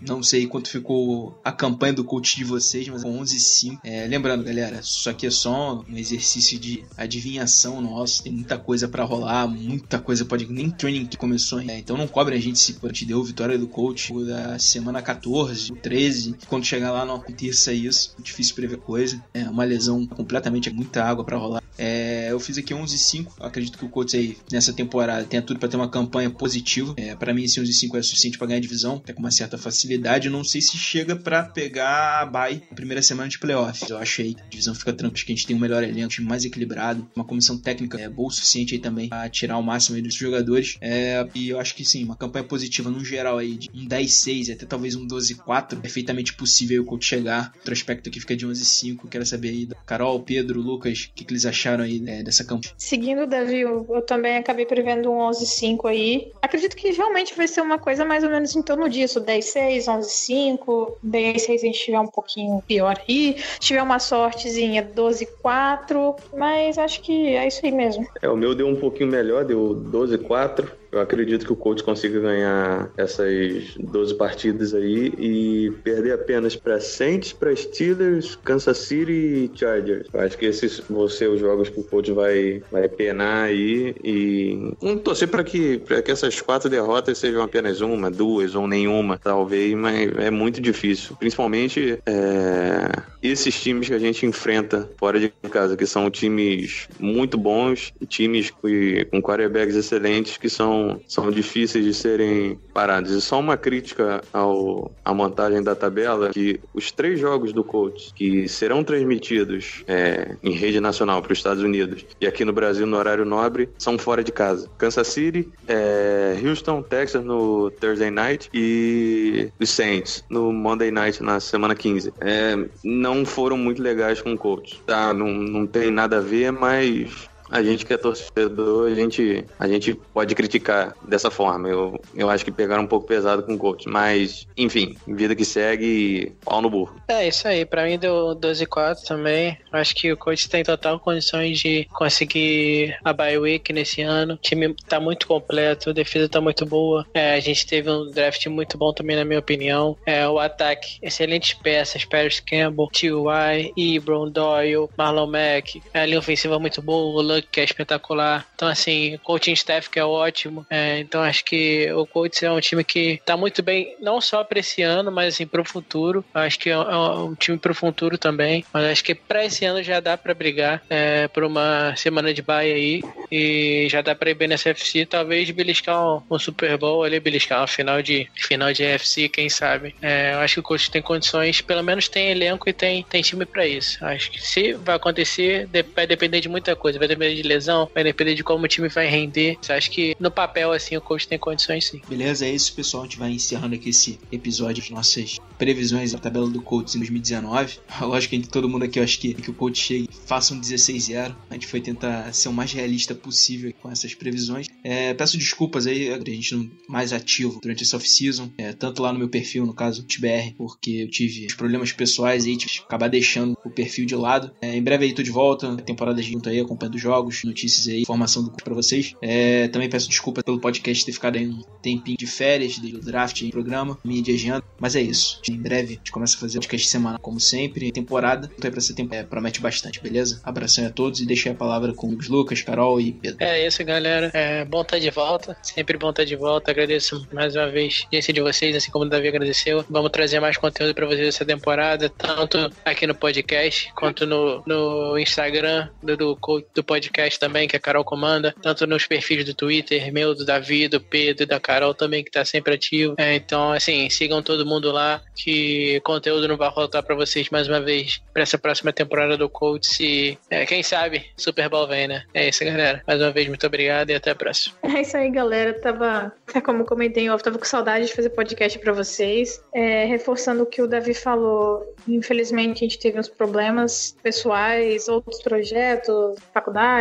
Não 0.00 0.22
sei 0.22 0.46
quanto 0.46 0.68
ficou 0.68 1.38
a 1.44 1.52
campanha 1.52 1.92
do 1.92 2.04
coach 2.04 2.36
de 2.36 2.44
vocês, 2.44 2.88
mas 2.88 3.02
com 3.02 3.18
11 3.18 3.36
e 3.36 3.40
5. 3.40 3.80
É, 3.84 4.06
lembrando, 4.06 4.44
galera, 4.44 4.80
isso 4.80 5.08
aqui 5.08 5.26
é 5.26 5.30
só 5.30 5.84
um 5.88 5.96
exercício 5.96 6.58
de 6.58 6.84
adivinhação 6.96 7.80
nosso. 7.80 8.22
Tem 8.22 8.32
muita 8.32 8.58
coisa 8.58 8.88
para 8.88 9.04
rolar, 9.04 9.46
muita 9.46 9.98
coisa 9.98 10.24
pode. 10.24 10.46
Nem 10.46 10.70
training 10.70 11.06
que 11.06 11.16
começou 11.16 11.58
ainda. 11.58 11.72
É, 11.72 11.78
então 11.78 11.96
não 11.96 12.06
cobre 12.06 12.34
a 12.34 12.40
gente 12.40 12.58
se 12.58 12.72
gente 12.96 13.04
deu 13.04 13.22
vitória 13.22 13.58
do 13.58 13.68
coach 13.68 14.12
da 14.24 14.58
semana 14.58 15.02
14, 15.02 15.72
13. 15.74 16.36
Quando 16.48 16.64
chegar 16.64 16.92
lá 16.92 17.04
não 17.04 17.16
aconteça 17.16 17.72
isso. 17.72 18.14
Difícil 18.22 18.54
prever 18.54 18.78
coisa. 18.78 19.22
É 19.34 19.44
uma 19.44 19.64
lesão 19.64 20.06
completamente, 20.06 20.70
muita 20.70 21.04
água 21.04 21.24
para 21.24 21.36
rolar. 21.36 21.62
É, 21.78 22.28
eu 22.30 22.40
fiz 22.40 22.56
aqui 22.56 22.72
11 22.72 22.94
e 22.94 22.98
5. 22.98 23.34
Acredito 23.40 23.78
que 23.78 23.84
o 23.84 23.88
Colts 23.88 24.14
aí 24.14 24.36
nessa 24.50 24.72
temporada 24.72 25.24
tenha 25.24 25.42
tudo 25.42 25.60
para 25.60 25.68
ter 25.68 25.76
uma 25.76 25.88
campanha 25.88 26.30
positiva. 26.30 26.94
É, 26.96 27.14
para 27.14 27.34
mim, 27.34 27.44
esse 27.44 27.60
11 27.60 27.70
e 27.70 27.74
5 27.74 27.96
é 27.96 28.02
suficiente 28.02 28.38
para 28.38 28.46
ganhar 28.46 28.60
divisão, 28.60 28.96
até 28.96 29.12
com 29.12 29.20
uma 29.20 29.30
certa 29.36 29.58
facilidade. 29.58 30.26
Eu 30.26 30.32
não 30.32 30.44
sei 30.44 30.60
se 30.60 30.76
chega 30.76 31.16
para 31.16 31.44
pegar 31.44 32.20
a 32.20 32.26
bye 32.26 32.62
na 32.70 32.76
primeira 32.76 33.02
semana 33.02 33.28
de 33.28 33.38
playoffs. 33.38 33.88
Eu 33.88 33.98
achei 33.98 34.34
que 34.34 34.42
a 34.42 34.48
divisão 34.48 34.74
fica 34.74 34.92
tranquila, 34.92 35.26
que 35.26 35.32
a 35.32 35.36
gente 35.36 35.46
tem 35.46 35.56
um 35.56 35.60
melhor 35.60 35.82
elenco, 35.82 36.06
um 36.06 36.08
time 36.08 36.28
mais 36.28 36.44
equilibrado, 36.44 37.08
uma 37.14 37.24
comissão 37.24 37.58
técnica 37.58 37.98
é, 37.98 38.08
boa 38.08 38.26
o 38.26 38.30
suficiente 38.30 38.74
aí 38.74 38.80
também 38.80 39.08
para 39.08 39.28
tirar 39.28 39.56
o 39.56 39.62
máximo 39.62 40.00
dos 40.02 40.14
jogadores. 40.14 40.76
É, 40.80 41.26
e 41.34 41.48
eu 41.48 41.60
acho 41.60 41.74
que 41.74 41.84
sim, 41.84 42.04
uma 42.04 42.16
campanha 42.16 42.44
positiva 42.44 42.90
no 42.90 43.04
geral 43.04 43.38
aí 43.38 43.56
de 43.56 43.70
um 43.72 43.86
10-6 43.86 44.52
até 44.52 44.66
talvez 44.66 44.94
um 44.94 45.06
12-4 45.06 45.74
é 45.74 45.76
perfeitamente 45.76 46.34
possível 46.34 46.82
o 46.82 46.84
Colts 46.84 47.06
chegar. 47.06 47.52
Outro 47.56 47.72
aspecto 47.72 48.08
aqui 48.08 48.20
fica 48.20 48.36
de 48.36 48.46
11-5. 48.46 49.08
Quero 49.08 49.24
saber 49.24 49.48
aí 49.48 49.66
da 49.66 49.76
Carol, 49.86 50.20
Pedro, 50.20 50.60
Lucas, 50.60 51.08
o 51.10 51.14
que, 51.14 51.24
que 51.24 51.32
eles 51.32 51.46
acharam 51.46 51.84
aí 51.84 52.00
né, 52.00 52.22
dessa 52.22 52.44
campanha. 52.44 52.74
Seguindo, 52.76 53.26
Davi, 53.26 53.60
eu 53.60 54.02
também 54.06 54.36
acabei 54.36 54.66
prevendo 54.66 55.10
um 55.10 55.18
11-5 55.30 55.88
aí. 55.88 56.32
Acredito 56.42 56.76
que 56.76 56.90
realmente 56.90 57.34
vai 57.36 57.46
ser 57.46 57.60
uma 57.60 57.78
coisa 57.78 58.04
mais 58.04 58.24
ou 58.24 58.30
menos 58.30 58.54
em 58.54 58.62
torno 58.62 58.88
disso: 58.88 59.20
10-6, 59.26 59.84
11-5. 59.84 60.92
10-6 61.04 61.54
a 61.54 61.56
gente 61.58 61.78
tiver 61.78 62.00
um 62.00 62.06
pouquinho 62.06 62.62
pior 62.66 62.96
aí. 63.08 63.36
Se 63.38 63.60
tiver 63.60 63.82
uma 63.82 63.98
sortezinha, 63.98 64.88
12-4. 64.94 66.16
Mas 66.36 66.78
acho 66.78 67.02
que 67.02 67.34
é 67.34 67.46
isso 67.46 67.60
aí 67.64 67.72
mesmo. 67.72 68.06
É, 68.22 68.28
o 68.28 68.36
meu 68.36 68.54
deu 68.54 68.68
um 68.68 68.76
pouquinho 68.76 69.10
melhor, 69.10 69.44
deu 69.44 69.82
12-4. 69.92 70.68
Eu 70.96 71.02
acredito 71.02 71.44
que 71.44 71.52
o 71.52 71.56
Colts 71.56 71.82
consiga 71.82 72.18
ganhar 72.20 72.90
essas 72.96 73.74
12 73.78 74.14
partidas 74.14 74.72
aí 74.72 75.12
e 75.18 75.70
perder 75.84 76.12
apenas 76.12 76.56
para 76.56 76.80
Saints, 76.80 77.34
para 77.34 77.54
Steelers, 77.54 78.36
Kansas 78.42 78.78
City 78.78 79.12
e 79.12 79.50
Chargers. 79.54 80.08
Eu 80.10 80.20
acho 80.20 80.38
que 80.38 80.46
esses 80.46 80.80
vão 80.88 81.06
ser 81.06 81.28
os 81.28 81.38
jogos 81.38 81.68
que 81.68 81.80
o 81.80 81.84
Colts 81.84 82.14
vai, 82.14 82.62
vai 82.72 82.88
penar 82.88 83.44
aí 83.44 83.94
e 84.02 84.74
vamos 84.80 85.02
torcer 85.02 85.28
para 85.28 85.44
que, 85.44 85.80
que 86.02 86.10
essas 86.10 86.40
quatro 86.40 86.70
derrotas 86.70 87.18
sejam 87.18 87.42
apenas 87.42 87.82
uma, 87.82 88.10
duas 88.10 88.54
ou 88.54 88.66
nenhuma, 88.66 89.18
talvez, 89.18 89.74
mas 89.74 90.10
é 90.16 90.30
muito 90.30 90.62
difícil. 90.62 91.14
Principalmente 91.16 91.98
é, 92.06 92.88
esses 93.22 93.60
times 93.60 93.88
que 93.88 93.94
a 93.94 93.98
gente 93.98 94.24
enfrenta 94.24 94.90
fora 94.96 95.20
de 95.20 95.28
casa, 95.50 95.76
que 95.76 95.86
são 95.86 96.10
times 96.10 96.88
muito 96.98 97.36
bons, 97.36 97.92
times 98.08 98.50
com 98.50 99.20
quarterbacks 99.20 99.76
excelentes 99.76 100.38
que 100.38 100.48
são 100.48 100.85
são, 101.06 101.30
difíceis 101.30 101.84
de 101.84 101.92
serem 101.92 102.58
parados. 102.72 103.10
E 103.10 103.20
só 103.20 103.38
uma 103.38 103.56
crítica 103.56 104.22
ao, 104.32 104.90
à 105.04 105.12
montagem 105.12 105.62
da 105.62 105.74
tabela, 105.74 106.30
que 106.30 106.60
os 106.72 106.90
três 106.90 107.18
jogos 107.18 107.52
do 107.52 107.64
Colts 107.64 108.12
que 108.14 108.48
serão 108.48 108.84
transmitidos 108.84 109.84
é, 109.86 110.36
em 110.42 110.52
rede 110.52 110.80
nacional 110.80 111.20
para 111.20 111.32
os 111.32 111.38
Estados 111.38 111.62
Unidos 111.62 112.04
e 112.20 112.26
aqui 112.26 112.44
no 112.44 112.52
Brasil 112.52 112.86
no 112.86 112.96
horário 112.96 113.24
nobre 113.24 113.68
são 113.78 113.98
fora 113.98 114.22
de 114.22 114.32
casa. 114.32 114.68
Kansas 114.78 115.08
City, 115.08 115.48
é, 115.66 116.38
Houston, 116.42 116.82
Texas 116.82 117.24
no 117.24 117.70
Thursday 117.70 118.10
Night 118.10 118.48
e 118.52 119.50
os 119.60 119.70
Saints 119.70 120.24
no 120.30 120.52
Monday 120.52 120.90
Night 120.90 121.22
na 121.22 121.40
semana 121.40 121.74
15. 121.74 122.12
É, 122.20 122.56
não 122.84 123.24
foram 123.24 123.56
muito 123.56 123.82
legais 123.82 124.20
com 124.20 124.32
o 124.32 124.38
Colts. 124.38 124.80
Tá, 124.86 125.12
não, 125.12 125.28
não 125.28 125.66
tem 125.66 125.90
nada 125.90 126.18
a 126.18 126.20
ver, 126.20 126.52
mas 126.52 127.28
a 127.50 127.62
gente 127.62 127.84
que 127.84 127.92
é 127.92 127.96
torcedor, 127.96 128.90
a 128.90 128.94
gente, 128.94 129.44
a 129.58 129.68
gente 129.68 129.94
pode 129.94 130.34
criticar 130.34 130.94
dessa 131.06 131.30
forma. 131.30 131.68
Eu, 131.68 132.00
eu 132.14 132.28
acho 132.28 132.44
que 132.44 132.50
pegaram 132.50 132.82
um 132.82 132.86
pouco 132.86 133.06
pesado 133.06 133.42
com 133.42 133.54
o 133.54 133.58
coach. 133.58 133.88
Mas, 133.88 134.46
enfim, 134.56 134.96
vida 135.06 135.34
que 135.34 135.44
segue, 135.44 136.34
pau 136.44 136.60
no 136.60 136.70
burro. 136.70 136.96
É 137.08 137.26
isso 137.26 137.46
aí, 137.46 137.64
pra 137.64 137.84
mim 137.84 137.98
deu 137.98 138.34
12 138.34 138.64
e 138.64 138.66
4 138.66 139.04
também. 139.04 139.58
Acho 139.72 139.94
que 139.94 140.12
o 140.12 140.16
coach 140.16 140.48
tem 140.48 140.64
total 140.64 140.98
condições 140.98 141.58
de 141.58 141.86
conseguir 141.92 142.96
a 143.04 143.12
bye 143.12 143.38
week 143.38 143.72
nesse 143.72 144.02
ano. 144.02 144.34
O 144.34 144.38
time 144.38 144.74
tá 144.88 144.98
muito 145.00 145.26
completo, 145.26 145.90
a 145.90 145.92
defesa 145.92 146.28
tá 146.28 146.40
muito 146.40 146.66
boa. 146.66 147.06
É, 147.14 147.34
a 147.34 147.40
gente 147.40 147.66
teve 147.66 147.90
um 147.90 148.10
draft 148.10 148.46
muito 148.46 148.76
bom 148.76 148.92
também, 148.92 149.16
na 149.16 149.24
minha 149.24 149.38
opinião. 149.38 149.96
É, 150.04 150.26
o 150.28 150.38
ataque, 150.38 150.98
excelentes 151.02 151.54
peças, 151.54 152.04
Paris 152.04 152.40
Campbell, 152.40 152.88
T.Y., 152.88 153.72
Ebron, 153.76 154.30
Doyle, 154.30 154.88
Marlon 154.96 155.26
Mack. 155.26 155.82
A 155.94 156.04
linha 156.04 156.18
ofensiva 156.18 156.58
muito 156.58 156.82
boa, 156.82 157.22
Luck 157.36 157.48
que 157.50 157.60
é 157.60 157.64
espetacular. 157.64 158.46
Então, 158.54 158.68
assim, 158.68 159.18
coaching 159.22 159.52
staff 159.52 159.90
que 159.90 159.98
é 159.98 160.04
ótimo. 160.04 160.66
É, 160.70 160.98
então, 160.98 161.22
acho 161.22 161.44
que 161.44 161.90
o 161.92 162.06
Colts 162.06 162.42
é 162.42 162.50
um 162.50 162.60
time 162.60 162.82
que 162.82 163.20
tá 163.24 163.36
muito 163.36 163.62
bem, 163.62 163.96
não 164.00 164.20
só 164.20 164.42
para 164.42 164.60
esse 164.60 164.82
ano, 164.82 165.12
mas 165.12 165.34
assim, 165.34 165.46
pro 165.46 165.64
futuro. 165.64 166.24
Acho 166.34 166.58
que 166.58 166.70
é 166.70 166.78
um 166.78 167.32
é 167.32 167.36
time 167.36 167.58
pro 167.58 167.74
futuro 167.74 168.18
também. 168.18 168.64
Mas 168.72 168.84
acho 168.84 169.04
que 169.04 169.14
para 169.14 169.44
esse 169.44 169.64
ano 169.64 169.82
já 169.82 170.00
dá 170.00 170.16
para 170.16 170.34
brigar 170.34 170.82
é, 170.88 171.28
por 171.28 171.44
uma 171.44 171.94
semana 171.96 172.32
de 172.32 172.42
bye 172.42 172.72
aí. 172.72 173.02
E 173.30 173.86
já 173.90 174.00
dá 174.00 174.14
para 174.14 174.30
ir 174.30 174.34
bem 174.34 174.48
nessa 174.48 174.70
FC. 174.70 175.06
Talvez 175.06 175.50
beliscar 175.50 176.02
um, 176.02 176.22
um, 176.30 176.38
Super 176.38 176.76
Bowl 176.78 177.02
ali, 177.02 177.20
beliscar 177.20 177.60
uma 177.60 177.66
final 177.66 178.02
de, 178.02 178.28
final 178.34 178.72
de 178.72 178.84
FC, 178.84 179.28
quem 179.28 179.48
sabe. 179.48 179.94
É, 180.00 180.34
eu 180.34 180.38
acho 180.40 180.54
que 180.54 180.60
o 180.60 180.62
coach 180.62 180.90
tem 180.90 181.02
condições, 181.02 181.60
pelo 181.60 181.82
menos 181.82 182.08
tem 182.08 182.30
elenco 182.30 182.68
e 182.68 182.72
tem, 182.72 183.02
tem 183.02 183.22
time 183.22 183.44
para 183.44 183.66
isso. 183.66 184.04
Acho 184.04 184.30
que 184.30 184.40
se 184.40 184.72
vai 184.74 184.96
acontecer, 184.96 185.68
vai 185.94 186.06
depender 186.06 186.40
de 186.40 186.48
muita 186.48 186.74
coisa. 186.76 186.98
Vai 186.98 187.08
depender 187.08 187.25
de 187.34 187.42
lesão, 187.42 187.88
vai 187.94 188.04
depender 188.04 188.34
de 188.34 188.44
como 188.44 188.64
o 188.64 188.68
time 188.68 188.88
vai 188.88 189.06
render. 189.06 189.58
Acho 189.68 189.90
que 189.90 190.16
no 190.18 190.30
papel, 190.30 190.72
assim, 190.72 190.96
o 190.96 191.00
coach 191.00 191.26
tem 191.26 191.38
condições 191.38 191.86
sim. 191.86 192.00
Beleza, 192.08 192.46
é 192.46 192.50
isso, 192.50 192.74
pessoal. 192.74 193.04
A 193.04 193.06
gente 193.06 193.18
vai 193.18 193.30
encerrando 193.30 193.74
aqui 193.74 193.90
esse 193.90 194.18
episódio 194.30 194.82
de 194.82 194.92
nossas 194.92 195.38
previsões 195.58 196.12
da 196.12 196.18
tabela 196.18 196.48
do 196.48 196.60
coach 196.62 196.94
em 196.94 196.98
2019. 196.98 197.78
Lógico 198.00 198.36
que 198.36 198.48
todo 198.48 198.68
mundo 198.68 198.84
aqui, 198.84 198.98
eu 198.98 199.04
acho 199.04 199.18
que, 199.18 199.34
que 199.34 199.50
o 199.50 199.54
coach 199.54 199.80
chegue 199.80 200.08
faça 200.26 200.54
um 200.54 200.60
16-0. 200.60 201.34
A 201.50 201.54
gente 201.54 201.66
foi 201.66 201.80
tentar 201.80 202.32
ser 202.32 202.48
o 202.48 202.52
mais 202.52 202.72
realista 202.72 203.14
possível 203.14 203.72
com 203.80 203.90
essas 203.90 204.14
previsões. 204.14 204.66
É, 204.82 205.14
peço 205.14 205.38
desculpas 205.38 205.86
aí, 205.86 206.12
a 206.12 206.18
gente 206.18 206.54
não 206.54 206.70
mais 206.88 207.12
ativo 207.12 207.58
durante 207.62 207.82
essa 207.82 207.96
off-season, 207.96 208.50
é, 208.58 208.72
tanto 208.72 209.02
lá 209.02 209.12
no 209.12 209.18
meu 209.18 209.28
perfil, 209.28 209.66
no 209.66 209.74
caso 209.74 210.04
TBR, 210.04 210.54
porque 210.56 210.90
eu 210.90 211.10
tive 211.10 211.46
problemas 211.54 211.92
pessoais 211.92 212.46
e 212.46 212.56
tive 212.56 212.72
que 212.72 212.78
acabar 212.80 213.08
deixando 213.08 213.56
o 213.64 213.70
perfil 213.70 214.06
de 214.06 214.14
lado. 214.14 214.50
É, 214.60 214.76
em 214.76 214.82
breve 214.82 215.04
aí 215.04 215.12
tô 215.12 215.22
de 215.22 215.30
volta, 215.30 215.76
temporada 215.76 216.20
junto 216.22 216.48
aí, 216.48 216.60
acompanhando 216.60 216.98
jogos, 216.98 217.15
notícias 217.44 217.88
aí, 217.88 218.02
informação 218.02 218.44
do 218.44 218.50
para 218.50 218.74
vocês. 218.74 219.14
É, 219.22 219.68
também 219.68 219.88
peço 219.88 220.08
desculpas 220.08 220.42
pelo 220.42 220.60
podcast 220.60 221.04
ter 221.04 221.12
ficado 221.12 221.36
aí 221.36 221.46
um 221.46 221.62
tempinho 221.82 222.16
de 222.16 222.26
férias, 222.26 222.78
do 222.78 223.00
draft 223.00 223.42
em 223.42 223.50
programa, 223.50 223.98
me 224.04 224.18
adiando, 224.20 224.64
mas 224.78 224.96
é 224.96 225.02
isso. 225.02 225.40
Em 225.48 225.56
breve 225.56 225.94
a 225.94 225.96
gente 225.96 226.12
começa 226.12 226.36
a 226.36 226.40
fazer 226.40 226.58
podcast 226.58 226.88
semana 226.88 227.18
como 227.18 227.40
sempre, 227.40 227.92
temporada. 227.92 228.50
Então 228.56 228.68
é 228.68 228.70
pra 228.70 228.80
ser 228.80 228.94
tempo, 228.94 229.14
é, 229.14 229.22
promete 229.22 229.60
bastante, 229.60 230.00
beleza? 230.00 230.40
Abração 230.44 230.86
a 230.86 230.90
todos 230.90 231.20
e 231.20 231.26
deixei 231.26 231.52
a 231.52 231.54
palavra 231.54 231.92
com 231.94 232.08
os 232.08 232.28
Lucas, 232.28 232.62
Carol 232.62 233.00
e 233.00 233.12
Pedro. 233.12 233.38
É 233.40 233.66
isso, 233.66 233.84
galera. 233.84 234.30
É 234.34 234.64
bom 234.64 234.82
estar 234.82 234.98
de 234.98 235.10
volta. 235.10 235.56
Sempre 235.62 235.96
bom 235.96 236.10
estar 236.10 236.24
de 236.24 236.36
volta. 236.36 236.70
Agradeço 236.70 237.26
mais 237.32 237.54
uma 237.54 237.68
vez 237.68 238.06
a 238.12 238.32
de 238.32 238.40
vocês, 238.40 238.74
assim 238.74 238.90
como 238.90 239.04
o 239.04 239.08
Davi 239.08 239.28
agradeceu. 239.28 239.84
Vamos 239.88 240.10
trazer 240.10 240.40
mais 240.40 240.56
conteúdo 240.56 240.94
para 240.94 241.06
vocês 241.06 241.28
essa 241.28 241.44
temporada, 241.44 242.08
tanto 242.08 242.70
aqui 242.84 243.06
no 243.06 243.14
podcast 243.14 243.92
quanto 243.94 244.26
no, 244.26 244.62
no 244.66 245.18
Instagram 245.18 245.88
do, 246.02 246.16
do, 246.16 246.38
do 246.74 246.84
podcast 246.84 247.05
também, 247.38 247.68
que 247.68 247.76
a 247.76 247.80
Carol 247.80 248.04
comanda, 248.04 248.54
tanto 248.62 248.86
nos 248.86 249.06
perfis 249.06 249.44
do 249.44 249.54
Twitter, 249.54 250.12
meu, 250.12 250.34
do 250.34 250.44
Davi, 250.44 250.88
do 250.88 251.00
Pedro 251.00 251.44
e 251.44 251.46
da 251.46 251.60
Carol 251.60 251.94
também, 251.94 252.22
que 252.22 252.30
tá 252.30 252.44
sempre 252.44 252.74
ativo. 252.74 253.14
É, 253.18 253.34
então, 253.34 253.72
assim, 253.72 254.08
sigam 254.10 254.42
todo 254.42 254.66
mundo 254.66 254.90
lá, 254.90 255.22
que 255.34 256.00
conteúdo 256.00 256.48
não 256.48 256.56
vai 256.56 256.72
faltar 256.72 257.02
para 257.02 257.14
vocês 257.14 257.50
mais 257.50 257.68
uma 257.68 257.80
vez 257.80 258.20
para 258.32 258.42
essa 258.42 258.58
próxima 258.58 258.92
temporada 258.92 259.36
do 259.36 259.48
Colts 259.48 259.98
e 260.00 260.38
é, 260.50 260.64
quem 260.66 260.82
sabe 260.82 261.26
Super 261.36 261.68
Bowl 261.68 261.86
vem, 261.86 262.08
né? 262.08 262.24
É 262.34 262.48
isso, 262.48 262.64
galera. 262.64 263.02
Mais 263.06 263.20
uma 263.20 263.30
vez, 263.30 263.48
muito 263.48 263.66
obrigado 263.66 264.10
e 264.10 264.14
até 264.14 264.30
a 264.30 264.34
próxima. 264.34 264.76
É 264.96 265.02
isso 265.02 265.16
aí, 265.16 265.30
galera. 265.30 265.74
Tava, 265.74 266.32
como 266.64 266.84
comentei, 266.84 267.28
eu 267.28 267.38
tava 267.38 267.58
com 267.58 267.64
saudade 267.64 268.06
de 268.06 268.14
fazer 268.14 268.30
podcast 268.30 268.78
para 268.78 268.92
vocês. 268.92 269.62
É, 269.74 270.04
reforçando 270.06 270.62
o 270.62 270.66
que 270.66 270.80
o 270.80 270.88
Davi 270.88 271.12
falou, 271.12 271.94
infelizmente 272.08 272.78
a 272.78 272.88
gente 272.88 272.98
teve 272.98 273.18
uns 273.18 273.28
problemas 273.28 274.16
pessoais, 274.22 275.06
outros 275.06 275.42
projetos, 275.42 276.36
faculdade, 276.54 276.95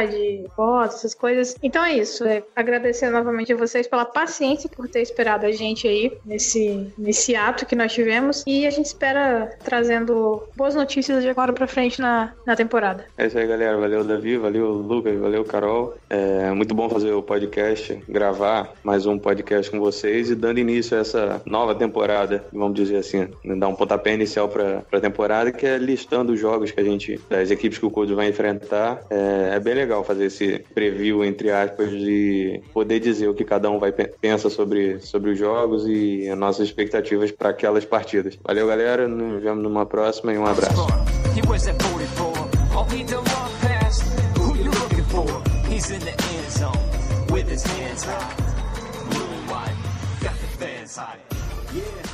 fotos, 0.56 0.98
essas 0.98 1.14
coisas. 1.14 1.56
Então 1.62 1.84
é 1.84 1.94
isso. 1.94 2.24
É 2.26 2.44
agradecer 2.56 3.10
novamente 3.10 3.54
a 3.54 3.56
vocês 3.56 3.88
pela 3.88 4.06
paciência 4.06 4.70
por 4.70 4.88
ter 4.88 5.02
esperado 5.02 5.46
a 5.46 5.52
gente 5.52 5.88
aí 5.88 6.12
nesse, 6.26 6.92
nesse 6.98 7.36
ato 7.36 7.66
que 7.66 7.76
nós 7.76 7.94
tivemos. 7.94 8.44
E 8.48 8.66
a 8.66 8.70
gente 8.70 8.88
espera 8.88 9.58
trazendo 9.64 10.44
boas 10.56 10.76
notícias 10.76 11.24
de 11.24 11.30
agora 11.30 11.54
pra 11.54 11.68
frente 11.68 12.02
na, 12.02 12.34
na 12.46 12.56
temporada. 12.56 13.06
É 13.18 13.28
isso 13.28 13.38
aí, 13.38 13.48
galera. 13.48 13.78
Valeu, 13.78 14.04
Davi. 14.04 14.38
Valeu, 14.38 14.72
Lucas. 14.72 15.18
Valeu, 15.18 15.44
Carol. 15.44 15.96
É 16.10 16.52
muito 16.52 16.74
bom 16.74 16.90
fazer 16.90 17.12
o 17.12 17.22
podcast, 17.22 18.02
gravar 18.08 18.74
mais 18.84 19.06
um 19.06 19.18
podcast 19.18 19.70
com 19.72 19.80
vocês 19.80 20.30
e 20.30 20.36
dando 20.36 20.60
início 20.60 20.98
a 20.98 21.02
essa 21.02 21.42
nova 21.46 21.76
temporada, 21.76 22.44
vamos 22.52 22.76
dizer 22.76 22.98
assim, 22.98 23.28
né, 23.44 23.56
dar 23.56 23.68
um 23.68 23.76
pontapé 23.76 24.14
inicial 24.14 24.48
para 24.48 24.84
a 24.92 25.00
temporada, 25.00 25.52
que 25.52 25.66
é 25.66 25.78
listando 25.78 26.34
os 26.34 26.40
jogos 26.40 26.72
que 26.72 26.80
a 26.80 26.84
gente, 26.84 27.20
das 27.30 27.52
equipes 27.52 27.78
que 27.78 27.86
o 27.86 27.92
Code 27.92 28.14
vai 28.14 28.30
enfrentar. 28.30 29.02
É, 29.10 29.52
é, 29.56 29.60
bem 29.60 29.74
legal 29.74 29.85
fazer 30.04 30.26
esse 30.26 30.60
preview, 30.74 31.24
entre 31.24 31.52
aspas, 31.52 31.90
de 31.90 32.62
poder 32.74 33.00
dizer 33.00 33.28
o 33.28 33.34
que 33.34 33.44
cada 33.44 33.70
um 33.70 33.80
vai 33.80 33.92
pensa 33.92 34.50
sobre, 34.50 35.00
sobre 35.00 35.32
os 35.32 35.40
jogos 35.40 35.86
e 35.88 36.30
as 36.30 36.38
nossas 36.38 36.68
expectativas 36.68 37.32
para 37.32 37.50
aquelas 37.50 37.86
partidas. 37.86 38.38
Valeu, 38.44 38.68
galera. 38.68 39.08
Nos 39.08 39.42
vemos 39.42 39.64
numa 39.64 39.86
próxima 39.86 40.34
e 40.34 40.38
um 40.38 40.46
abraço. 40.46 40.82
Hot. 40.82 41.16
Yeah. 51.76 52.05